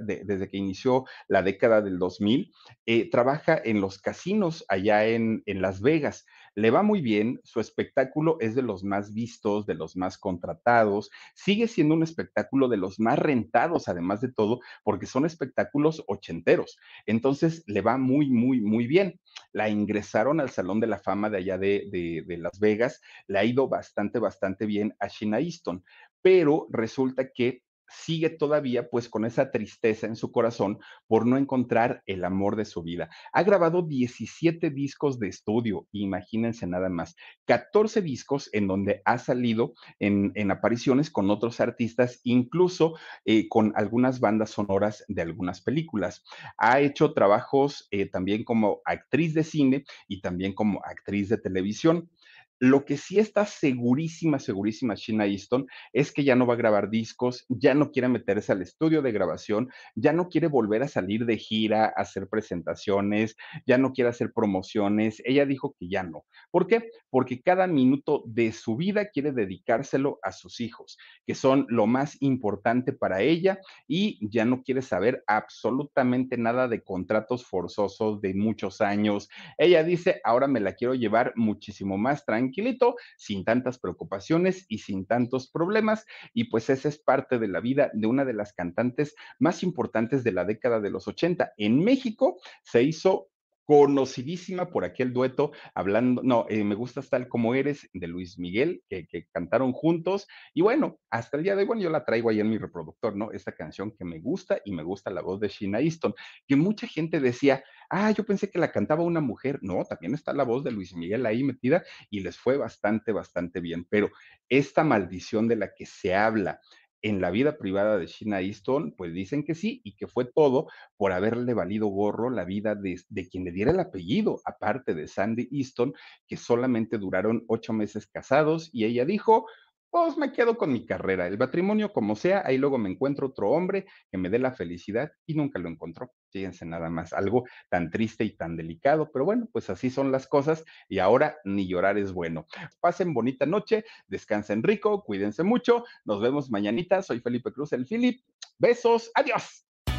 desde 0.00 0.48
que 0.48 0.56
inició 0.56 1.04
la 1.26 1.42
década 1.42 1.82
del 1.82 1.98
2000, 1.98 2.52
eh, 2.86 3.10
trabaja 3.10 3.60
en 3.64 3.80
los 3.80 3.98
casinos 3.98 4.64
allá 4.68 5.06
en, 5.06 5.42
en 5.46 5.62
Las 5.62 5.80
Vegas 5.80 6.26
le 6.54 6.70
va 6.70 6.82
muy 6.82 7.00
bien, 7.00 7.40
su 7.42 7.60
espectáculo 7.60 8.36
es 8.40 8.54
de 8.54 8.62
los 8.62 8.84
más 8.84 9.12
vistos, 9.12 9.66
de 9.66 9.74
los 9.74 9.96
más 9.96 10.18
contratados, 10.18 11.10
sigue 11.34 11.66
siendo 11.66 11.94
un 11.94 12.02
espectáculo 12.02 12.68
de 12.68 12.76
los 12.76 13.00
más 13.00 13.18
rentados, 13.18 13.88
además 13.88 14.20
de 14.20 14.32
todo, 14.32 14.60
porque 14.84 15.06
son 15.06 15.26
espectáculos 15.26 16.04
ochenteros. 16.06 16.78
Entonces, 17.06 17.64
le 17.66 17.80
va 17.80 17.98
muy, 17.98 18.30
muy, 18.30 18.60
muy 18.60 18.86
bien. 18.86 19.20
La 19.52 19.68
ingresaron 19.68 20.40
al 20.40 20.50
Salón 20.50 20.78
de 20.78 20.86
la 20.86 20.98
Fama 20.98 21.28
de 21.28 21.38
allá 21.38 21.58
de, 21.58 22.24
Las 22.38 22.60
Vegas, 22.60 23.00
le 23.26 23.38
ha 23.38 23.44
ido 23.44 23.68
bastante, 23.68 24.18
bastante 24.18 24.66
bien 24.66 24.94
a 25.00 25.08
Sheena 25.08 25.40
Easton, 25.40 25.84
pero 26.22 26.68
resulta 26.70 27.30
que 27.32 27.63
sigue 27.88 28.30
todavía 28.30 28.88
pues 28.88 29.08
con 29.08 29.24
esa 29.24 29.50
tristeza 29.50 30.06
en 30.06 30.16
su 30.16 30.32
corazón 30.32 30.78
por 31.06 31.26
no 31.26 31.36
encontrar 31.36 32.02
el 32.06 32.24
amor 32.24 32.56
de 32.56 32.64
su 32.64 32.82
vida. 32.82 33.10
Ha 33.32 33.42
grabado 33.42 33.82
17 33.82 34.70
discos 34.70 35.18
de 35.18 35.28
estudio, 35.28 35.86
imagínense 35.92 36.66
nada 36.66 36.88
más, 36.88 37.16
14 37.46 38.02
discos 38.02 38.50
en 38.52 38.66
donde 38.66 39.02
ha 39.04 39.18
salido 39.18 39.74
en, 39.98 40.32
apariciones 40.50 41.10
con 41.10 41.30
otros 41.30 41.60
artistas, 41.60 42.20
incluso 42.22 42.96
eh, 43.24 43.48
con 43.48 43.72
algunas 43.76 44.20
bandas 44.20 44.50
sonoras 44.50 45.04
de 45.08 45.22
algunas 45.22 45.60
películas. 45.62 46.22
Ha 46.58 46.80
hecho 46.80 47.12
trabajos 47.12 47.88
eh, 47.90 48.06
también 48.06 48.44
como 48.44 48.80
actriz 48.84 49.34
de 49.34 49.44
cine 49.44 49.84
y 50.08 50.20
también 50.20 50.54
como 50.54 50.80
actriz 50.84 51.28
de 51.28 51.38
televisión. 51.38 52.10
Lo 52.60 52.84
que 52.84 52.96
sí 52.96 53.18
está 53.18 53.46
segurísima, 53.46 54.38
segurísima 54.38 54.94
Sheena 54.94 55.26
Easton 55.26 55.66
es 55.92 56.12
que 56.12 56.22
ya 56.22 56.36
no 56.36 56.46
va 56.46 56.54
a 56.54 56.58
grabar 56.58 56.88
discos, 56.88 57.44
ya 57.48 57.74
no 57.74 57.90
quiere 57.90 58.08
meterse 58.08 58.52
al 58.52 58.62
estudio 58.62 59.02
de 59.02 59.10
grabación, 59.10 59.70
ya 59.96 60.12
no 60.12 60.28
quiere 60.28 60.46
volver 60.46 60.84
a 60.84 60.88
salir 60.88 61.26
de 61.26 61.36
gira, 61.36 61.86
hacer 61.86 62.28
presentaciones, 62.28 63.36
ya 63.66 63.76
no 63.76 63.92
quiere 63.92 64.10
hacer 64.10 64.32
promociones. 64.32 65.20
Ella 65.24 65.46
dijo 65.46 65.74
que 65.78 65.88
ya 65.88 66.04
no. 66.04 66.24
¿Por 66.52 66.68
qué? 66.68 66.90
Porque 67.10 67.42
cada 67.42 67.66
minuto 67.66 68.22
de 68.26 68.52
su 68.52 68.76
vida 68.76 69.10
quiere 69.10 69.32
dedicárselo 69.32 70.20
a 70.22 70.30
sus 70.30 70.60
hijos, 70.60 70.96
que 71.26 71.34
son 71.34 71.66
lo 71.68 71.86
más 71.86 72.16
importante 72.22 72.92
para 72.92 73.20
ella 73.20 73.58
y 73.88 74.18
ya 74.30 74.44
no 74.44 74.62
quiere 74.62 74.82
saber 74.82 75.24
absolutamente 75.26 76.36
nada 76.36 76.68
de 76.68 76.84
contratos 76.84 77.44
forzosos 77.44 78.20
de 78.20 78.32
muchos 78.32 78.80
años. 78.80 79.28
Ella 79.58 79.82
dice, 79.82 80.20
ahora 80.22 80.46
me 80.46 80.60
la 80.60 80.74
quiero 80.74 80.94
llevar 80.94 81.32
muchísimo 81.34 81.98
más 81.98 82.24
tranquila 82.24 82.43
tranquilito, 82.44 82.96
sin 83.16 83.44
tantas 83.44 83.78
preocupaciones 83.78 84.66
y 84.68 84.78
sin 84.78 85.06
tantos 85.06 85.50
problemas. 85.50 86.04
Y 86.32 86.44
pues 86.44 86.68
esa 86.70 86.88
es 86.88 86.98
parte 86.98 87.38
de 87.38 87.48
la 87.48 87.60
vida 87.60 87.90
de 87.94 88.06
una 88.06 88.24
de 88.24 88.34
las 88.34 88.52
cantantes 88.52 89.14
más 89.38 89.62
importantes 89.62 90.24
de 90.24 90.32
la 90.32 90.44
década 90.44 90.80
de 90.80 90.90
los 90.90 91.08
80. 91.08 91.54
En 91.56 91.82
México 91.82 92.36
se 92.62 92.82
hizo 92.82 93.28
conocidísima 93.64 94.70
por 94.70 94.84
aquel 94.84 95.12
dueto 95.12 95.52
hablando, 95.74 96.22
no, 96.22 96.46
eh, 96.48 96.64
me 96.64 96.74
gustas 96.74 97.08
tal 97.08 97.28
como 97.28 97.54
eres, 97.54 97.88
de 97.92 98.06
Luis 98.06 98.38
Miguel, 98.38 98.82
que, 98.88 99.06
cantaron 99.32 99.72
juntos. 99.72 100.26
Y 100.52 100.62
bueno, 100.62 101.00
hasta 101.10 101.36
el 101.36 101.42
día 101.42 101.54
de 101.54 101.62
hoy, 101.62 101.66
bueno, 101.66 101.82
yo 101.82 101.90
la 101.90 102.04
traigo 102.04 102.30
ahí 102.30 102.40
en 102.40 102.50
mi 102.50 102.58
reproductor, 102.58 103.16
¿no? 103.16 103.32
Esta 103.32 103.52
canción 103.52 103.92
que 103.92 104.04
me 104.04 104.20
gusta 104.20 104.58
y 104.64 104.72
me 104.72 104.82
gusta 104.82 105.10
la 105.10 105.22
voz 105.22 105.40
de 105.40 105.48
Sheena 105.48 105.80
Easton, 105.80 106.14
que 106.46 106.56
mucha 106.56 106.86
gente 106.86 107.20
decía, 107.20 107.64
ah, 107.90 108.10
yo 108.10 108.24
pensé 108.24 108.50
que 108.50 108.58
la 108.58 108.70
cantaba 108.72 109.02
una 109.02 109.20
mujer. 109.20 109.58
No, 109.62 109.84
también 109.84 110.14
está 110.14 110.32
la 110.32 110.44
voz 110.44 110.64
de 110.64 110.70
Luis 110.70 110.94
Miguel 110.94 111.26
ahí 111.26 111.42
metida 111.42 111.84
y 112.10 112.20
les 112.20 112.36
fue 112.36 112.56
bastante, 112.56 113.12
bastante 113.12 113.60
bien. 113.60 113.86
Pero 113.88 114.10
esta 114.48 114.84
maldición 114.84 115.48
de 115.48 115.56
la 115.56 115.74
que 115.74 115.86
se 115.86 116.14
habla, 116.14 116.60
en 117.04 117.20
la 117.20 117.30
vida 117.30 117.58
privada 117.58 117.98
de 117.98 118.06
Sheena 118.06 118.40
Easton, 118.40 118.94
pues 118.96 119.12
dicen 119.12 119.44
que 119.44 119.54
sí 119.54 119.82
y 119.84 119.94
que 119.94 120.06
fue 120.06 120.24
todo 120.24 120.68
por 120.96 121.12
haberle 121.12 121.52
valido 121.52 121.86
gorro 121.88 122.30
la 122.30 122.46
vida 122.46 122.74
de, 122.74 122.98
de, 123.10 123.28
quien 123.28 123.44
le 123.44 123.52
diera 123.52 123.72
el 123.72 123.78
apellido, 123.78 124.40
aparte 124.46 124.94
de 124.94 125.06
Sandy 125.06 125.46
Easton, 125.52 125.92
que 126.26 126.38
solamente 126.38 126.96
duraron 126.96 127.44
ocho 127.46 127.74
meses 127.74 128.06
casados 128.06 128.70
y 128.72 128.86
ella 128.86 129.04
dijo, 129.04 129.46
pues 129.94 130.16
me 130.16 130.32
quedo 130.32 130.58
con 130.58 130.72
mi 130.72 130.84
carrera, 130.84 131.28
el 131.28 131.38
matrimonio 131.38 131.92
como 131.92 132.16
sea, 132.16 132.42
ahí 132.44 132.58
luego 132.58 132.78
me 132.78 132.90
encuentro 132.90 133.28
otro 133.28 133.50
hombre 133.50 133.86
que 134.10 134.18
me 134.18 134.28
dé 134.28 134.40
la 134.40 134.50
felicidad 134.50 135.12
y 135.24 135.34
nunca 135.34 135.60
lo 135.60 135.68
encontró. 135.68 136.10
Fíjense 136.30 136.66
nada 136.66 136.90
más, 136.90 137.12
algo 137.12 137.44
tan 137.70 137.92
triste 137.92 138.24
y 138.24 138.36
tan 138.36 138.56
delicado, 138.56 139.12
pero 139.12 139.24
bueno, 139.24 139.48
pues 139.52 139.70
así 139.70 139.90
son 139.90 140.10
las 140.10 140.26
cosas 140.26 140.64
y 140.88 140.98
ahora 140.98 141.36
ni 141.44 141.68
llorar 141.68 141.96
es 141.96 142.12
bueno. 142.12 142.44
Pasen 142.80 143.14
bonita 143.14 143.46
noche, 143.46 143.84
descansen 144.08 144.64
rico, 144.64 145.04
cuídense 145.04 145.44
mucho, 145.44 145.84
nos 146.04 146.20
vemos 146.20 146.50
mañanita, 146.50 147.00
soy 147.00 147.20
Felipe 147.20 147.52
Cruz, 147.52 147.72
el 147.72 147.86
Philip, 147.86 148.20
besos, 148.58 149.12
adiós. 149.14 149.64